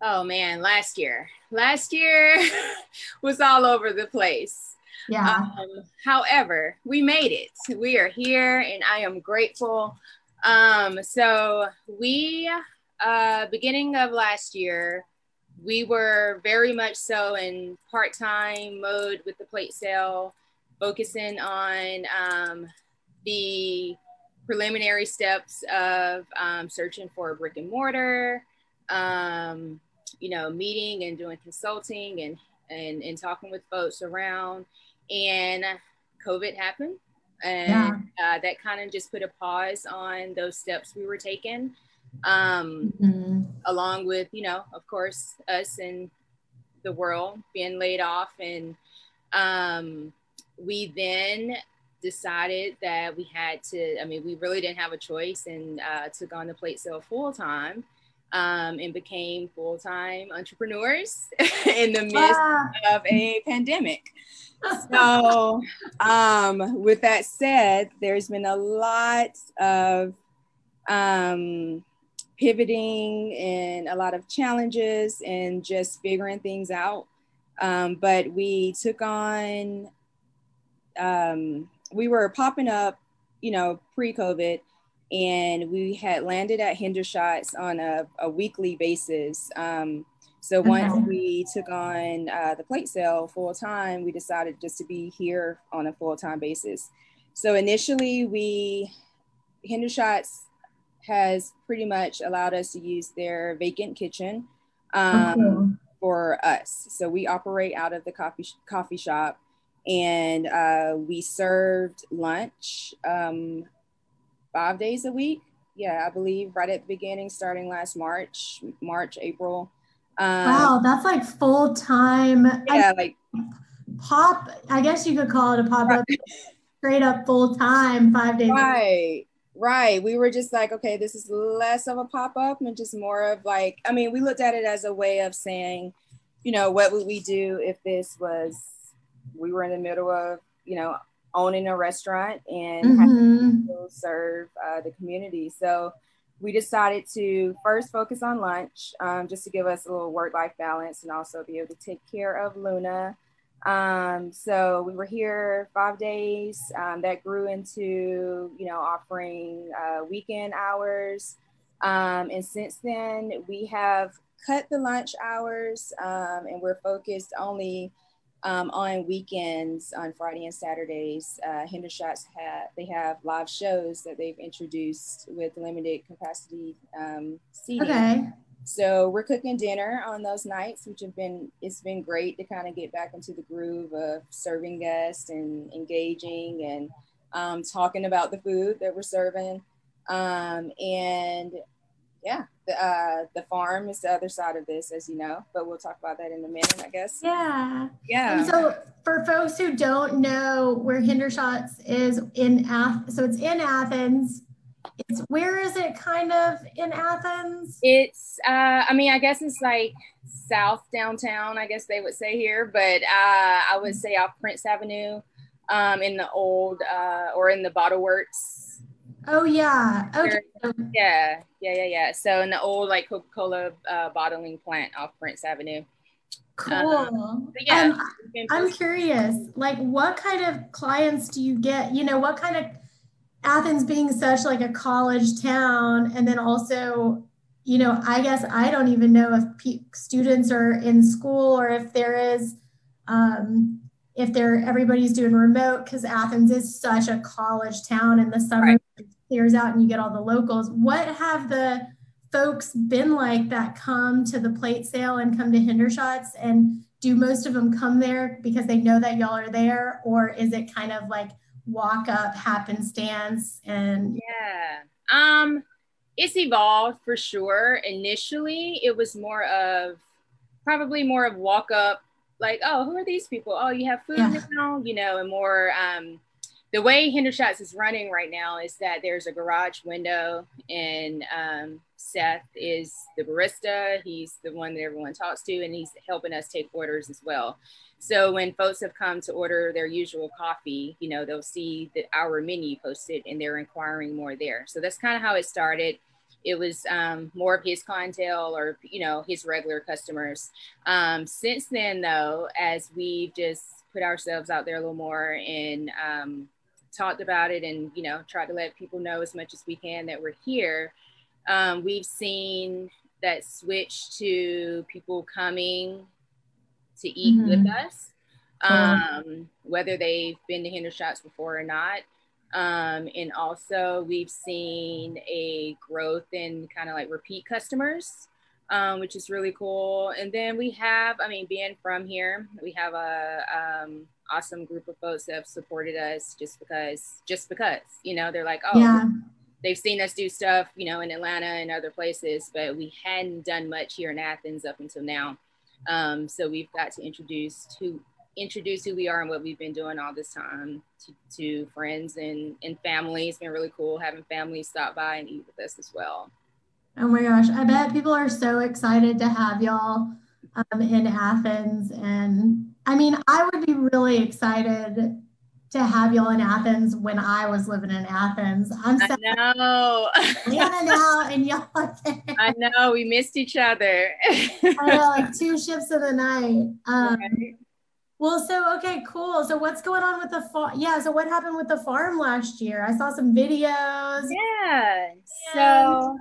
oh 0.01 0.25
man 0.25 0.63
last 0.63 0.97
year. 0.97 1.29
Last 1.51 1.93
year 1.93 2.43
was 3.23 3.41
all 3.41 3.67
over 3.67 3.93
the 3.93 4.07
place. 4.07 4.71
Yeah. 5.09 5.39
Um, 5.59 5.83
however, 6.05 6.77
we 6.85 7.03
made 7.03 7.33
it. 7.33 7.77
We 7.77 7.99
are 7.99 8.09
here, 8.09 8.61
and 8.61 8.85
I 8.85 9.01
am 9.01 9.21
grateful. 9.21 9.99
Um, 10.45 11.03
so 11.03 11.67
we, 11.87 12.51
uh, 13.05 13.47
beginning 13.51 13.97
of 13.97 14.11
last 14.13 14.55
year, 14.55 15.05
we 15.63 15.85
were 15.85 16.41
very 16.43 16.73
much 16.73 16.97
so 16.97 17.35
in 17.35 17.77
part-time 17.91 18.81
mode 18.81 19.23
with 19.27 19.37
the 19.39 19.45
plate 19.45 19.75
sale, 19.75 20.35
focusing 20.79 21.39
on 21.39 22.07
um, 22.19 22.67
the 23.27 23.95
preliminary 24.47 25.05
steps 25.05 25.63
of 25.73 26.25
um, 26.39 26.71
searching 26.71 27.11
for 27.15 27.31
a 27.31 27.37
brick 27.37 27.57
and 27.57 27.69
mortar, 27.69 28.43
um, 28.89 29.81
you 30.19 30.31
know, 30.31 30.51
meeting 30.51 31.07
and 31.09 31.19
doing 31.19 31.39
consulting 31.43 32.23
and, 32.23 32.39
and, 32.71 33.03
and 33.03 33.19
talking 33.19 33.51
with 33.51 33.63
folks 33.71 34.01
around. 34.01 34.65
And 35.11 35.65
COVID 36.27 36.57
happened. 36.57 36.97
And 37.43 37.71
yeah. 38.19 38.37
uh, 38.37 38.39
that 38.41 38.61
kind 38.63 38.81
of 38.81 38.93
just 38.93 39.11
put 39.11 39.23
a 39.23 39.29
pause 39.41 39.87
on 39.87 40.35
those 40.35 40.57
steps 40.57 40.95
we 40.95 41.07
were 41.07 41.17
taking, 41.17 41.73
um, 42.25 42.93
mm-hmm. 43.01 43.43
along 43.67 44.07
with, 44.07 44.29
you 44.33 44.43
know, 44.43 44.65
of 44.73 44.87
course, 44.87 45.35
us 45.49 45.79
and 45.79 46.11
the 46.83 46.93
world 46.93 47.39
being 47.55 47.79
laid 47.79 48.01
off. 48.01 48.31
And 48.39 48.77
um, 49.33 50.13
we 50.59 50.93
then 50.97 51.57
decided 52.03 52.77
that 52.83 53.17
we 53.17 53.29
had 53.33 53.63
to, 53.65 54.01
I 54.01 54.05
mean, 54.05 54.25
we 54.25 54.35
really 54.37 54.61
didn't 54.61 54.79
have 54.79 54.93
a 54.93 54.97
choice 54.97 55.47
and 55.47 55.81
uh, 55.81 56.09
took 56.09 56.35
on 56.35 56.47
the 56.47 56.55
plate 56.55 56.81
sale 56.81 57.01
full 57.01 57.33
time 57.33 57.85
um, 58.33 58.79
and 58.79 58.93
became 58.93 59.49
full 59.55 59.79
time 59.79 60.29
entrepreneurs 60.35 61.29
in 61.67 61.93
the 61.93 62.03
midst 62.03 62.39
ah. 62.39 62.71
of 62.93 63.03
a 63.07 63.41
pandemic. 63.47 64.13
So, 64.93 65.63
um, 66.01 66.83
with 66.83 67.01
that 67.01 67.25
said, 67.25 67.89
there's 68.03 68.29
been 68.29 68.45
a 68.45 68.57
lot 68.57 69.31
of 69.59 70.13
um, 70.87 71.83
pivoting 72.39 73.35
and 73.39 73.89
a 73.89 73.95
lot 73.95 74.13
of 74.13 74.29
challenges 74.29 75.23
and 75.25 75.65
just 75.65 76.03
figuring 76.03 76.41
things 76.41 76.71
out. 76.71 77.07
Um, 77.63 77.95
but 77.95 78.31
we 78.33 78.75
took 78.79 79.01
on 79.01 79.89
um, 80.99 81.71
we 81.93 82.09
were 82.09 82.29
popping 82.29 82.69
up, 82.69 82.99
you 83.41 83.51
know, 83.51 83.81
pre-COVID, 83.95 84.61
and 85.13 85.71
we 85.71 85.95
had 85.95 86.23
landed 86.23 86.61
at 86.61 86.77
Hendershots 86.77 87.59
on 87.59 87.81
a, 87.81 88.07
a 88.19 88.31
weekly 88.31 88.77
basis. 88.77 89.51
Um, 89.57 90.07
so 90.41 90.61
once 90.61 90.93
okay. 90.93 91.03
we 91.03 91.47
took 91.53 91.69
on 91.69 92.29
uh, 92.29 92.55
the 92.55 92.65
plate 92.65 92.89
sale 92.89 93.27
full 93.27 93.53
time, 93.53 94.05
we 94.05 94.13
decided 94.13 94.61
just 94.61 94.79
to 94.79 94.85
be 94.85 95.11
here 95.11 95.59
on 95.73 95.87
a 95.87 95.93
full 95.93 96.17
time 96.17 96.39
basis. 96.39 96.91
So 97.35 97.55
initially, 97.55 98.25
we 98.25 98.91
Hendershots 99.69 100.45
has 101.07 101.53
pretty 101.67 101.85
much 101.85 102.21
allowed 102.21 102.55
us 102.55 102.73
to 102.73 102.81
use 102.81 103.09
their 103.17 103.57
vacant 103.57 103.97
kitchen 103.97 104.47
um, 104.95 105.41
okay. 105.41 105.73
for 105.99 106.45
us. 106.45 106.87
So 106.91 107.09
we 107.09 107.27
operate 107.27 107.75
out 107.75 107.93
of 107.93 108.05
the 108.05 108.13
coffee 108.13 108.47
coffee 108.69 108.97
shop 108.97 109.39
and 109.87 110.47
uh, 110.47 110.95
we 110.97 111.21
served 111.21 112.05
lunch 112.11 112.95
um, 113.07 113.65
five 114.53 114.79
days 114.79 115.05
a 115.05 115.13
week. 115.13 115.41
Yeah, 115.77 116.05
I 116.07 116.11
believe 116.11 116.55
right 116.55 116.69
at 116.69 116.83
the 116.83 116.95
beginning, 116.95 117.31
starting 117.31 117.69
last 117.69 117.97
March, 117.97 118.63
March, 118.81 119.19
April. 119.21 119.71
Um, 120.19 120.27
wow, 120.29 120.81
that's 120.83 121.05
like 121.05 121.25
full 121.25 121.75
time. 121.75 122.47
Yeah, 122.67 122.93
like 122.97 123.17
pop. 123.99 124.51
I 124.69 124.81
guess 124.81 125.07
you 125.07 125.17
could 125.17 125.31
call 125.31 125.53
it 125.55 125.61
a 125.61 125.65
pop 125.65 125.91
up, 125.91 126.05
right. 126.09 126.21
straight 126.79 127.03
up 127.03 127.25
full 127.25 127.55
time, 127.55 128.13
five 128.13 128.39
days. 128.39 128.51
Right, 128.51 129.27
right. 129.55 130.03
We 130.03 130.19
were 130.19 130.31
just 130.31 130.53
like, 130.53 130.73
okay, 130.73 130.97
this 130.97 131.15
is 131.15 131.31
less 131.31 131.87
of 131.87 131.97
a 131.97 132.05
pop 132.05 132.37
up 132.37 132.61
and 132.61 132.77
just 132.77 132.95
more 132.95 133.33
of 133.33 133.45
like. 133.45 133.79
I 133.85 133.93
mean, 133.93 134.13
we 134.13 134.21
looked 134.21 134.41
at 134.41 134.55
it 134.55 134.65
as 134.65 134.85
a 134.85 134.93
way 134.93 135.21
of 135.21 135.35
saying, 135.35 135.95
you 136.43 136.53
know, 136.53 136.71
what 136.71 136.93
would 136.93 137.07
we 137.07 137.21
do 137.21 137.59
if 137.63 137.83
this 137.85 138.19
was 138.21 138.57
we 139.35 139.53
were 139.53 139.63
in 139.63 139.71
the 139.71 139.79
middle 139.79 140.11
of, 140.11 140.41
you 140.65 140.77
know, 140.77 140.97
owning 141.35 141.69
a 141.69 141.77
restaurant 141.77 142.41
and 142.49 142.85
mm-hmm. 142.85 143.67
to 143.67 143.87
serve 143.89 144.49
uh, 144.65 144.81
the 144.81 144.91
community. 144.93 145.51
So 145.51 145.93
we 146.41 146.53
decided 146.53 147.05
to 147.15 147.55
first 147.63 147.91
focus 147.91 148.23
on 148.23 148.41
lunch 148.41 148.93
um, 149.01 149.29
just 149.29 149.45
to 149.45 149.51
give 149.51 149.67
us 149.67 149.87
a 149.87 149.93
little 149.93 150.13
work 150.13 150.33
life 150.33 150.53
balance 150.59 151.03
and 151.03 151.13
also 151.13 151.45
be 151.45 151.59
able 151.59 151.75
to 151.75 151.81
take 151.81 152.01
care 152.11 152.35
of 152.35 152.57
Luna. 152.57 153.17
Um, 153.67 154.33
so 154.33 154.83
we 154.83 154.95
were 154.95 155.05
here 155.05 155.69
five 155.75 155.99
days. 155.99 156.61
Um, 156.77 157.03
that 157.03 157.23
grew 157.23 157.51
into, 157.51 158.51
you 158.59 158.67
know, 158.67 158.81
offering 158.81 159.71
uh, 159.79 160.05
weekend 160.09 160.55
hours. 160.55 161.37
Um, 161.83 162.31
and 162.31 162.45
since 162.45 162.79
then, 162.83 163.45
we 163.47 163.67
have 163.67 164.13
cut 164.47 164.67
the 164.71 164.79
lunch 164.79 165.15
hours 165.23 165.93
um, 166.03 166.47
and 166.47 166.63
we're 166.63 166.81
focused 166.83 167.35
only 167.39 167.93
um, 168.43 168.71
on 168.71 169.07
weekends, 169.07 169.93
on 169.93 170.13
Friday 170.13 170.45
and 170.47 170.55
Saturdays, 170.55 171.39
uh, 171.47 171.67
Hendershots 171.67 172.25
have 172.37 172.69
they 172.77 172.87
have 172.87 173.19
live 173.23 173.49
shows 173.49 174.03
that 174.03 174.17
they've 174.17 174.39
introduced 174.39 175.27
with 175.29 175.53
limited 175.57 176.07
capacity 176.07 176.77
um, 176.99 177.39
seating. 177.53 177.91
Okay. 177.91 178.29
So 178.65 179.09
we're 179.09 179.23
cooking 179.23 179.57
dinner 179.57 180.03
on 180.07 180.23
those 180.23 180.45
nights, 180.45 180.87
which 180.87 181.01
have 181.01 181.17
been 181.17 181.51
it's 181.61 181.81
been 181.81 182.03
great 182.03 182.37
to 182.39 182.45
kind 182.45 182.69
of 182.69 182.77
get 182.77 182.93
back 182.93 183.13
into 183.15 183.33
the 183.33 183.43
groove 183.43 183.93
of 183.93 184.23
serving 184.31 184.81
guests 184.81 185.31
and 185.31 185.73
engaging 185.73 186.65
and 186.65 186.91
um, 187.33 187.63
talking 187.63 188.05
about 188.05 188.31
the 188.31 188.39
food 188.39 188.79
that 188.81 188.95
we're 188.95 189.03
serving. 189.03 189.63
Um, 190.09 190.73
and 190.81 191.53
yeah, 192.25 192.45
the 192.67 192.85
uh, 192.85 193.25
the 193.35 193.43
farm 193.43 193.89
is 193.89 194.01
the 194.01 194.11
other 194.11 194.29
side 194.29 194.57
of 194.57 194.67
this, 194.67 194.93
as 194.93 195.09
you 195.09 195.17
know, 195.17 195.45
but 195.55 195.67
we'll 195.67 195.79
talk 195.79 195.97
about 195.99 196.19
that 196.19 196.33
in 196.33 196.45
a 196.45 196.49
minute, 196.49 196.83
I 196.85 196.89
guess. 196.89 197.21
Yeah. 197.23 197.89
Yeah. 198.09 198.39
And 198.39 198.47
so 198.47 198.77
for 199.05 199.25
folks 199.25 199.57
who 199.59 199.75
don't 199.77 200.21
know 200.21 200.75
where 200.75 201.01
Hendershots 201.01 201.85
is 201.87 202.21
in 202.35 202.67
Athens, 202.69 203.17
so 203.17 203.25
it's 203.25 203.39
in 203.39 203.61
Athens. 203.61 204.43
It's 205.09 205.21
where 205.29 205.59
is 205.59 205.77
it 205.77 205.95
kind 205.95 206.33
of 206.33 206.59
in 206.77 206.93
Athens? 206.93 207.79
It's 207.83 208.39
uh 208.47 208.85
I 208.89 208.93
mean, 208.93 209.13
I 209.13 209.19
guess 209.19 209.41
it's 209.41 209.61
like 209.63 209.93
south 210.49 210.83
downtown, 210.93 211.59
I 211.59 211.67
guess 211.67 211.87
they 211.87 212.01
would 212.01 212.15
say 212.15 212.37
here, 212.37 212.67
but 212.67 213.03
uh 213.03 213.61
I 213.73 213.79
would 213.81 213.95
say 213.95 214.17
off 214.17 214.33
Prince 214.41 214.65
Avenue, 214.67 215.23
um 215.71 216.03
in 216.03 216.17
the 216.17 216.31
old 216.31 216.83
uh 216.93 217.29
or 217.35 217.51
in 217.51 217.63
the 217.63 217.71
bottle 217.71 218.01
works 218.01 218.70
Oh 219.29 219.45
yeah. 219.45 220.11
Okay. 220.17 220.39
Yeah, 220.95 221.41
yeah, 221.61 221.75
yeah, 221.75 221.85
yeah. 221.85 222.13
So 222.13 222.43
in 222.43 222.51
the 222.51 222.61
old 222.61 222.89
like 222.89 223.09
Coca 223.09 223.27
Cola 223.35 223.71
uh, 223.89 224.11
bottling 224.11 224.59
plant 224.59 224.93
off 224.99 225.11
Prince 225.19 225.45
Avenue. 225.45 225.85
Cool. 226.57 226.77
Um, 226.77 227.53
yeah, 227.61 227.83
um, 227.83 228.03
I'm 228.51 228.71
curious. 228.71 229.35
Like, 229.57 229.79
what 229.79 230.17
kind 230.17 230.45
of 230.45 230.71
clients 230.73 231.29
do 231.29 231.43
you 231.43 231.59
get? 231.59 231.95
You 231.95 232.05
know, 232.05 232.19
what 232.19 232.37
kind 232.37 232.57
of 232.57 232.67
Athens 233.45 233.85
being 233.85 234.13
such 234.13 234.45
like 234.45 234.61
a 234.61 234.69
college 234.69 235.41
town, 235.41 236.13
and 236.15 236.29
then 236.29 236.39
also, 236.39 237.25
you 237.65 237.79
know, 237.79 237.99
I 238.07 238.21
guess 238.21 238.45
I 238.51 238.71
don't 238.71 238.89
even 238.89 239.13
know 239.13 239.35
if 239.35 239.45
p- 239.57 239.85
students 239.95 240.51
are 240.51 240.73
in 240.73 241.03
school 241.03 241.59
or 241.59 241.69
if 241.69 241.93
there 241.93 242.15
is. 242.15 242.57
Um, 243.09 243.81
if 244.15 244.33
they're 244.33 244.63
everybody's 244.67 245.13
doing 245.13 245.33
remote 245.33 245.85
because 245.85 246.05
Athens 246.05 246.51
is 246.51 246.79
such 246.79 247.09
a 247.09 247.21
college 247.21 247.87
town 247.89 248.21
in 248.21 248.31
the 248.31 248.41
summer 248.41 248.67
right. 248.67 248.80
Clears 249.31 249.55
out 249.55 249.73
and 249.73 249.83
you 249.83 249.89
get 249.89 250.01
all 250.01 250.11
the 250.11 250.21
locals. 250.21 250.71
What 250.71 251.07
have 251.07 251.49
the 251.49 251.87
folks 252.33 252.73
been 252.73 253.15
like 253.15 253.49
that 253.49 253.77
come 253.77 254.25
to 254.25 254.41
the 254.41 254.51
plate 254.51 254.87
sale 254.87 255.19
and 255.19 255.37
come 255.37 255.53
to 255.53 255.59
Hendershots 255.59 256.29
and 256.39 256.85
do 257.01 257.15
most 257.17 257.47
of 257.47 257.55
them 257.55 257.77
come 257.77 257.99
there 257.99 258.39
because 258.43 258.67
they 258.67 258.77
know 258.77 259.01
that 259.01 259.17
y'all 259.17 259.37
are 259.37 259.51
there 259.51 260.01
or 260.05 260.29
is 260.29 260.53
it 260.53 260.73
kind 260.75 260.93
of 260.93 261.09
like 261.09 261.31
walk 261.67 262.09
up 262.09 262.35
happenstance 262.35 263.61
and 263.65 264.21
yeah 264.29 264.81
um 265.11 265.63
it's 266.17 266.37
evolved 266.37 266.99
for 267.05 267.17
sure 267.17 267.81
initially 267.85 268.81
it 268.83 268.95
was 268.95 269.17
more 269.17 269.45
of 269.45 269.99
probably 270.65 271.03
more 271.03 271.25
of 271.25 271.37
walk 271.37 271.71
up 271.71 272.03
like, 272.41 272.61
oh, 272.65 272.85
who 272.85 272.97
are 272.97 273.05
these 273.05 273.29
people? 273.29 273.57
Oh, 273.59 273.71
you 273.71 273.89
have 273.89 274.03
food 274.07 274.19
yeah. 274.19 274.41
now, 274.51 274.83
you 274.85 274.95
know, 274.95 275.19
and 275.19 275.29
more. 275.29 275.71
Um, 275.73 276.21
the 276.73 276.83
way 276.83 277.11
Hendershots 277.11 277.61
is 277.61 277.75
running 277.75 278.11
right 278.11 278.31
now 278.31 278.59
is 278.59 278.77
that 278.77 278.99
there's 279.03 279.27
a 279.27 279.33
garage 279.33 279.81
window, 279.85 280.47
and 280.69 281.25
um, 281.37 281.81
Seth 281.97 282.47
is 282.55 282.95
the 283.17 283.25
barista. 283.25 284.01
He's 284.05 284.39
the 284.45 284.53
one 284.53 284.75
that 284.75 284.83
everyone 284.83 285.13
talks 285.13 285.43
to, 285.43 285.65
and 285.65 285.75
he's 285.75 285.91
helping 286.09 286.33
us 286.33 286.49
take 286.49 286.69
orders 286.73 287.11
as 287.11 287.23
well. 287.25 287.59
So 287.99 288.33
when 288.33 288.55
folks 288.55 288.81
have 288.83 288.95
come 288.95 289.21
to 289.23 289.33
order 289.33 289.73
their 289.75 289.87
usual 289.87 290.31
coffee, 290.39 290.97
you 291.01 291.09
know, 291.09 291.25
they'll 291.25 291.43
see 291.43 291.91
the 291.95 292.05
our 292.15 292.41
menu 292.41 292.77
posted, 292.85 293.23
and 293.27 293.41
they're 293.41 293.59
inquiring 293.59 294.15
more 294.15 294.37
there. 294.37 294.65
So 294.69 294.81
that's 294.81 294.97
kind 294.97 295.17
of 295.17 295.23
how 295.23 295.35
it 295.35 295.47
started 295.47 295.99
it 296.43 296.59
was 296.59 296.87
um, 296.89 297.31
more 297.35 297.55
of 297.55 297.63
his 297.65 297.83
clientele 297.83 298.57
or 298.57 298.79
you 298.83 299.01
know 299.01 299.23
his 299.29 299.45
regular 299.45 299.81
customers 299.81 300.51
um, 300.87 301.27
since 301.27 301.67
then 301.67 302.01
though 302.01 302.49
as 302.59 302.89
we've 302.97 303.35
just 303.35 303.65
put 303.93 304.03
ourselves 304.03 304.49
out 304.49 304.65
there 304.65 304.77
a 304.77 304.81
little 304.81 304.95
more 304.95 305.33
and 305.47 305.91
um, 306.03 306.49
talked 306.97 307.21
about 307.21 307.51
it 307.51 307.63
and 307.63 307.91
you 307.95 308.03
know 308.03 308.21
tried 308.29 308.47
to 308.47 308.53
let 308.53 308.77
people 308.77 308.99
know 308.99 309.21
as 309.21 309.35
much 309.35 309.55
as 309.55 309.63
we 309.67 309.77
can 309.77 310.07
that 310.07 310.21
we're 310.21 310.35
here 310.45 310.93
um, 311.49 311.85
we've 311.85 312.05
seen 312.05 312.91
that 313.23 313.45
switch 313.45 314.17
to 314.17 314.85
people 314.89 315.27
coming 315.33 316.07
to 317.01 317.09
eat 317.09 317.39
mm-hmm. 317.39 317.49
with 317.49 317.67
us 317.69 318.13
um, 318.63 319.49
whether 319.63 319.97
they've 319.97 320.37
been 320.49 320.63
to 320.63 320.71
Hendershots 320.71 321.23
before 321.23 321.59
or 321.59 321.63
not 321.63 322.01
um, 322.53 323.09
and 323.15 323.33
also 323.33 324.05
we've 324.09 324.31
seen 324.31 325.19
a 325.19 325.77
growth 325.87 326.27
in 326.33 326.69
kind 326.75 326.89
of 326.89 326.95
like 326.95 327.11
repeat 327.11 327.45
customers 327.47 328.29
um, 328.71 329.01
which 329.01 329.17
is 329.17 329.29
really 329.29 329.53
cool. 329.53 330.11
And 330.11 330.33
then 330.33 330.57
we 330.57 330.71
have, 330.71 331.17
I 331.21 331.29
mean, 331.29 331.47
being 331.47 331.77
from 331.83 332.07
here, 332.07 332.49
we 332.63 332.73
have 332.73 332.95
a 332.95 333.43
um, 333.55 334.07
awesome 334.31 334.65
group 334.65 334.89
of 334.89 334.97
folks 334.99 335.25
that 335.25 335.35
have 335.35 335.47
supported 335.47 335.97
us 335.97 336.37
just 336.39 336.59
because, 336.59 337.23
just 337.27 337.49
because, 337.49 337.81
you 338.03 338.15
know, 338.15 338.31
they're 338.31 338.45
like, 338.45 338.63
oh, 338.73 338.79
yeah. 338.79 339.05
they've 339.63 339.79
seen 339.79 340.01
us 340.01 340.13
do 340.13 340.29
stuff, 340.29 340.69
you 340.77 340.87
know, 340.87 341.01
in 341.01 341.11
Atlanta 341.11 341.47
and 341.47 341.71
other 341.71 341.91
places, 341.91 342.51
but 342.55 342.77
we 342.77 342.93
hadn't 343.05 343.45
done 343.45 343.69
much 343.69 343.95
here 343.95 344.11
in 344.11 344.19
Athens 344.19 344.65
up 344.65 344.81
until 344.81 345.03
now. 345.03 345.37
Um, 345.89 346.29
so 346.29 346.49
we've 346.49 346.71
got 346.73 346.93
to 346.93 347.03
introduce 347.03 347.67
to 347.79 348.01
introduce 348.37 348.85
who 348.85 348.95
we 348.95 349.09
are 349.09 349.21
and 349.21 349.31
what 349.31 349.43
we've 349.43 349.59
been 349.59 349.73
doing 349.73 349.99
all 349.99 350.15
this 350.15 350.33
time 350.33 350.83
to, 351.05 351.13
to 351.37 351.67
friends 351.75 352.17
and, 352.17 352.55
and 352.63 352.79
family. 352.81 353.29
It's 353.29 353.39
been 353.39 353.51
really 353.51 353.73
cool 353.77 353.99
having 353.99 354.25
families 354.25 354.69
stop 354.69 354.95
by 354.95 355.17
and 355.17 355.29
eat 355.29 355.45
with 355.47 355.65
us 355.65 355.79
as 355.79 355.91
well. 355.95 356.31
Oh 356.97 357.09
my 357.09 357.23
gosh, 357.23 357.49
I 357.49 357.65
bet 357.65 357.93
people 357.93 358.13
are 358.13 358.29
so 358.29 358.61
excited 358.61 359.19
to 359.19 359.29
have 359.29 359.63
y'all 359.63 360.13
um, 360.55 360.83
in 360.83 361.07
Athens. 361.07 361.91
And 361.91 362.73
I 362.87 362.95
mean, 362.95 363.17
I 363.27 363.49
would 363.53 363.67
be 363.67 363.75
really 363.75 364.23
excited 364.23 365.21
to 365.71 365.85
have 365.85 366.13
y'all 366.13 366.31
in 366.31 366.41
Athens 366.41 366.97
when 366.97 367.19
I 367.19 367.49
was 367.49 367.69
living 367.69 367.91
in 367.91 368.05
Athens. 368.07 368.73
I'm 368.85 368.99
I 369.01 369.17
know. 369.55 370.09
Atlanta 370.17 370.85
now, 370.85 371.29
and 371.29 371.47
y'all. 371.47 371.69
I 372.39 372.53
know 372.57 372.93
we 372.93 373.05
missed 373.05 373.37
each 373.37 373.57
other. 373.57 374.11
I 374.25 374.75
know, 374.83 374.97
like 374.97 375.39
two 375.39 375.57
ships 375.57 375.91
of 375.91 376.01
the 376.01 376.13
night. 376.13 376.75
Um, 376.87 377.19
right. 377.21 377.57
Well, 378.19 378.45
so 378.47 378.77
okay, 378.77 379.03
cool. 379.09 379.45
So 379.45 379.57
what's 379.57 379.81
going 379.81 380.03
on 380.03 380.19
with 380.19 380.31
the 380.31 380.43
farm? 380.53 380.73
Yeah, 380.79 381.01
so 381.01 381.11
what 381.11 381.27
happened 381.29 381.57
with 381.57 381.69
the 381.69 381.79
farm 381.79 382.19
last 382.19 382.61
year? 382.61 382.85
I 382.85 382.95
saw 382.95 383.11
some 383.15 383.35
videos. 383.35 384.29
Yeah. 384.29 385.13
So 385.55 386.19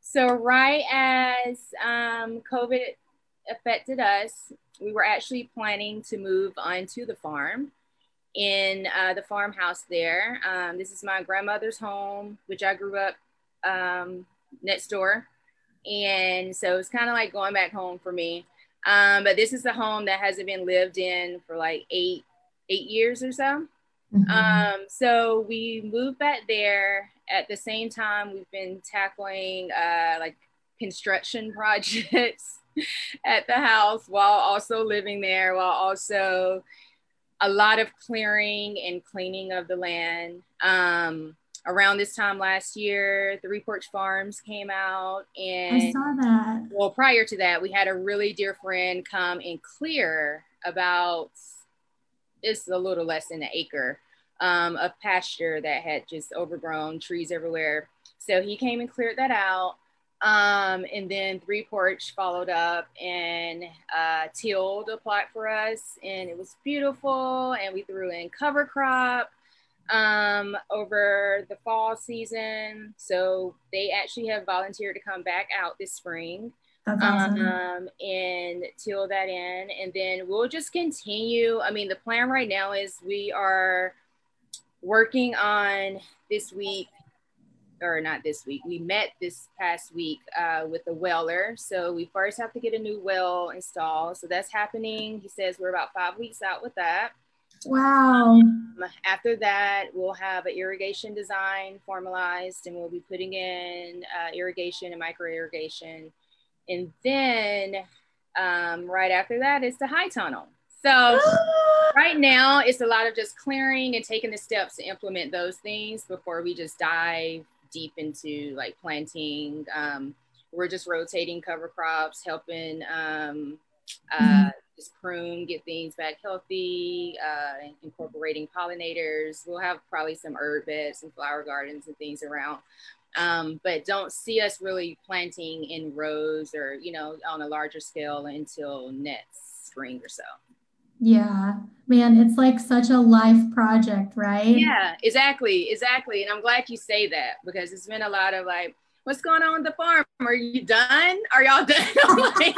so 0.00 0.28
right 0.34 0.84
as 0.90 1.58
um, 1.84 2.40
COVID 2.50 2.94
affected 3.52 4.00
us, 4.00 4.52
we 4.80 4.92
were 4.92 5.04
actually 5.04 5.50
planning 5.54 6.02
to 6.02 6.18
move 6.18 6.52
onto 6.56 7.06
the 7.06 7.14
farm 7.14 7.72
in 8.34 8.86
uh, 8.98 9.14
the 9.14 9.22
farmhouse 9.22 9.82
there. 9.88 10.40
Um, 10.48 10.78
this 10.78 10.90
is 10.90 11.04
my 11.04 11.22
grandmother's 11.22 11.78
home, 11.78 12.38
which 12.46 12.62
I 12.62 12.74
grew 12.74 12.96
up 12.96 13.14
um, 13.64 14.26
next 14.62 14.88
door. 14.88 15.26
And 15.90 16.54
so 16.54 16.78
it's 16.78 16.88
kind 16.88 17.08
of 17.08 17.14
like 17.14 17.32
going 17.32 17.54
back 17.54 17.72
home 17.72 17.98
for 17.98 18.12
me. 18.12 18.46
Um, 18.86 19.24
but 19.24 19.36
this 19.36 19.52
is 19.52 19.62
the 19.62 19.72
home 19.72 20.06
that 20.06 20.18
hasn't 20.20 20.46
been 20.46 20.66
lived 20.66 20.98
in 20.98 21.40
for 21.46 21.56
like 21.56 21.84
eight, 21.90 22.24
eight 22.68 22.88
years 22.88 23.22
or 23.22 23.32
so. 23.32 23.66
Mm-hmm. 24.14 24.30
Um, 24.30 24.86
so 24.88 25.44
we 25.48 25.88
moved 25.92 26.18
back 26.18 26.40
there 26.48 27.10
at 27.30 27.48
the 27.48 27.56
same 27.56 27.88
time, 27.88 28.32
we've 28.32 28.50
been 28.50 28.82
tackling 28.84 29.70
uh, 29.72 30.16
like 30.20 30.36
construction 30.78 31.52
projects 31.56 32.58
at 33.24 33.46
the 33.46 33.54
house 33.54 34.08
while 34.08 34.32
also 34.32 34.84
living 34.84 35.20
there, 35.20 35.54
while 35.54 35.70
also 35.70 36.64
a 37.40 37.48
lot 37.48 37.78
of 37.78 37.88
clearing 38.06 38.78
and 38.78 39.04
cleaning 39.04 39.52
of 39.52 39.68
the 39.68 39.76
land. 39.76 40.42
Um, 40.62 41.36
around 41.66 41.98
this 41.98 42.14
time 42.14 42.38
last 42.38 42.76
year, 42.76 43.38
Three 43.42 43.60
Porch 43.60 43.90
Farms 43.90 44.40
came 44.40 44.70
out, 44.70 45.24
and 45.36 45.76
I 45.76 45.92
saw 45.92 46.14
that. 46.20 46.68
Well, 46.70 46.90
prior 46.90 47.24
to 47.24 47.36
that, 47.38 47.60
we 47.60 47.70
had 47.70 47.88
a 47.88 47.94
really 47.94 48.32
dear 48.32 48.56
friend 48.62 49.04
come 49.08 49.40
and 49.40 49.60
clear 49.62 50.44
about 50.64 51.30
it's 52.42 52.68
a 52.68 52.76
little 52.76 53.04
less 53.04 53.28
than 53.28 53.42
an 53.42 53.48
acre 53.52 53.98
um, 54.40 54.76
of 54.76 54.92
pasture 55.00 55.60
that 55.60 55.82
had 55.82 56.08
just 56.08 56.32
overgrown 56.32 56.98
trees 56.98 57.30
everywhere. 57.30 57.88
So 58.18 58.42
he 58.42 58.56
came 58.56 58.80
and 58.80 58.90
cleared 58.90 59.18
that 59.18 59.30
out. 59.30 59.76
Um, 60.22 60.86
and 60.94 61.10
then 61.10 61.40
Three 61.40 61.64
Porch 61.64 62.14
followed 62.14 62.48
up 62.48 62.86
and 63.00 63.64
uh, 63.94 64.28
tilled 64.32 64.88
a 64.88 64.96
plot 64.96 65.24
for 65.32 65.48
us, 65.48 65.98
and 66.02 66.30
it 66.30 66.38
was 66.38 66.56
beautiful. 66.62 67.54
And 67.54 67.74
we 67.74 67.82
threw 67.82 68.10
in 68.12 68.30
cover 68.30 68.64
crop 68.64 69.30
um, 69.90 70.56
over 70.70 71.44
the 71.48 71.56
fall 71.64 71.96
season. 71.96 72.94
So 72.96 73.56
they 73.72 73.90
actually 73.90 74.28
have 74.28 74.46
volunteered 74.46 74.94
to 74.94 75.02
come 75.02 75.22
back 75.22 75.48
out 75.60 75.76
this 75.78 75.92
spring. 75.92 76.52
Awesome. 76.86 77.40
Um, 77.40 77.88
and 78.04 78.64
till 78.76 79.06
that 79.08 79.28
in, 79.28 79.68
and 79.70 79.92
then 79.92 80.28
we'll 80.28 80.48
just 80.48 80.72
continue. 80.72 81.60
I 81.60 81.70
mean, 81.70 81.88
the 81.88 81.96
plan 81.96 82.28
right 82.28 82.48
now 82.48 82.72
is 82.72 82.96
we 83.04 83.32
are 83.32 83.94
working 84.82 85.34
on 85.36 86.00
this 86.28 86.52
week 86.52 86.88
or 87.82 88.00
not 88.00 88.22
this 88.22 88.46
week 88.46 88.62
we 88.64 88.78
met 88.78 89.10
this 89.20 89.48
past 89.58 89.94
week 89.94 90.20
uh, 90.38 90.64
with 90.68 90.82
a 90.86 90.92
weller. 90.92 91.54
So 91.56 91.92
we 91.92 92.10
first 92.12 92.40
have 92.40 92.52
to 92.52 92.60
get 92.60 92.74
a 92.74 92.78
new 92.78 93.00
well 93.00 93.50
installed. 93.50 94.18
So 94.18 94.26
that's 94.26 94.52
happening. 94.52 95.20
He 95.20 95.28
says 95.28 95.58
we're 95.58 95.70
about 95.70 95.92
five 95.94 96.18
weeks 96.18 96.42
out 96.42 96.62
with 96.62 96.74
that. 96.76 97.10
Wow. 97.64 98.40
Um, 98.40 98.74
after 99.04 99.36
that 99.36 99.86
we'll 99.92 100.14
have 100.14 100.46
an 100.46 100.54
irrigation 100.56 101.14
design 101.14 101.78
formalized 101.86 102.66
and 102.66 102.76
we'll 102.76 102.88
be 102.88 103.02
putting 103.08 103.34
in 103.34 104.02
uh, 104.04 104.34
irrigation 104.34 104.92
and 104.92 104.98
micro 104.98 105.30
irrigation. 105.30 106.12
And 106.68 106.92
then 107.04 107.76
um, 108.36 108.90
right 108.90 109.10
after 109.10 109.38
that 109.40 109.62
is 109.62 109.76
the 109.78 109.86
high 109.86 110.08
tunnel. 110.08 110.48
So 110.84 111.20
right 111.96 112.18
now 112.18 112.60
it's 112.60 112.80
a 112.80 112.86
lot 112.86 113.06
of 113.06 113.14
just 113.14 113.36
clearing 113.36 113.96
and 113.96 114.04
taking 114.04 114.30
the 114.30 114.38
steps 114.38 114.76
to 114.76 114.84
implement 114.84 115.32
those 115.32 115.56
things 115.58 116.04
before 116.04 116.42
we 116.42 116.54
just 116.54 116.78
dive 116.78 117.44
deep 117.72 117.92
into 117.96 118.54
like 118.56 118.76
planting. 118.80 119.66
Um, 119.74 120.14
we're 120.52 120.68
just 120.68 120.86
rotating 120.86 121.40
cover 121.40 121.68
crops, 121.68 122.22
helping 122.24 122.82
um, 122.82 123.58
uh, 124.12 124.22
mm-hmm. 124.22 124.48
just 124.76 124.92
prune, 125.00 125.46
get 125.46 125.64
things 125.64 125.94
back 125.94 126.16
healthy, 126.22 127.16
uh, 127.24 127.68
incorporating 127.82 128.48
pollinators. 128.54 129.46
We'll 129.46 129.58
have 129.58 129.78
probably 129.88 130.14
some 130.14 130.36
herb 130.38 130.66
beds 130.66 131.02
and 131.02 131.12
flower 131.14 131.42
gardens 131.42 131.86
and 131.86 131.96
things 131.96 132.22
around. 132.22 132.58
Um, 133.16 133.60
but 133.62 133.84
don't 133.84 134.12
see 134.12 134.40
us 134.40 134.60
really 134.62 134.98
planting 135.04 135.64
in 135.64 135.94
rows 135.94 136.54
or, 136.54 136.74
you 136.74 136.92
know, 136.92 137.16
on 137.28 137.42
a 137.42 137.46
larger 137.46 137.80
scale 137.80 138.26
until 138.26 138.90
next 138.92 139.66
spring 139.66 140.00
or 140.02 140.08
so. 140.08 140.22
Yeah, 141.04 141.54
man, 141.88 142.16
it's 142.16 142.38
like 142.38 142.60
such 142.60 142.88
a 142.88 142.96
life 142.96 143.52
project, 143.52 144.12
right? 144.14 144.56
Yeah, 144.56 144.94
exactly, 145.02 145.68
exactly. 145.68 146.22
And 146.22 146.30
I'm 146.30 146.40
glad 146.40 146.68
you 146.68 146.76
say 146.76 147.08
that 147.08 147.38
because 147.44 147.72
it's 147.72 147.88
been 147.88 148.02
a 148.02 148.08
lot 148.08 148.34
of 148.34 148.46
like, 148.46 148.76
what's 149.02 149.20
going 149.20 149.42
on 149.42 149.54
with 149.54 149.64
the 149.64 149.72
farm? 149.72 150.04
Are 150.20 150.32
you 150.32 150.62
done? 150.62 151.18
Are 151.34 151.42
y'all 151.42 151.64
done? 151.66 151.88
like, 152.36 152.54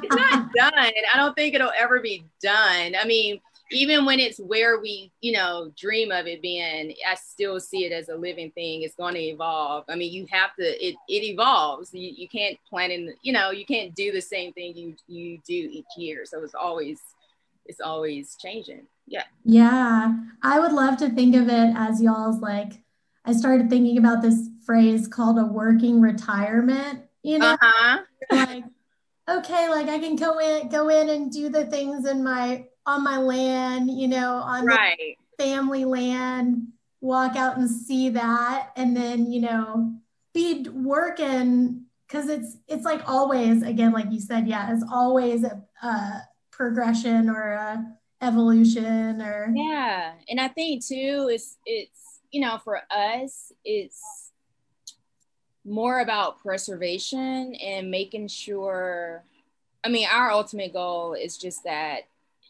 it's 0.00 0.14
not 0.14 0.48
done. 0.52 0.72
I 1.12 1.16
don't 1.16 1.34
think 1.34 1.56
it'll 1.56 1.72
ever 1.76 1.98
be 1.98 2.24
done. 2.40 2.94
I 2.94 3.04
mean, 3.04 3.40
even 3.72 4.04
when 4.04 4.20
it's 4.20 4.38
where 4.38 4.78
we, 4.78 5.10
you 5.20 5.32
know, 5.32 5.72
dream 5.76 6.12
of 6.12 6.28
it 6.28 6.40
being, 6.40 6.94
I 7.04 7.16
still 7.16 7.58
see 7.58 7.84
it 7.84 7.90
as 7.90 8.08
a 8.10 8.14
living 8.14 8.52
thing. 8.52 8.82
It's 8.82 8.94
going 8.94 9.14
to 9.14 9.20
evolve. 9.20 9.86
I 9.88 9.96
mean, 9.96 10.12
you 10.12 10.24
have 10.30 10.54
to, 10.60 10.62
it, 10.62 10.94
it 11.08 11.24
evolves. 11.24 11.92
You, 11.92 12.12
you 12.16 12.28
can't 12.28 12.56
plan 12.70 12.92
in, 12.92 13.12
you 13.22 13.32
know, 13.32 13.50
you 13.50 13.66
can't 13.66 13.92
do 13.96 14.12
the 14.12 14.20
same 14.20 14.52
thing 14.52 14.76
you, 14.76 14.94
you 15.08 15.38
do 15.44 15.68
each 15.72 15.96
year. 15.96 16.24
So 16.26 16.44
it's 16.44 16.54
always 16.54 17.00
it's 17.68 17.80
always 17.80 18.36
changing. 18.36 18.86
Yeah. 19.06 19.24
Yeah. 19.44 20.14
I 20.42 20.58
would 20.60 20.72
love 20.72 20.96
to 20.98 21.10
think 21.10 21.34
of 21.36 21.48
it 21.48 21.74
as 21.76 22.02
y'all's 22.02 22.40
like, 22.40 22.72
I 23.24 23.32
started 23.32 23.70
thinking 23.70 23.98
about 23.98 24.22
this 24.22 24.48
phrase 24.64 25.06
called 25.06 25.38
a 25.38 25.44
working 25.44 26.00
retirement, 26.00 27.02
you 27.22 27.38
know? 27.38 27.52
Uh-huh. 27.60 27.98
like, 28.30 28.64
okay, 29.28 29.68
like 29.68 29.88
I 29.88 29.98
can 29.98 30.16
go 30.16 30.38
in, 30.38 30.68
go 30.68 30.88
in 30.88 31.08
and 31.08 31.30
do 31.30 31.48
the 31.48 31.66
things 31.66 32.06
in 32.06 32.22
my 32.22 32.66
on 32.86 33.02
my 33.02 33.18
land, 33.18 33.90
you 33.90 34.06
know, 34.06 34.36
on 34.36 34.64
right. 34.64 35.18
family 35.38 35.84
land, 35.84 36.68
walk 37.00 37.34
out 37.34 37.56
and 37.56 37.68
see 37.68 38.10
that, 38.10 38.70
and 38.76 38.96
then, 38.96 39.30
you 39.30 39.40
know, 39.40 39.92
be 40.32 40.68
working 40.68 41.86
because 42.06 42.28
it's 42.28 42.58
it's 42.68 42.84
like 42.84 43.00
always 43.08 43.62
again 43.62 43.90
like 43.90 44.10
you 44.12 44.20
said 44.20 44.46
yeah 44.46 44.72
it's 44.72 44.84
always 44.92 45.42
a, 45.44 45.62
a 45.82 46.20
progression 46.56 47.28
or 47.28 47.52
a 47.52 47.84
evolution 48.22 49.20
or 49.20 49.52
yeah 49.54 50.12
and 50.28 50.40
i 50.40 50.48
think 50.48 50.84
too 50.84 51.28
it's 51.30 51.58
it's 51.66 52.20
you 52.30 52.40
know 52.40 52.58
for 52.64 52.80
us 52.90 53.52
it's 53.64 54.30
more 55.66 56.00
about 56.00 56.40
preservation 56.40 57.54
and 57.56 57.90
making 57.90 58.26
sure 58.26 59.22
i 59.84 59.88
mean 59.88 60.08
our 60.10 60.30
ultimate 60.30 60.72
goal 60.72 61.12
is 61.12 61.36
just 61.36 61.62
that 61.64 62.04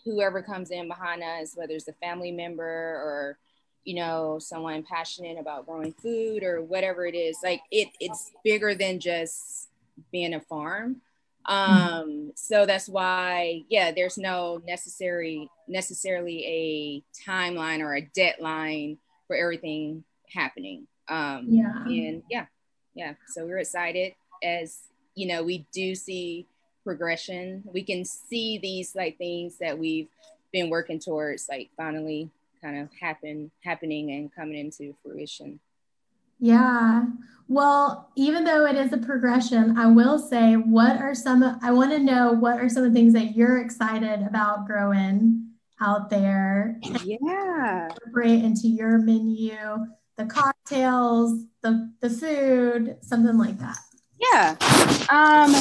whoever 0.07 0.41
comes 0.41 0.71
in 0.71 0.89
behind 0.89 1.23
us, 1.23 1.55
whether 1.57 1.75
it's 1.75 1.89
a 1.89 1.93
family 1.95 2.33
member 2.33 2.65
or 2.65 3.39
you 3.85 3.95
know 3.95 4.39
someone 4.41 4.83
passionate 4.83 5.39
about 5.39 5.67
growing 5.67 5.93
food 5.93 6.43
or 6.43 6.63
whatever 6.63 7.05
it 7.05 7.15
is, 7.15 7.39
like 7.43 7.61
it 7.71 7.89
it's 8.01 8.33
bigger 8.43 8.75
than 8.75 8.99
just 8.99 9.69
being 10.11 10.33
a 10.33 10.41
farm. 10.41 11.03
Um, 11.49 12.33
so 12.35 12.67
that's 12.67 12.89
why, 12.89 13.63
yeah, 13.69 13.93
there's 13.93 14.19
no 14.19 14.61
necessary 14.67 15.49
necessarily 15.69 16.45
a 16.47 17.29
timeline 17.29 17.81
or 17.81 17.95
a 17.95 18.01
deadline 18.15 18.99
for 19.27 19.37
everything 19.37 20.05
happening. 20.33 20.87
Um, 21.09 21.47
Yeah. 21.49 21.85
and 21.85 22.23
yeah, 22.31 22.47
yeah. 22.95 23.15
So 23.29 23.47
we're 23.47 23.59
excited 23.59 24.15
as 24.43 24.79
you 25.15 25.29
know 25.29 25.43
we 25.43 25.67
do 25.73 25.95
see 25.95 26.47
progression. 26.85 27.65
We 27.73 27.83
can 27.83 28.05
see 28.05 28.59
these 28.59 28.95
like 28.95 29.19
things 29.19 29.59
that 29.59 29.79
we've 29.79 30.09
been 30.53 30.71
working 30.71 30.99
towards, 31.01 31.49
like 31.49 31.71
finally 31.77 32.31
kind 32.63 32.79
of 32.81 32.89
happen 33.01 33.51
happening 33.63 34.13
and 34.13 34.35
coming 34.35 34.57
into 34.59 34.95
fruition. 35.03 35.61
Yeah. 36.39 37.05
Well, 37.49 38.11
even 38.17 38.45
though 38.45 38.67
it 38.67 38.75
is 38.77 38.93
a 38.93 38.99
progression, 38.99 39.79
I 39.79 39.87
will 39.87 40.19
say, 40.19 40.55
what 40.55 40.97
are 40.97 41.15
some, 41.15 41.59
I 41.63 41.71
want 41.71 41.93
to 41.93 41.99
know 41.99 42.33
what 42.33 42.59
are 42.61 42.69
some 42.69 42.83
of 42.85 42.93
the 42.93 42.99
things 42.99 43.13
that 43.13 43.37
you're 43.37 43.59
excited 43.61 44.23
about 44.27 44.67
growing 44.67 45.51
out 45.81 46.11
there, 46.11 46.81
Yeah. 47.05 47.89
incorporate 47.89 48.43
into 48.43 48.67
your 48.67 48.99
menu, 48.99 49.57
the 50.17 50.25
cocktails, 50.27 51.45
the, 51.63 51.93
the 52.01 52.11
food, 52.11 52.97
something 53.03 53.39
like 53.39 53.59
that. 53.59 53.79
Yeah. 54.19 54.57
Um, 55.11 55.55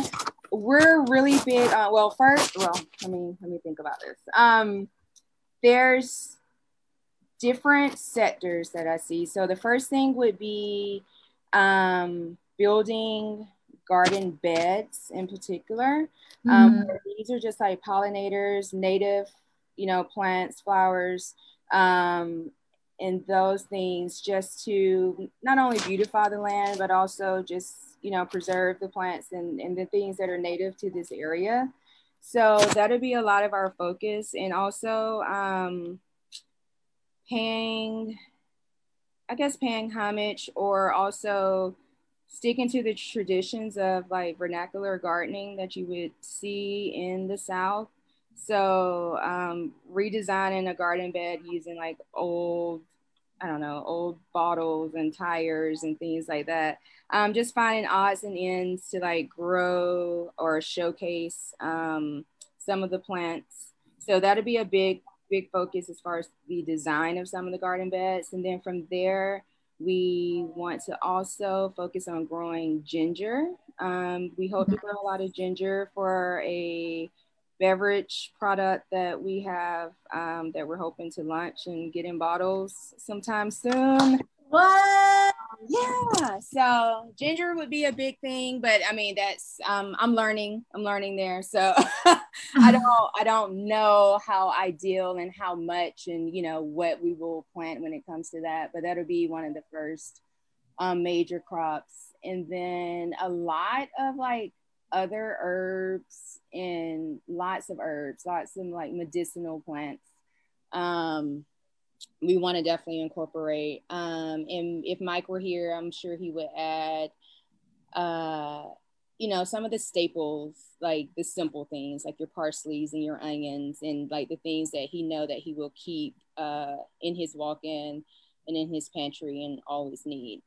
we're 0.52 1.04
really 1.06 1.38
big. 1.46 1.70
Uh, 1.70 1.90
well, 1.92 2.12
first, 2.12 2.58
well, 2.58 2.80
let 3.02 3.12
me 3.12 3.36
let 3.42 3.52
me 3.52 3.60
think 3.62 3.80
about 3.80 4.00
this. 4.00 4.18
Um, 4.36 4.88
there's 5.62 6.35
different 7.40 8.00
sectors 8.00 8.70
that 8.70 8.88
I 8.88 8.98
see. 8.98 9.26
So 9.26 9.48
the 9.48 9.56
first 9.56 9.90
thing 9.90 10.16
would 10.16 10.40
be 10.40 11.04
um, 11.54 12.38
building 12.58 13.48
garden 13.88 14.32
beds 14.42 15.12
in 15.14 15.28
particular. 15.28 16.10
Um, 16.48 16.72
Mhm. 16.72 17.00
these 17.18 17.30
are 17.30 17.40
just 17.40 17.60
like 17.60 17.82
pollinators, 17.82 18.74
native, 18.74 19.30
you 19.76 19.86
know, 19.86 20.04
plants, 20.04 20.62
flowers, 20.62 21.36
um, 21.72 22.52
and 23.00 23.26
those 23.28 23.64
things 23.64 24.22
just 24.22 24.64
to 24.66 25.30
not 25.44 25.58
only 25.58 25.80
beautify 25.80 26.30
the 26.30 26.40
land, 26.40 26.78
but 26.78 26.92
also 26.92 27.44
just, 27.44 27.98
you 28.02 28.10
know, 28.12 28.26
preserve 28.26 28.80
the 28.80 28.88
plants 28.88 29.32
and, 29.34 29.60
and 29.60 29.78
the 29.78 29.86
things 29.86 30.18
that 30.18 30.30
are 30.30 30.38
native 30.38 30.78
to 30.78 30.90
this 30.90 31.12
area. 31.12 31.72
So 32.22 32.58
that'll 32.74 33.00
be 33.00 33.14
a 33.14 33.22
lot 33.22 33.44
of 33.44 33.54
our 33.54 33.74
focus. 33.78 34.34
And 34.34 34.54
also 34.54 35.22
um, 35.22 36.00
paying, 37.30 38.18
I 39.30 39.36
guess, 39.36 39.56
paying 39.56 39.92
homage 39.92 40.50
or 40.56 40.92
also 40.92 41.76
sticking 42.28 42.70
to 42.70 42.84
the 42.84 42.94
traditions 42.94 43.78
of 43.78 44.06
like 44.10 44.38
vernacular 44.38 44.98
gardening 44.98 45.58
that 45.58 45.76
you 45.76 45.86
would 45.86 46.12
see 46.22 46.94
in 46.96 47.28
the 47.28 47.38
South. 47.38 47.88
So 48.36 49.18
um, 49.24 49.72
redesigning 49.92 50.70
a 50.70 50.74
garden 50.74 51.12
bed 51.12 51.40
using 51.50 51.78
like 51.78 51.98
old, 52.14 52.82
I 53.42 53.48
don't 53.48 53.62
know, 53.62 53.84
old 53.86 54.20
bottles 54.34 54.94
and 54.94 55.16
tires 55.16 55.84
and 55.84 55.98
things 55.98 56.28
like 56.28 56.48
that. 56.48 56.80
Um, 57.10 57.34
just 57.34 57.54
finding 57.54 57.86
odds 57.86 58.24
and 58.24 58.38
ends 58.38 58.90
to 58.90 59.00
like 59.00 59.30
grow 59.30 60.32
or 60.38 60.62
showcase 60.62 61.54
um, 61.60 62.26
some 62.58 62.84
of 62.84 62.90
the 62.90 63.00
plants. 63.00 63.72
So 64.00 64.20
that'll 64.20 64.44
be 64.44 64.58
a 64.58 64.66
big, 64.66 65.02
big 65.30 65.50
focus 65.52 65.90
as 65.90 66.00
far 66.00 66.20
as 66.20 66.30
the 66.48 66.62
design 66.64 67.18
of 67.18 67.28
some 67.28 67.46
of 67.46 67.52
the 67.52 67.58
garden 67.58 67.90
beds. 67.90 68.34
And 68.34 68.44
then 68.44 68.62
from 68.62 68.88
there, 68.92 69.44
we 69.80 70.46
want 70.56 70.82
to 70.86 70.98
also 71.02 71.74
focus 71.76 72.08
on 72.08 72.26
growing 72.26 72.84
ginger. 72.86 73.48
Um, 73.80 74.32
we 74.38 74.48
hope 74.48 74.70
to 74.70 74.78
grow 74.78 74.94
a 75.02 75.06
lot 75.06 75.22
of 75.22 75.34
ginger 75.34 75.92
for 75.94 76.42
a 76.46 77.10
beverage 77.60 78.32
product 78.38 78.86
that 78.92 79.22
we 79.22 79.42
have 79.42 79.92
um, 80.14 80.52
that 80.54 80.68
we're 80.68 80.78
hoping 80.78 81.12
to 81.12 81.24
launch 81.24 81.68
and 81.68 81.92
get 81.92 82.06
in 82.06 82.18
bottles 82.18 82.94
sometime 82.98 83.52
soon. 83.52 84.20
What? 84.56 85.36
Yeah, 85.68 86.40
so 86.40 87.12
ginger 87.20 87.56
would 87.56 87.70
be 87.70 87.84
a 87.84 87.92
big 87.92 88.20
thing, 88.20 88.62
but 88.62 88.80
I 88.90 88.94
mean 88.94 89.16
that's 89.16 89.60
um, 89.68 89.98
I'm 90.00 90.16
learning. 90.16 90.64
I'm 90.74 90.82
learning 90.82 91.18
there, 91.18 91.42
so 91.42 91.74
I 92.06 92.72
don't 92.72 93.12
I 93.20 93.26
don't 93.26 93.68
know 93.68 94.18
how 94.26 94.54
ideal 94.58 95.18
and 95.18 95.30
how 95.38 95.56
much 95.56 96.04
and 96.08 96.34
you 96.34 96.42
know 96.42 96.62
what 96.62 97.04
we 97.04 97.12
will 97.16 97.46
plant 97.54 97.82
when 97.82 97.92
it 97.92 98.06
comes 98.06 98.30
to 98.30 98.42
that, 98.44 98.72
but 98.74 98.84
that'll 98.84 99.04
be 99.04 99.28
one 99.28 99.44
of 99.44 99.54
the 99.54 99.64
first 99.74 100.22
um, 100.80 101.04
major 101.04 101.42
crops, 101.42 102.14
and 102.24 102.48
then 102.50 103.14
a 103.22 103.28
lot 103.28 103.90
of 104.00 104.16
like 104.16 104.54
other 104.90 105.38
herbs 105.42 106.40
and 106.54 107.20
lots 107.28 107.70
of 107.70 107.80
herbs, 107.82 108.24
lots 108.26 108.56
of 108.56 108.68
like 108.68 108.94
medicinal 108.94 109.60
plants. 109.60 110.06
Um, 110.72 111.44
we 112.22 112.38
want 112.38 112.58
to 112.58 112.64
definitely 112.64 113.02
incorporate. 113.02 113.84
Um, 113.90 114.46
and 114.50 114.86
if 114.86 115.02
Mike 115.02 115.30
were 115.30 115.40
here, 115.40 115.72
I'm 115.72 115.92
sure 115.92 116.16
he 116.16 116.32
would 116.32 116.50
add, 116.58 117.12
uh, 117.94 118.64
you 119.18 119.30
know, 119.30 119.44
some 119.44 119.64
of 119.64 119.72
the 119.72 119.80
staples, 119.80 120.56
like 120.82 121.10
the 121.16 121.24
simple 121.24 121.66
things, 121.66 122.04
like 122.04 122.20
your 122.20 122.28
parsleys 122.28 122.94
and 122.94 123.04
your 123.04 123.22
onions, 123.22 123.80
and 123.82 124.10
like 124.12 124.28
the 124.30 124.36
things 124.38 124.72
that 124.72 124.88
he 124.92 125.04
know 125.04 125.26
that 125.26 125.38
he 125.38 125.54
will 125.54 125.74
keep 125.76 126.16
uh, 126.38 126.76
in 127.02 127.16
his 127.16 127.36
walk-in 127.36 128.04
and 128.48 128.58
in 128.58 128.74
his 128.74 128.90
pantry 128.90 129.44
and 129.44 129.60
always 129.68 130.06
need. 130.06 130.42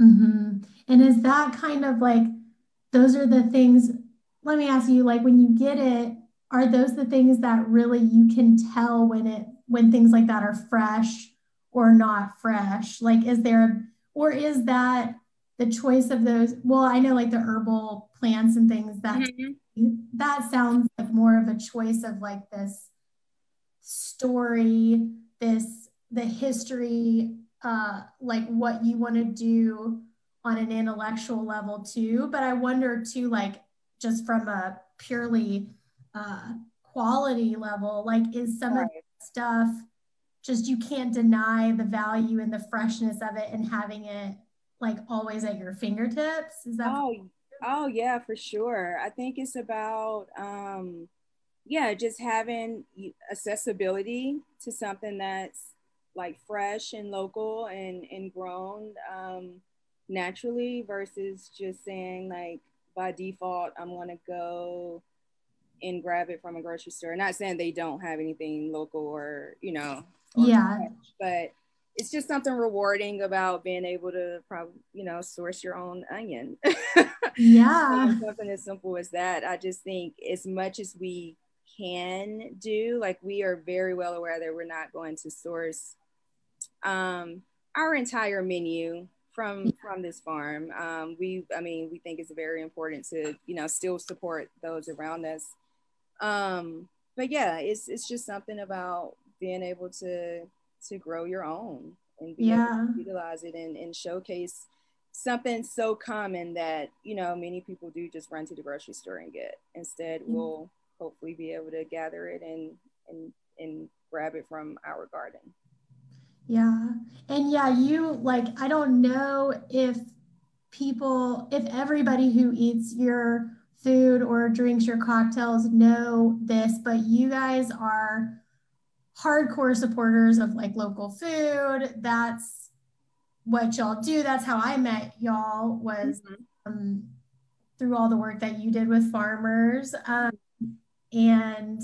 Mm-hmm. 0.00 0.58
And 0.88 1.02
is 1.02 1.22
that 1.22 1.54
kind 1.54 1.84
of 1.84 1.98
like, 1.98 2.22
those 2.92 3.16
are 3.16 3.26
the 3.26 3.42
things, 3.44 3.90
let 4.44 4.58
me 4.58 4.68
ask 4.68 4.88
you, 4.88 5.02
like 5.02 5.22
when 5.22 5.38
you 5.38 5.58
get 5.58 5.78
it, 5.78 6.12
are 6.50 6.66
those 6.66 6.94
the 6.94 7.04
things 7.04 7.40
that 7.40 7.66
really 7.68 7.98
you 7.98 8.34
can 8.34 8.56
tell 8.72 9.06
when 9.06 9.26
it, 9.26 9.46
when 9.66 9.90
things 9.90 10.12
like 10.12 10.26
that 10.28 10.42
are 10.42 10.54
fresh 10.54 11.30
or 11.72 11.92
not 11.92 12.40
fresh? 12.40 13.02
Like, 13.02 13.26
is 13.26 13.42
there, 13.42 13.88
or 14.14 14.30
is 14.30 14.64
that 14.66 15.16
the 15.58 15.66
choice 15.66 16.10
of 16.10 16.24
those? 16.24 16.54
Well, 16.62 16.84
I 16.84 17.00
know 17.00 17.14
like 17.14 17.30
the 17.30 17.40
herbal 17.40 18.10
plants 18.18 18.56
and 18.56 18.68
things 18.68 19.00
that, 19.00 19.28
that 20.14 20.50
sounds 20.50 20.88
like 20.98 21.12
more 21.12 21.38
of 21.38 21.48
a 21.48 21.58
choice 21.58 22.04
of 22.04 22.20
like 22.20 22.48
this 22.50 22.90
story, 23.80 25.10
this, 25.40 25.88
the 26.10 26.24
history, 26.24 27.36
uh, 27.62 28.02
like 28.20 28.46
what 28.46 28.84
you 28.84 28.96
want 28.96 29.16
to 29.16 29.24
do 29.24 30.02
on 30.44 30.58
an 30.58 30.70
intellectual 30.70 31.44
level 31.44 31.80
too. 31.80 32.28
But 32.30 32.44
I 32.44 32.52
wonder 32.52 33.02
too, 33.02 33.28
like 33.28 33.56
just 34.00 34.24
from 34.24 34.46
a 34.48 34.80
purely 34.98 35.70
uh, 36.16 36.54
quality 36.82 37.56
level, 37.56 38.04
like 38.06 38.34
is 38.34 38.58
some 38.58 38.72
of 38.72 38.78
Right. 38.78 38.88
that 38.94 39.26
stuff 39.26 39.68
just 40.42 40.66
you 40.66 40.78
can't 40.78 41.12
deny 41.12 41.72
the 41.72 41.84
value 41.84 42.40
and 42.40 42.52
the 42.52 42.64
freshness 42.70 43.16
of 43.20 43.36
it 43.36 43.48
and 43.52 43.68
having 43.68 44.04
it 44.04 44.36
like 44.80 44.98
always 45.08 45.44
at 45.44 45.58
your 45.58 45.74
fingertips? 45.74 46.64
Is 46.66 46.76
that 46.76 46.88
Oh, 46.88 47.28
oh 47.64 47.86
yeah, 47.88 48.18
for 48.20 48.36
sure. 48.36 48.98
I 48.98 49.10
think 49.10 49.36
it's 49.38 49.56
about 49.56 50.26
um 50.38 51.08
yeah, 51.68 51.94
just 51.94 52.20
having 52.20 52.84
accessibility 53.30 54.38
to 54.62 54.70
something 54.70 55.18
that's 55.18 55.72
like 56.14 56.38
fresh 56.46 56.92
and 56.92 57.10
local 57.10 57.66
and 57.66 58.04
and 58.10 58.32
grown 58.32 58.94
um 59.12 59.60
naturally 60.08 60.84
versus 60.86 61.50
just 61.58 61.84
saying 61.84 62.28
like 62.28 62.60
by 62.94 63.10
default 63.12 63.72
I'm 63.78 63.90
to 64.08 64.18
go 64.26 65.02
and 65.82 66.02
grab 66.02 66.30
it 66.30 66.40
from 66.42 66.56
a 66.56 66.62
grocery 66.62 66.92
store. 66.92 67.16
Not 67.16 67.34
saying 67.34 67.56
they 67.56 67.72
don't 67.72 68.00
have 68.00 68.20
anything 68.20 68.72
local 68.72 69.06
or, 69.06 69.56
you 69.60 69.72
know, 69.72 70.04
or 70.36 70.46
Yeah. 70.46 70.76
fresh, 70.76 70.90
but 71.20 71.52
it's 71.96 72.10
just 72.10 72.28
something 72.28 72.52
rewarding 72.52 73.22
about 73.22 73.64
being 73.64 73.84
able 73.84 74.12
to 74.12 74.42
probably, 74.48 74.74
you 74.92 75.04
know, 75.04 75.20
source 75.22 75.64
your 75.64 75.76
own 75.76 76.04
onion. 76.10 76.58
yeah. 77.36 78.18
Something 78.20 78.50
as 78.50 78.64
simple 78.64 78.96
as 78.96 79.10
that. 79.10 79.44
I 79.44 79.56
just 79.56 79.82
think 79.82 80.14
as 80.30 80.46
much 80.46 80.78
as 80.78 80.94
we 81.00 81.36
can 81.78 82.54
do, 82.58 82.98
like 83.00 83.18
we 83.22 83.42
are 83.42 83.56
very 83.56 83.94
well 83.94 84.14
aware 84.14 84.38
that 84.38 84.54
we're 84.54 84.64
not 84.64 84.92
going 84.92 85.16
to 85.16 85.30
source 85.30 85.96
um, 86.82 87.42
our 87.74 87.94
entire 87.94 88.42
menu 88.42 89.06
from 89.32 89.72
from 89.82 90.02
this 90.02 90.20
farm. 90.20 90.70
Um, 90.78 91.16
we, 91.20 91.46
I 91.56 91.60
mean, 91.60 91.90
we 91.92 91.98
think 91.98 92.18
it's 92.20 92.32
very 92.32 92.62
important 92.62 93.06
to 93.08 93.34
you 93.46 93.54
know 93.54 93.66
still 93.66 93.98
support 93.98 94.50
those 94.62 94.88
around 94.88 95.24
us. 95.26 95.44
Um, 96.20 96.88
but 97.16 97.30
yeah, 97.30 97.58
it's 97.58 97.88
it's 97.88 98.08
just 98.08 98.26
something 98.26 98.58
about 98.60 99.14
being 99.40 99.62
able 99.62 99.90
to 99.90 100.42
to 100.88 100.98
grow 100.98 101.24
your 101.24 101.44
own 101.44 101.96
and 102.20 102.36
be 102.36 102.44
Yeah. 102.44 102.82
able 102.84 102.92
to 102.92 102.98
utilize 102.98 103.42
it 103.44 103.54
and, 103.54 103.76
and 103.76 103.94
showcase 103.94 104.66
something 105.12 105.62
so 105.64 105.94
common 105.94 106.54
that 106.54 106.90
you 107.02 107.14
know 107.14 107.34
many 107.34 107.60
people 107.62 107.90
do 107.90 108.08
just 108.10 108.30
run 108.30 108.46
to 108.46 108.54
the 108.54 108.62
grocery 108.62 108.92
store 108.94 109.16
and 109.18 109.32
get 109.32 109.58
instead 109.74 110.20
Mm. 110.22 110.28
we'll 110.28 110.70
hopefully 111.00 111.34
be 111.34 111.52
able 111.52 111.70
to 111.70 111.84
gather 111.84 112.28
it 112.28 112.42
and 112.42 112.72
and 113.08 113.32
and 113.58 113.88
grab 114.10 114.34
it 114.34 114.46
from 114.48 114.78
our 114.86 115.06
garden. 115.06 115.40
Yeah. 116.46 116.90
And 117.28 117.50
yeah, 117.50 117.68
you 117.76 118.12
like, 118.12 118.44
I 118.60 118.68
don't 118.68 119.00
know 119.00 119.52
if 119.68 119.98
people, 120.70 121.48
if 121.50 121.64
everybody 121.74 122.30
who 122.32 122.52
eats 122.54 122.94
your 122.94 123.50
food 123.86 124.20
or 124.20 124.48
drinks 124.48 124.84
your 124.84 124.98
cocktails 124.98 125.66
know 125.66 126.36
this, 126.42 126.72
but 126.82 126.98
you 127.04 127.30
guys 127.30 127.70
are 127.70 128.42
hardcore 129.16 129.76
supporters 129.76 130.38
of 130.38 130.54
like 130.54 130.74
local 130.74 131.08
food. 131.08 131.94
That's 131.98 132.70
what 133.44 133.76
y'all 133.76 134.02
do. 134.02 134.24
That's 134.24 134.44
how 134.44 134.58
I 134.58 134.76
met 134.76 135.14
y'all 135.20 135.76
was 135.76 136.20
mm-hmm. 136.20 136.34
um, 136.66 137.04
through 137.78 137.96
all 137.96 138.08
the 138.08 138.16
work 138.16 138.40
that 138.40 138.58
you 138.58 138.72
did 138.72 138.88
with 138.88 139.12
farmers. 139.12 139.94
Um, 140.04 140.32
and 141.12 141.80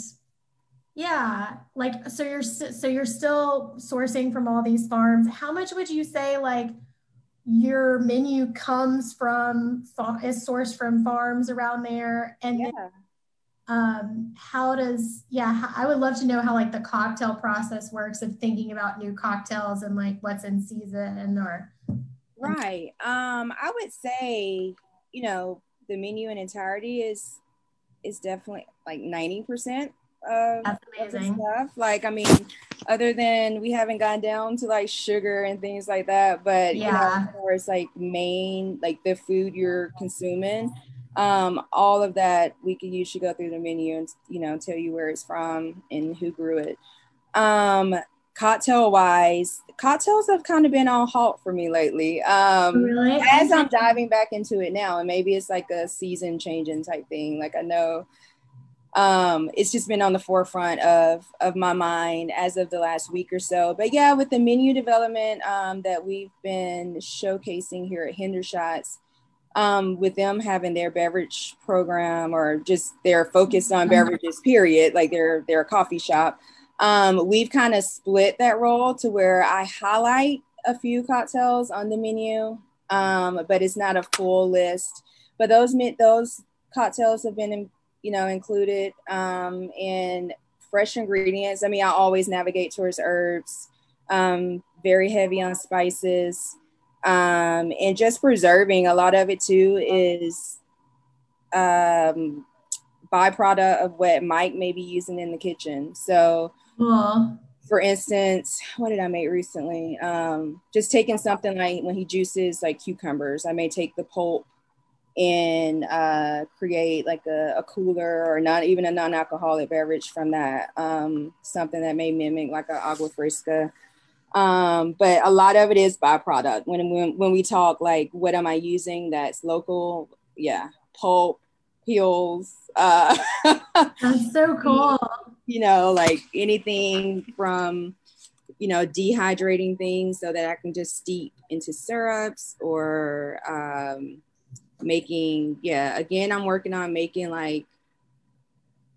yeah, 0.96 1.58
like 1.76 2.10
so 2.10 2.24
you're 2.24 2.42
so 2.42 2.88
you're 2.88 3.06
still 3.06 3.76
sourcing 3.76 4.32
from 4.32 4.48
all 4.48 4.64
these 4.64 4.88
farms. 4.88 5.28
How 5.32 5.52
much 5.52 5.72
would 5.72 5.88
you 5.88 6.02
say 6.02 6.36
like 6.36 6.70
your 7.44 7.98
menu 8.00 8.52
comes 8.52 9.12
from 9.12 9.84
is 10.22 10.46
sourced 10.46 10.76
from 10.76 11.04
farms 11.04 11.50
around 11.50 11.82
there 11.82 12.38
and 12.42 12.60
yeah. 12.60 12.70
then, 12.76 12.90
um 13.68 14.34
how 14.36 14.74
does 14.74 15.24
yeah 15.28 15.70
i 15.76 15.86
would 15.86 15.98
love 15.98 16.16
to 16.18 16.26
know 16.26 16.40
how 16.40 16.54
like 16.54 16.72
the 16.72 16.80
cocktail 16.80 17.34
process 17.34 17.92
works 17.92 18.22
of 18.22 18.36
thinking 18.38 18.72
about 18.72 18.98
new 18.98 19.12
cocktails 19.12 19.82
and 19.82 19.96
like 19.96 20.16
what's 20.20 20.44
in 20.44 20.60
season 20.60 21.18
and 21.18 21.38
or 21.38 21.72
right 22.36 22.92
um 23.04 23.52
i 23.60 23.72
would 23.74 23.92
say 23.92 24.74
you 25.12 25.22
know 25.22 25.60
the 25.88 25.96
menu 25.96 26.30
in 26.30 26.38
entirety 26.38 27.00
is 27.00 27.38
is 28.04 28.18
definitely 28.18 28.66
like 28.86 29.00
90% 29.00 29.90
of, 30.28 30.64
That's 30.64 31.14
amazing. 31.14 31.34
stuff. 31.34 31.70
Like, 31.76 32.04
I 32.04 32.10
mean, 32.10 32.46
other 32.88 33.12
than 33.12 33.60
we 33.60 33.70
haven't 33.70 33.98
gone 33.98 34.20
down 34.20 34.56
to 34.58 34.66
like 34.66 34.88
sugar 34.88 35.44
and 35.44 35.60
things 35.60 35.88
like 35.88 36.06
that, 36.06 36.44
but 36.44 36.76
yeah, 36.76 37.20
you 37.20 37.26
know, 37.26 37.48
it's 37.50 37.68
like 37.68 37.88
main, 37.96 38.78
like 38.82 39.02
the 39.04 39.14
food 39.14 39.54
you're 39.54 39.92
consuming, 39.98 40.72
um, 41.16 41.62
all 41.72 42.02
of 42.02 42.14
that 42.14 42.56
we 42.62 42.74
could 42.74 42.92
usually 42.92 43.20
go 43.20 43.32
through 43.32 43.50
the 43.50 43.58
menu 43.58 43.96
and 43.98 44.08
you 44.28 44.40
know 44.40 44.56
tell 44.56 44.76
you 44.76 44.92
where 44.92 45.08
it's 45.08 45.22
from 45.22 45.82
and 45.90 46.16
who 46.16 46.30
grew 46.30 46.58
it. 46.58 46.78
Um, 47.34 47.94
cocktail 48.34 48.90
wise, 48.90 49.62
cocktails 49.76 50.26
have 50.28 50.42
kind 50.42 50.64
of 50.64 50.72
been 50.72 50.88
on 50.88 51.06
halt 51.06 51.40
for 51.42 51.52
me 51.52 51.70
lately. 51.70 52.22
Um, 52.22 52.82
really? 52.82 53.20
As 53.30 53.52
I'm 53.52 53.68
diving 53.68 54.08
back 54.08 54.28
into 54.32 54.60
it 54.60 54.72
now, 54.72 54.98
and 54.98 55.06
maybe 55.06 55.34
it's 55.34 55.50
like 55.50 55.70
a 55.70 55.86
season 55.86 56.38
changing 56.38 56.84
type 56.84 57.08
thing. 57.08 57.38
Like 57.38 57.54
I 57.56 57.62
know 57.62 58.06
um, 58.94 59.50
it's 59.54 59.72
just 59.72 59.88
been 59.88 60.02
on 60.02 60.12
the 60.12 60.18
forefront 60.18 60.80
of 60.80 61.26
of 61.40 61.56
my 61.56 61.72
mind 61.72 62.30
as 62.36 62.56
of 62.56 62.68
the 62.70 62.78
last 62.78 63.10
week 63.10 63.32
or 63.32 63.38
so. 63.38 63.74
But 63.74 63.92
yeah, 63.92 64.12
with 64.12 64.30
the 64.30 64.38
menu 64.38 64.74
development 64.74 65.42
um, 65.42 65.82
that 65.82 66.04
we've 66.04 66.30
been 66.42 66.96
showcasing 66.96 67.88
here 67.88 68.04
at 68.04 68.16
Hendershots, 68.16 68.98
um, 69.56 69.98
with 69.98 70.14
them 70.14 70.40
having 70.40 70.74
their 70.74 70.90
beverage 70.90 71.56
program 71.64 72.34
or 72.34 72.58
just 72.58 72.92
their 73.02 73.24
focus 73.26 73.72
on 73.72 73.88
beverages, 73.88 74.40
period, 74.40 74.92
like 74.94 75.10
they're 75.10 75.44
they're 75.48 75.62
a 75.62 75.64
coffee 75.64 75.98
shop. 75.98 76.38
Um, 76.78 77.26
we've 77.26 77.50
kind 77.50 77.74
of 77.74 77.84
split 77.84 78.36
that 78.38 78.58
role 78.58 78.94
to 78.96 79.08
where 79.08 79.42
I 79.42 79.64
highlight 79.64 80.40
a 80.66 80.78
few 80.78 81.02
cocktails 81.02 81.70
on 81.70 81.88
the 81.88 81.96
menu, 81.96 82.58
um, 82.90 83.40
but 83.48 83.62
it's 83.62 83.76
not 83.76 83.96
a 83.96 84.02
full 84.14 84.50
list. 84.50 85.02
But 85.38 85.48
those 85.48 85.74
those 85.98 86.42
cocktails 86.74 87.22
have 87.22 87.36
been 87.36 87.70
you 88.02 88.10
know, 88.10 88.26
included 88.26 88.92
um, 89.08 89.70
in 89.78 90.32
fresh 90.70 90.96
ingredients. 90.96 91.62
I 91.62 91.68
mean, 91.68 91.84
I 91.84 91.90
always 91.90 92.28
navigate 92.28 92.74
towards 92.74 93.00
herbs, 93.02 93.68
um, 94.10 94.62
very 94.82 95.10
heavy 95.10 95.40
on 95.42 95.54
spices, 95.54 96.56
um, 97.04 97.72
and 97.80 97.96
just 97.96 98.20
preserving. 98.20 98.86
A 98.86 98.94
lot 98.94 99.14
of 99.14 99.30
it 99.30 99.40
too 99.40 99.78
is 99.86 100.58
um, 101.52 102.44
byproduct 103.12 103.84
of 103.84 103.92
what 103.98 104.22
Mike 104.22 104.54
may 104.54 104.72
be 104.72 104.82
using 104.82 105.18
in 105.18 105.30
the 105.30 105.38
kitchen. 105.38 105.94
So, 105.94 106.52
Aww. 106.80 107.38
for 107.68 107.80
instance, 107.80 108.60
what 108.76 108.88
did 108.88 108.98
I 108.98 109.08
make 109.08 109.30
recently? 109.30 109.98
Um, 109.98 110.62
just 110.72 110.90
taking 110.90 111.18
something 111.18 111.56
like 111.56 111.82
when 111.82 111.94
he 111.94 112.04
juices 112.04 112.62
like 112.62 112.82
cucumbers, 112.82 113.44
I 113.46 113.52
may 113.52 113.68
take 113.68 113.94
the 113.94 114.04
pulp 114.04 114.46
and 115.16 115.84
uh, 115.84 116.44
create 116.58 117.06
like 117.06 117.26
a, 117.26 117.54
a, 117.58 117.62
cooler 117.62 118.24
or 118.26 118.40
not 118.40 118.64
even 118.64 118.86
a 118.86 118.90
non-alcoholic 118.90 119.68
beverage 119.68 120.10
from 120.10 120.30
that. 120.30 120.70
Um, 120.76 121.34
something 121.42 121.82
that 121.82 121.96
may 121.96 122.10
mimic 122.12 122.50
like 122.50 122.68
an 122.70 122.78
agua 122.80 123.10
fresca. 123.10 123.72
Um, 124.34 124.92
but 124.92 125.20
a 125.24 125.30
lot 125.30 125.56
of 125.56 125.70
it 125.70 125.76
is 125.76 125.98
byproduct. 125.98 126.66
When, 126.66 126.88
when 126.88 127.18
when 127.18 127.32
we 127.32 127.42
talk 127.42 127.82
like 127.82 128.08
what 128.12 128.34
am 128.34 128.46
I 128.46 128.54
using 128.54 129.10
that's 129.10 129.44
local? 129.44 130.08
Yeah, 130.36 130.68
pulp, 130.94 131.40
peels. 131.84 132.54
Uh, 132.74 133.16
that's 134.00 134.32
so 134.32 134.56
cool. 134.56 134.98
You 135.44 135.60
know, 135.60 135.92
like 135.92 136.20
anything 136.34 137.26
from 137.36 137.96
you 138.58 138.68
know 138.68 138.86
dehydrating 138.86 139.76
things 139.76 140.20
so 140.20 140.32
that 140.32 140.48
I 140.48 140.54
can 140.54 140.72
just 140.72 140.96
steep 140.96 141.34
into 141.50 141.72
syrups 141.74 142.56
or 142.60 143.40
um, 143.46 144.22
making 144.82 145.58
yeah 145.62 145.96
again 145.96 146.32
i'm 146.32 146.44
working 146.44 146.74
on 146.74 146.92
making 146.92 147.30
like 147.30 147.66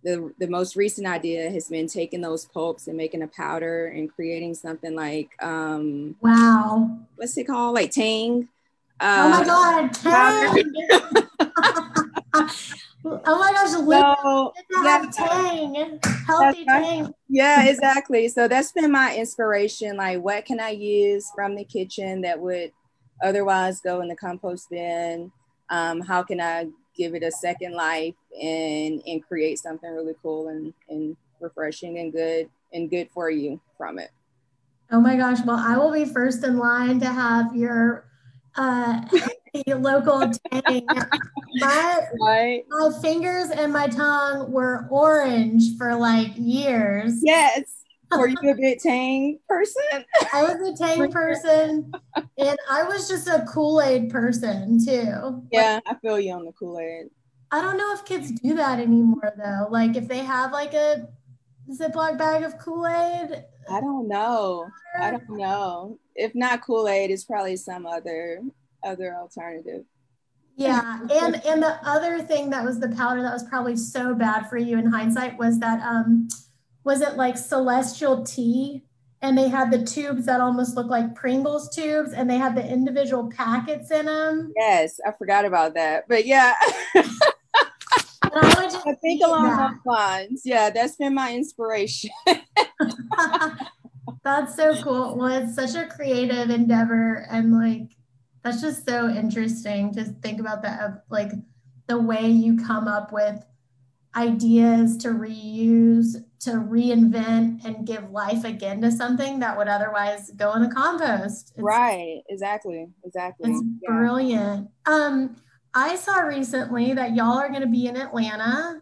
the 0.05 0.31
the 0.37 0.47
most 0.47 0.75
recent 0.75 1.07
idea 1.07 1.49
has 1.49 1.67
been 1.67 1.87
taking 1.87 2.21
those 2.21 2.45
pulps 2.45 2.87
and 2.87 2.95
making 2.95 3.23
a 3.23 3.27
powder 3.27 3.87
and 3.87 4.13
creating 4.13 4.53
something 4.53 4.95
like 4.95 5.31
um 5.41 6.15
wow. 6.21 6.97
what's 7.15 7.35
it 7.37 7.45
called? 7.45 7.73
Like 7.73 7.91
tang? 7.91 8.47
Uh, 8.99 9.23
oh 9.25 9.29
my 9.29 9.43
god. 9.43 9.93
tang. 9.93 10.63
Oh 13.07 13.37
my 13.39 13.53
gosh 13.53 13.69
so, 13.69 14.53
yeah, 14.83 15.05
tang. 15.13 15.99
Healthy 16.25 16.65
tang. 16.65 17.13
Yeah 17.29 17.65
exactly. 17.65 18.27
So 18.29 18.47
that's 18.47 18.71
been 18.71 18.91
my 18.91 19.15
inspiration 19.15 19.95
like 19.97 20.21
what 20.21 20.43
can 20.45 20.59
i 20.59 20.69
use 20.69 21.31
from 21.35 21.55
the 21.55 21.63
kitchen 21.63 22.21
that 22.21 22.39
would 22.39 22.71
otherwise 23.23 23.79
go 23.79 24.01
in 24.01 24.07
the 24.07 24.15
compost 24.15 24.69
bin 24.69 25.31
um, 25.69 26.01
how 26.01 26.23
can 26.23 26.41
I 26.41 26.67
give 26.95 27.13
it 27.13 27.23
a 27.23 27.31
second 27.31 27.73
life 27.73 28.15
and 28.41 29.01
and 29.05 29.25
create 29.27 29.59
something 29.59 29.91
really 29.91 30.15
cool 30.21 30.47
and, 30.47 30.73
and 30.89 31.17
refreshing 31.39 31.99
and 31.99 32.11
good 32.11 32.49
and 32.73 32.89
good 32.89 33.09
for 33.13 33.29
you 33.29 33.59
from 33.77 33.99
it. 33.99 34.11
Oh 34.91 34.99
my 34.99 35.15
gosh. 35.15 35.39
Well, 35.45 35.57
I 35.57 35.77
will 35.77 35.91
be 35.91 36.05
first 36.05 36.43
in 36.43 36.57
line 36.57 36.99
to 36.99 37.07
have 37.07 37.55
your 37.55 38.05
uh, 38.55 39.01
local 39.67 40.31
tang. 40.51 40.87
My, 41.55 42.01
right. 42.21 42.63
my 42.69 42.91
fingers 43.01 43.49
and 43.49 43.71
my 43.73 43.87
tongue 43.87 44.51
were 44.51 44.87
orange 44.91 45.77
for 45.77 45.95
like 45.95 46.31
years. 46.35 47.19
Yes. 47.21 47.84
Were 48.11 48.27
you 48.27 48.51
a 48.51 48.55
bit 48.55 48.79
Tang 48.79 49.39
person? 49.47 50.05
I 50.33 50.43
was 50.43 50.79
a 50.79 50.83
Tang 50.83 51.11
person, 51.11 51.91
and 52.37 52.57
I 52.69 52.83
was 52.83 53.07
just 53.07 53.27
a 53.27 53.45
Kool 53.47 53.81
Aid 53.81 54.09
person 54.09 54.83
too. 54.83 55.43
Yeah, 55.51 55.75
like, 55.75 55.83
I 55.87 55.95
feel 56.01 56.19
you 56.19 56.33
on 56.33 56.45
the 56.45 56.51
Kool 56.51 56.79
Aid. 56.79 57.07
I 57.51 57.61
don't 57.61 57.77
know 57.77 57.93
if 57.93 58.05
kids 58.05 58.31
do 58.31 58.55
that 58.55 58.79
anymore 58.79 59.33
though. 59.37 59.67
Like 59.69 59.95
if 59.95 60.07
they 60.07 60.19
have 60.19 60.51
like 60.51 60.73
a 60.73 61.07
Ziploc 61.71 62.17
bag 62.17 62.43
of 62.43 62.57
Kool 62.57 62.87
Aid. 62.87 63.45
I 63.69 63.81
don't 63.81 64.07
know. 64.07 64.67
I 64.99 65.11
don't 65.11 65.29
know. 65.29 65.99
If 66.15 66.35
not 66.35 66.61
Kool 66.61 66.87
Aid, 66.87 67.11
it's 67.11 67.23
probably 67.23 67.57
some 67.57 67.85
other 67.85 68.41
other 68.83 69.15
alternative. 69.15 69.85
Yeah, 70.57 70.99
and 71.11 71.45
and 71.45 71.61
the 71.61 71.77
other 71.83 72.21
thing 72.21 72.49
that 72.51 72.63
was 72.63 72.79
the 72.79 72.89
powder 72.89 73.21
that 73.21 73.33
was 73.33 73.43
probably 73.43 73.75
so 73.75 74.13
bad 74.13 74.49
for 74.49 74.57
you 74.57 74.77
in 74.77 74.85
hindsight 74.85 75.37
was 75.37 75.59
that 75.59 75.81
um 75.81 76.29
was 76.85 77.01
it 77.01 77.17
like 77.17 77.37
celestial 77.37 78.23
tea 78.23 78.83
and 79.21 79.37
they 79.37 79.49
had 79.49 79.71
the 79.71 79.83
tubes 79.83 80.27
that 80.27 80.39
almost 80.39 80.75
look 80.75 80.87
like 80.87 81.15
Pringles 81.15 81.75
tubes 81.75 82.13
and 82.13 82.29
they 82.29 82.37
had 82.37 82.55
the 82.55 82.65
individual 82.65 83.29
packets 83.31 83.89
in 83.89 84.05
them. 84.05 84.53
Yes, 84.55 84.99
I 85.05 85.11
forgot 85.11 85.45
about 85.45 85.73
that. 85.73 86.07
But 86.07 86.25
yeah. 86.25 86.53
I, 86.95 88.81
I, 88.85 88.95
think 89.01 89.23
along 89.23 89.45
that. 89.45 89.71
those 89.71 89.79
lines. 89.85 90.43
Yeah, 90.45 90.69
that's 90.69 90.95
been 90.95 91.15
my 91.15 91.33
inspiration. 91.33 92.11
that's 94.23 94.55
so 94.55 94.79
cool. 94.83 95.15
Well, 95.15 95.43
it's 95.43 95.55
such 95.55 95.73
a 95.75 95.87
creative 95.87 96.51
endeavor 96.51 97.25
and 97.31 97.51
like 97.51 97.95
that's 98.43 98.61
just 98.61 98.87
so 98.87 99.09
interesting 99.09 99.91
to 99.95 100.03
think 100.03 100.39
about 100.39 100.61
that 100.61 101.05
like 101.09 101.31
the 101.87 101.97
way 101.97 102.29
you 102.29 102.63
come 102.63 102.87
up 102.87 103.11
with 103.11 103.43
ideas 104.15 104.97
to 104.97 105.09
reuse, 105.09 106.15
to 106.39 106.51
reinvent 106.51 107.65
and 107.65 107.85
give 107.85 108.11
life 108.11 108.43
again 108.43 108.81
to 108.81 108.91
something 108.91 109.39
that 109.39 109.57
would 109.57 109.67
otherwise 109.67 110.31
go 110.31 110.53
in 110.53 110.61
the 110.61 110.69
compost. 110.69 111.51
It's, 111.55 111.61
right, 111.61 112.21
exactly, 112.29 112.87
exactly. 113.03 113.51
It's 113.51 113.63
yeah. 113.81 113.89
brilliant. 113.89 114.69
Um, 114.85 115.35
I 115.73 115.95
saw 115.95 116.19
recently 116.19 116.93
that 116.93 117.15
y'all 117.15 117.37
are 117.37 117.49
going 117.49 117.61
to 117.61 117.67
be 117.67 117.87
in 117.87 117.97
Atlanta. 117.97 118.81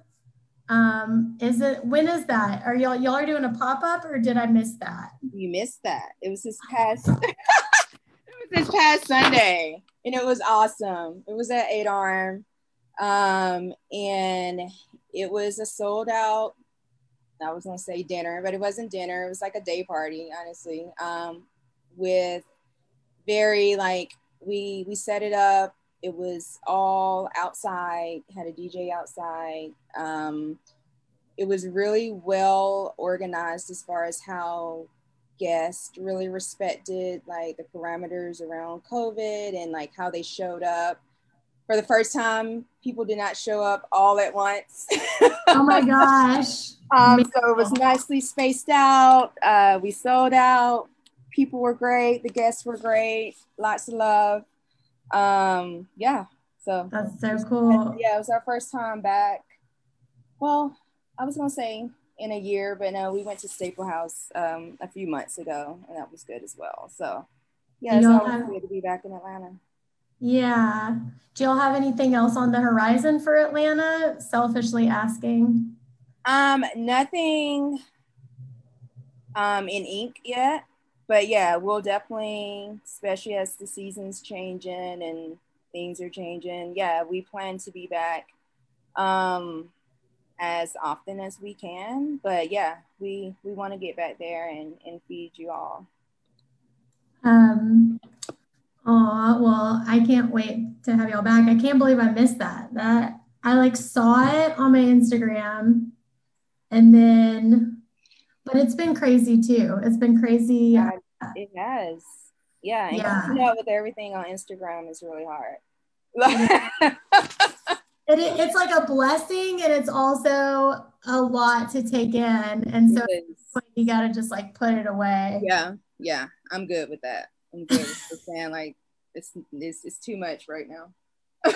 Um, 0.70 1.38
is 1.42 1.60
it 1.62 1.84
when 1.84 2.08
is 2.08 2.26
that? 2.26 2.64
Are 2.66 2.76
y'all 2.76 2.96
y'all 2.96 3.16
are 3.16 3.26
doing 3.26 3.44
a 3.44 3.54
pop 3.54 3.84
up 3.84 4.06
or 4.06 4.20
did 4.20 4.38
I 4.38 4.46
miss 4.46 4.76
that? 4.78 5.12
You 5.34 5.50
missed 5.50 5.80
that. 5.84 6.10
It 6.22 6.30
was 6.30 6.44
this 6.44 6.58
past. 6.70 7.08
it 7.22 7.36
was 8.28 8.50
this 8.52 8.70
past 8.70 9.08
Sunday, 9.08 9.84
and 10.06 10.14
it 10.14 10.26
was 10.26 10.40
awesome. 10.42 11.24
It 11.28 11.36
was 11.36 11.52
at 11.52 11.70
Eight 11.70 11.88
Arm, 11.88 12.46
um, 13.00 13.74
and 13.92 14.62
it 15.14 15.32
was 15.32 15.60
a 15.60 15.66
sold 15.66 16.10
out. 16.10 16.54
I 17.42 17.52
was 17.52 17.66
gonna 17.66 17.78
say 17.78 18.04
dinner, 18.04 18.42
but 18.44 18.54
it 18.54 18.60
wasn't 18.60 18.92
dinner. 18.92 19.26
It 19.26 19.30
was 19.30 19.42
like 19.42 19.56
a 19.56 19.62
day 19.62 19.84
party, 19.84 20.30
honestly. 20.40 20.88
Um, 21.02 21.44
with 21.96 22.44
very 23.28 23.76
like 23.76 24.12
we 24.40 24.86
we 24.88 24.96
set 24.96 25.24
it 25.24 25.34
up 25.34 25.76
it 26.02 26.14
was 26.14 26.60
all 26.68 27.30
outside 27.38 28.22
had 28.36 28.48
a 28.48 28.52
dj 28.52 28.92
outside 28.92 29.70
um, 29.98 30.58
it 31.38 31.48
was 31.48 31.68
really 31.68 32.12
well 32.12 32.94
organized 32.98 33.70
as 33.72 33.82
far 33.82 34.04
as 34.04 34.22
how 34.22 34.86
guests 35.40 35.98
really 35.98 36.28
respected 36.28 37.22
like 37.28 37.58
the 37.58 37.64
parameters 37.74 38.42
around 38.42 38.82
covid 38.90 39.56
and 39.56 39.72
like 39.72 39.92
how 39.96 40.10
they 40.10 40.22
showed 40.22 40.64
up 40.64 41.02
for 41.74 41.82
the 41.82 41.88
first 41.88 42.14
time 42.14 42.66
people 42.84 43.04
did 43.04 43.18
not 43.18 43.36
show 43.36 43.64
up 43.64 43.88
all 43.92 44.20
at 44.20 44.34
once 44.34 44.86
oh 45.48 45.64
my 45.64 45.82
gosh 45.86 46.72
um, 46.96 47.24
so 47.24 47.50
it 47.50 47.58
was 47.58 47.72
nicely 47.72 48.22
spaced 48.22 48.70
out 48.70 49.32
uh, 49.42 49.80
we 49.82 49.90
sold 49.90 50.34
out 50.34 50.88
people 51.32 51.60
were 51.60 51.74
great 51.74 52.22
the 52.22 52.30
guests 52.30 52.64
were 52.64 52.78
great 52.78 53.36
lots 53.58 53.88
of 53.88 53.96
love 53.96 54.46
um, 55.14 55.88
yeah, 55.96 56.26
so 56.64 56.90
that's 56.92 57.22
so 57.22 57.38
cool. 57.48 57.96
Yeah, 58.00 58.16
it 58.16 58.18
was 58.18 58.30
our 58.30 58.42
first 58.46 58.72
time 58.72 59.02
back. 59.02 59.44
Well, 60.40 60.76
I 61.18 61.26
was 61.26 61.38
gonna 61.38 61.50
say 61.50 61.90
in 62.18 62.32
a 62.32 62.40
year, 62.40 62.76
but 62.76 62.94
no, 62.94 63.14
we 63.14 63.22
went 63.22 63.40
to 63.40 63.48
Staplehouse 63.48 64.32
um, 64.36 64.78
a 64.82 64.88
few 64.88 65.08
months 65.08 65.38
ago, 65.38 65.80
and 65.88 65.98
that 65.98 66.12
was 66.12 66.24
good 66.24 66.44
as 66.44 66.56
well. 66.58 66.92
So 66.94 67.28
yeah, 67.80 67.98
it's 67.98 68.08
always 68.08 68.44
good 68.46 68.62
to 68.62 68.68
be 68.68 68.82
back 68.82 69.06
in 69.06 69.14
Atlanta. 69.14 69.52
Yeah. 70.24 71.00
Do 71.36 71.44
y'all 71.44 71.58
have 71.58 71.76
anything 71.76 72.14
else 72.14 72.38
on 72.38 72.52
the 72.52 72.62
horizon 72.62 73.20
for 73.20 73.36
Atlanta? 73.36 74.22
Selfishly 74.22 74.88
asking. 74.88 75.76
Um, 76.26 76.64
nothing 76.76 77.80
um 79.36 79.68
in 79.68 79.84
ink 79.84 80.20
yet 80.24 80.66
but 81.08 81.28
yeah, 81.28 81.58
we'll 81.58 81.82
definitely, 81.82 82.80
especially 82.86 83.36
as 83.36 83.56
the 83.56 83.68
season's 83.68 84.22
changing 84.22 85.04
and 85.04 85.38
things 85.72 86.00
are 86.00 86.10
changing. 86.10 86.74
Yeah, 86.76 87.04
we 87.04 87.22
plan 87.22 87.58
to 87.60 87.72
be 87.72 87.88
back 87.88 88.30
um, 88.96 89.70
as 90.40 90.74
often 90.82 91.20
as 91.20 91.40
we 91.42 91.54
can. 91.54 92.20
But 92.24 92.52
yeah, 92.52 92.78
we 93.00 93.36
we 93.44 93.52
want 93.52 93.74
to 93.74 93.80
get 93.80 93.98
back 93.98 94.18
there 94.18 94.50
and 94.50 94.76
and 94.86 95.02
feed 95.08 95.32
you 95.36 95.52
all. 95.52 95.86
Um. 97.24 98.00
Oh 98.86 99.40
well, 99.42 99.84
I 99.88 100.04
can't 100.06 100.32
wait 100.32 100.84
to 100.84 100.96
have 100.96 101.10
y'all 101.10 101.22
back. 101.22 101.48
I 101.48 101.56
can't 101.56 101.80
believe 101.80 102.00
I 102.00 102.10
missed 102.10 102.40
that. 102.40 102.74
That 102.74 103.20
I 103.44 103.56
like 103.56 103.76
saw 103.76 104.28
it 104.28 104.58
on 104.58 104.74
my 104.74 104.80
Instagram, 104.80 105.92
and 106.70 106.94
then 106.94 107.84
but 108.46 108.56
it's 108.56 108.76
been 108.76 108.96
crazy 108.96 109.42
too. 109.42 109.80
It's 109.84 109.98
been 109.98 110.20
crazy. 110.20 110.56
Yeah, 110.56 110.92
it 111.36 111.50
has. 111.56 112.04
Yeah. 112.64 112.88
And 112.88 112.98
yeah. 112.98 113.22
keeping 113.28 113.44
up 113.44 113.58
with 113.58 113.68
everything 113.68 114.16
on 114.16 114.26
Instagram 114.26 114.90
is 114.90 115.04
really 115.04 115.26
hard. 115.26 115.58
it, 116.16 116.96
it's 118.08 118.56
like 118.56 118.72
a 118.72 118.86
blessing 118.86 119.62
and 119.62 119.74
it's 119.74 119.90
also 119.90 120.86
a 121.06 121.22
lot 121.22 121.70
to 121.72 121.84
take 121.84 122.16
in. 122.16 122.24
And 122.24 122.98
so 122.98 123.06
you 123.76 123.86
got 123.86 124.02
to 124.02 124.14
just 124.14 124.32
like 124.32 124.56
put 124.56 124.74
it 124.74 124.88
away. 124.88 125.42
Yeah. 125.44 125.74
Yeah. 126.00 126.28
I'm 126.52 126.66
good 126.66 126.90
with 126.90 127.02
that. 127.02 127.28
I'm 127.54 127.66
good 127.66 127.86
saying 127.86 128.52
like 128.52 128.76
it's, 129.14 129.32
it's, 129.52 129.86
it's 129.86 130.00
too 130.00 130.18
much 130.18 130.46
right 130.48 130.68
now. 130.68 130.94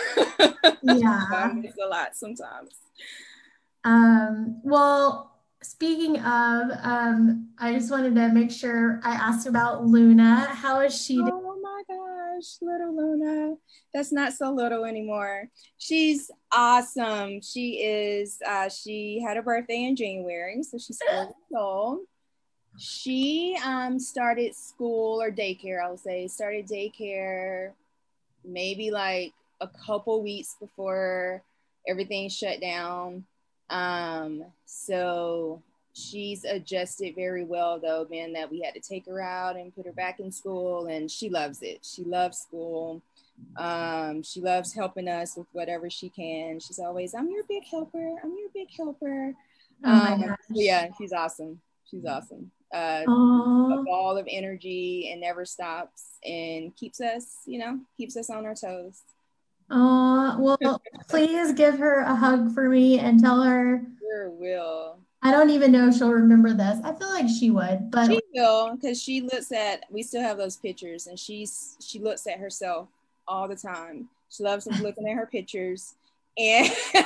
yeah. 0.84 1.54
it's 1.64 1.78
a 1.84 1.88
lot 1.88 2.16
sometimes. 2.16 2.76
Um, 3.84 4.62
well, 4.64 5.38
Speaking 5.64 6.20
of, 6.20 6.70
um, 6.84 7.50
I 7.58 7.74
just 7.74 7.90
wanted 7.90 8.14
to 8.16 8.30
make 8.30 8.52
sure 8.52 9.02
I 9.04 9.14
asked 9.14 9.48
about 9.48 9.86
Luna. 9.86 10.46
How 10.52 10.82
is 10.82 10.96
she? 10.96 11.16
Doing? 11.16 11.32
Oh 11.34 11.60
my 11.60 11.82
gosh, 11.90 12.58
little 12.62 12.96
Luna. 12.96 13.56
That's 13.92 14.12
not 14.14 14.34
so 14.34 14.52
little 14.52 14.86
anymore. 14.86 15.50
She's 15.80 16.30
awesome. 16.52 17.42
She 17.42 17.82
is, 17.84 18.38
uh, 18.48 18.70
she 18.70 19.20
had 19.26 19.38
a 19.38 19.42
birthday 19.42 19.86
in 19.86 19.96
January, 19.96 20.62
so 20.62 20.78
she's 20.78 21.00
four 21.06 21.24
years 21.24 21.34
old. 21.58 22.00
She 22.78 23.58
um, 23.64 24.00
started 24.00 24.56
school 24.56 25.22
or 25.22 25.32
daycare, 25.32 25.84
I 25.84 25.90
would 25.90 26.00
say, 26.00 26.28
started 26.28 26.68
daycare 26.68 27.72
maybe 28.44 28.92
like 28.92 29.34
a 29.62 29.68
couple 29.68 30.22
weeks 30.24 30.56
before 30.60 31.44
everything 31.88 32.30
shut 32.30 32.62
down. 32.62 33.26
Um, 33.70 34.46
so 34.66 35.62
she's 35.94 36.44
adjusted 36.46 37.16
very 37.16 37.44
well 37.44 37.80
though, 37.80 38.08
man, 38.10 38.34
that 38.34 38.52
we 38.52 38.62
had 38.62 38.74
to 38.76 38.80
take 38.80 39.06
her 39.08 39.22
out 39.22 39.56
and 39.56 39.76
put 39.76 39.86
her 39.86 39.92
back 39.92 40.20
in 40.20 40.32
school 40.32 40.86
and 40.88 41.10
she 41.10 41.30
loves 41.30 41.62
it. 41.62 41.80
She 41.84 42.04
loves 42.04 42.38
school. 42.38 43.02
Um, 43.56 44.24
she 44.24 44.42
loves 44.42 44.74
helping 44.74 45.08
us 45.08 45.36
with 45.36 45.48
whatever 45.52 45.90
she 45.90 46.10
can. 46.10 46.60
She's 46.60 46.80
always, 46.80 47.14
I'm 47.14 47.30
your 47.30 47.44
big 47.48 47.66
helper. 47.66 48.16
I'm 48.24 48.36
your 48.38 48.50
big 48.54 48.70
helper. 48.76 49.34
Oh 49.84 49.92
um, 49.92 50.36
yeah, 50.50 50.88
she's 50.98 51.14
awesome. 51.14 51.62
She's 51.90 52.06
awesome. 52.06 52.52
Uh, 52.74 53.04
a 53.08 53.84
ball 53.86 54.18
of 54.18 54.28
energy 54.30 55.10
and 55.12 55.22
never 55.22 55.46
stops 55.46 56.18
and 56.26 56.76
keeps 56.76 57.00
us, 57.00 57.38
you 57.46 57.60
know, 57.60 57.80
keeps 57.96 58.18
us 58.18 58.30
on 58.30 58.46
our 58.46 58.56
toes. 58.56 59.02
Oh, 59.70 60.38
well, 60.40 60.82
please 61.08 61.54
give 61.54 61.78
her 61.80 62.02
a 62.02 62.16
hug 62.16 62.54
for 62.54 62.70
me 62.70 63.00
and 63.00 63.20
tell 63.22 63.42
her. 63.42 63.84
Sure 64.00 64.30
will. 64.30 65.00
I 65.24 65.32
don't 65.32 65.50
even 65.50 65.72
know 65.72 65.88
if 65.88 65.96
she'll 65.98 66.12
remember 66.12 66.54
this. 66.54 66.80
I 66.84 66.94
feel 66.94 67.10
like 67.10 67.28
she 67.28 67.50
would, 67.50 67.90
but 67.92 68.08
she 68.08 68.22
will 68.34 68.76
because 68.76 69.02
she 69.02 69.22
looks 69.22 69.52
at. 69.52 69.84
We 69.90 70.04
still 70.04 70.22
have 70.22 70.38
those 70.38 70.58
pictures, 70.58 71.08
and 71.08 71.20
she's 71.20 71.76
she 71.82 72.00
looks 72.00 72.28
at 72.28 72.40
herself 72.40 72.88
all 73.28 73.48
the 73.48 73.56
time. 73.56 74.10
She 74.30 74.44
loves 74.44 74.68
looking 74.68 75.10
at 75.10 75.16
her 75.16 75.26
pictures, 75.26 75.96
and, 76.38 76.72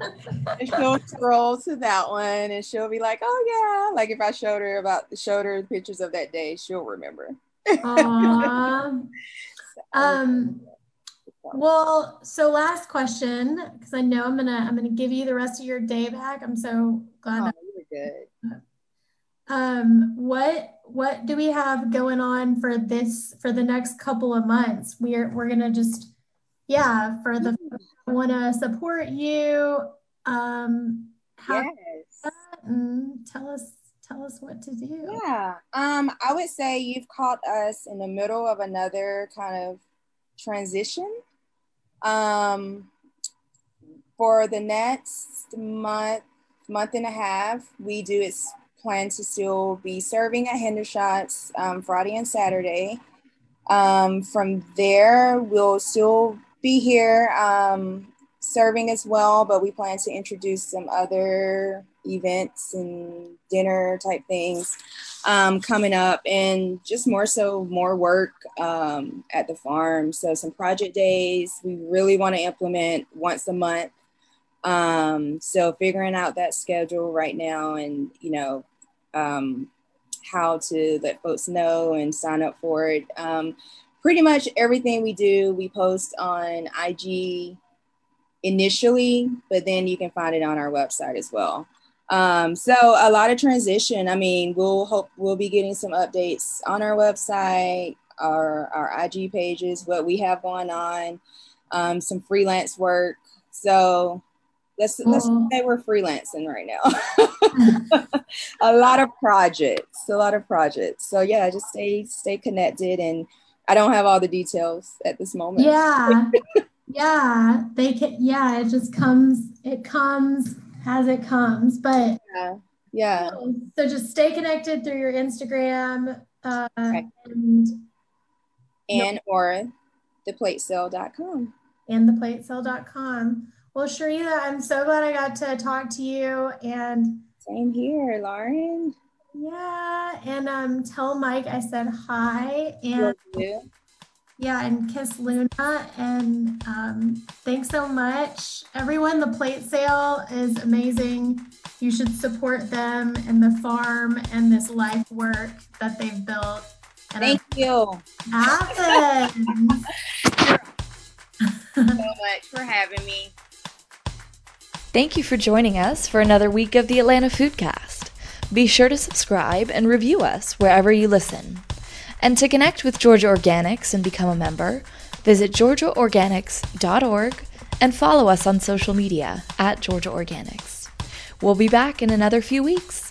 and 0.00 0.68
she'll 0.68 0.98
scroll 1.06 1.56
to 1.58 1.76
that 1.76 2.08
one, 2.08 2.50
and 2.50 2.64
she'll 2.64 2.88
be 2.88 2.98
like, 2.98 3.20
"Oh 3.22 3.90
yeah!" 3.90 3.94
Like 3.94 4.10
if 4.10 4.20
I 4.20 4.30
showed 4.30 4.60
her 4.60 4.78
about 4.78 5.04
showed 5.16 5.46
her 5.46 5.62
the 5.62 5.68
pictures 5.68 6.00
of 6.00 6.12
that 6.12 6.32
day, 6.32 6.56
she'll 6.56 6.84
remember. 6.84 7.34
Aww. 7.68 9.06
um 9.92 10.60
well, 11.52 12.20
so 12.22 12.50
last 12.50 12.88
question, 12.88 13.60
because 13.78 13.92
I 13.92 14.00
know 14.00 14.24
I'm 14.24 14.36
gonna 14.36 14.66
I'm 14.68 14.74
gonna 14.74 14.88
give 14.88 15.12
you 15.12 15.24
the 15.24 15.34
rest 15.34 15.60
of 15.60 15.66
your 15.66 15.80
day 15.80 16.08
back. 16.08 16.42
I'm 16.42 16.56
so 16.56 17.02
glad. 17.20 17.42
Oh, 17.42 17.44
that 17.44 17.54
you're 17.74 18.02
good. 18.02 18.60
Um, 19.48 20.16
what 20.16 20.80
what 20.84 21.26
do 21.26 21.36
we 21.36 21.46
have 21.46 21.92
going 21.92 22.20
on 22.20 22.60
for 22.60 22.78
this 22.78 23.34
for 23.40 23.52
the 23.52 23.62
next 23.62 23.98
couple 23.98 24.34
of 24.34 24.46
months? 24.46 24.96
We're 24.98 25.28
we're 25.28 25.48
gonna 25.48 25.70
just 25.70 26.08
yeah 26.66 27.22
for 27.22 27.38
the 27.38 27.56
I 28.06 28.12
want 28.12 28.30
to 28.30 28.52
support 28.52 29.08
you. 29.08 29.78
Um, 30.26 31.10
how 31.36 31.62
yes. 31.62 32.32
and 32.62 33.26
tell 33.26 33.50
us 33.50 33.72
tell 34.06 34.22
us 34.24 34.38
what 34.40 34.62
to 34.62 34.74
do. 34.74 35.18
Yeah. 35.24 35.54
Um, 35.72 36.10
I 36.26 36.34
would 36.34 36.48
say 36.48 36.78
you've 36.78 37.08
caught 37.08 37.40
us 37.46 37.86
in 37.86 37.98
the 37.98 38.08
middle 38.08 38.46
of 38.46 38.60
another 38.60 39.28
kind 39.34 39.64
of 39.64 39.78
transition 40.38 41.10
um, 42.04 42.90
for 44.16 44.46
the 44.46 44.60
next 44.60 45.56
month, 45.56 46.22
month 46.68 46.90
and 46.94 47.06
a 47.06 47.10
half, 47.10 47.66
we 47.78 48.02
do 48.02 48.20
it's 48.20 48.52
plan 48.80 49.08
to 49.08 49.24
still 49.24 49.80
be 49.82 49.98
serving 49.98 50.46
at 50.46 50.56
Hendershots 50.56 51.50
um, 51.58 51.80
Friday 51.80 52.16
and 52.16 52.28
Saturday. 52.28 53.00
Um, 53.70 54.22
from 54.22 54.62
there, 54.76 55.40
we'll 55.40 55.80
still 55.80 56.38
be 56.64 56.80
here 56.80 57.28
um, 57.38 58.06
serving 58.40 58.88
as 58.88 59.04
well, 59.04 59.44
but 59.44 59.62
we 59.62 59.70
plan 59.70 59.98
to 59.98 60.10
introduce 60.10 60.62
some 60.62 60.88
other 60.90 61.84
events 62.06 62.72
and 62.72 63.36
dinner 63.50 63.98
type 64.02 64.22
things 64.28 64.76
um, 65.26 65.60
coming 65.60 65.92
up 65.92 66.22
and 66.24 66.80
just 66.82 67.06
more 67.06 67.26
so 67.26 67.66
more 67.66 67.96
work 67.96 68.32
um, 68.58 69.24
at 69.30 69.46
the 69.46 69.54
farm. 69.54 70.10
So 70.10 70.32
some 70.32 70.52
project 70.52 70.94
days 70.94 71.52
we 71.62 71.76
really 71.76 72.16
want 72.16 72.34
to 72.34 72.40
implement 72.40 73.06
once 73.14 73.46
a 73.46 73.52
month. 73.52 73.92
Um, 74.64 75.42
so 75.42 75.74
figuring 75.74 76.14
out 76.14 76.36
that 76.36 76.54
schedule 76.54 77.12
right 77.12 77.36
now 77.36 77.74
and 77.74 78.10
you 78.20 78.30
know 78.30 78.64
um, 79.12 79.68
how 80.32 80.56
to 80.70 80.98
let 81.02 81.22
folks 81.22 81.46
know 81.46 81.92
and 81.92 82.14
sign 82.14 82.42
up 82.42 82.56
for 82.62 82.88
it. 82.88 83.04
Um, 83.18 83.54
pretty 84.04 84.20
much 84.20 84.48
everything 84.56 85.02
we 85.02 85.14
do 85.14 85.54
we 85.54 85.68
post 85.68 86.14
on 86.18 86.68
ig 86.86 87.56
initially, 88.42 89.30
but 89.50 89.64
then 89.64 89.86
you 89.86 89.96
can 89.96 90.10
find 90.10 90.34
it 90.34 90.42
on 90.42 90.58
our 90.58 90.70
website 90.70 91.16
as 91.16 91.32
well. 91.32 91.66
Um, 92.10 92.54
so 92.54 92.74
a 92.74 93.10
lot 93.10 93.30
of 93.30 93.38
transition. 93.38 94.06
I 94.06 94.14
mean, 94.14 94.52
we'll 94.54 94.84
hope 94.84 95.08
we'll 95.16 95.36
be 95.36 95.48
getting 95.48 95.74
some 95.74 95.92
updates 95.92 96.60
on 96.66 96.82
our 96.82 96.94
website, 96.94 97.96
our 98.18 98.68
our 98.74 99.04
IG 99.04 99.32
pages, 99.32 99.86
what 99.86 100.04
we 100.04 100.18
have 100.18 100.42
going 100.42 100.68
on, 100.68 101.18
um, 101.72 102.02
some 102.02 102.20
freelance 102.20 102.76
work. 102.76 103.16
So 103.50 104.22
let's 104.78 105.00
let's 105.00 105.24
say 105.50 105.62
we're 105.64 105.82
freelancing 105.82 106.46
right 106.46 106.66
now. 106.66 108.04
a 108.60 108.76
lot 108.76 109.00
of 109.00 109.08
projects, 109.18 110.06
a 110.10 110.16
lot 110.16 110.34
of 110.34 110.46
projects. 110.46 111.08
So 111.08 111.22
yeah, 111.22 111.48
just 111.48 111.68
stay 111.68 112.04
stay 112.04 112.36
connected 112.36 113.00
and 113.00 113.26
I 113.66 113.74
don't 113.74 113.92
have 113.92 114.06
all 114.06 114.20
the 114.20 114.28
details 114.28 114.96
at 115.04 115.18
this 115.18 115.34
moment. 115.34 115.66
Yeah. 115.66 116.30
yeah. 116.86 117.64
They 117.74 117.94
can 117.94 118.16
yeah, 118.18 118.60
it 118.60 118.68
just 118.68 118.92
comes 118.92 119.60
it 119.64 119.84
comes 119.84 120.56
as 120.86 121.08
it 121.08 121.24
comes. 121.26 121.78
But 121.78 122.20
yeah. 122.34 122.56
Yeah. 122.92 123.30
So 123.76 123.88
just 123.88 124.10
stay 124.10 124.32
connected 124.32 124.84
through 124.84 124.98
your 124.98 125.12
Instagram 125.12 126.20
uh, 126.44 126.68
okay. 126.78 127.06
and 127.24 127.68
and 128.88 129.20
or 129.26 129.66
theplatesale.com. 130.28 131.52
And 131.88 132.08
theplatesale.com. 132.08 133.52
Well, 133.74 133.88
Shyretha, 133.88 134.40
I'm 134.42 134.60
so 134.60 134.84
glad 134.84 135.02
I 135.02 135.12
got 135.12 135.34
to 135.36 135.56
talk 135.56 135.90
to 135.96 136.02
you 136.02 136.52
and 136.62 137.20
same 137.38 137.74
here, 137.74 138.20
Lauren. 138.22 138.94
Yeah, 139.34 140.20
and 140.24 140.48
um, 140.48 140.84
tell 140.84 141.16
Mike 141.18 141.46
I 141.48 141.58
said 141.58 141.88
hi 142.06 142.74
and 142.84 143.14
yeah, 144.38 144.64
and 144.64 144.92
kiss 144.92 145.18
Luna 145.18 145.90
and 145.96 146.62
um, 146.66 147.22
thanks 147.44 147.68
so 147.68 147.88
much, 147.88 148.64
everyone. 148.74 149.20
The 149.20 149.28
plate 149.28 149.62
sale 149.62 150.24
is 150.30 150.56
amazing. 150.62 151.40
You 151.80 151.90
should 151.90 152.14
support 152.14 152.70
them 152.70 153.14
and 153.28 153.42
the 153.42 153.58
farm 153.62 154.20
and 154.32 154.52
this 154.52 154.70
life 154.70 155.10
work 155.10 155.50
that 155.80 155.98
they've 155.98 156.24
built. 156.24 156.64
And 157.14 157.22
Thank 157.22 157.42
you. 157.56 158.00
Athens. 158.32 159.84
so 161.74 161.84
much 161.84 162.42
for 162.50 162.60
having 162.60 163.04
me. 163.04 163.30
Thank 164.92 165.16
you 165.16 165.24
for 165.24 165.36
joining 165.36 165.76
us 165.76 166.06
for 166.06 166.20
another 166.20 166.50
week 166.50 166.74
of 166.74 166.86
the 166.86 166.98
Atlanta 167.00 167.28
Foodcast. 167.28 168.03
Be 168.54 168.68
sure 168.68 168.88
to 168.88 168.96
subscribe 168.96 169.68
and 169.68 169.88
review 169.88 170.20
us 170.20 170.52
wherever 170.60 170.92
you 170.92 171.08
listen. 171.08 171.58
And 172.22 172.38
to 172.38 172.48
connect 172.48 172.84
with 172.84 173.00
Georgia 173.00 173.26
Organics 173.26 173.92
and 173.92 174.04
become 174.04 174.28
a 174.28 174.36
member, 174.36 174.84
visit 175.24 175.50
georgiaorganics.org 175.50 177.34
and 177.80 177.92
follow 177.92 178.28
us 178.28 178.46
on 178.46 178.60
social 178.60 178.94
media 178.94 179.42
at 179.58 179.80
Georgia 179.80 180.10
Organics. 180.10 180.88
We'll 181.42 181.56
be 181.56 181.66
back 181.66 182.00
in 182.00 182.10
another 182.10 182.40
few 182.40 182.62
weeks. 182.62 183.03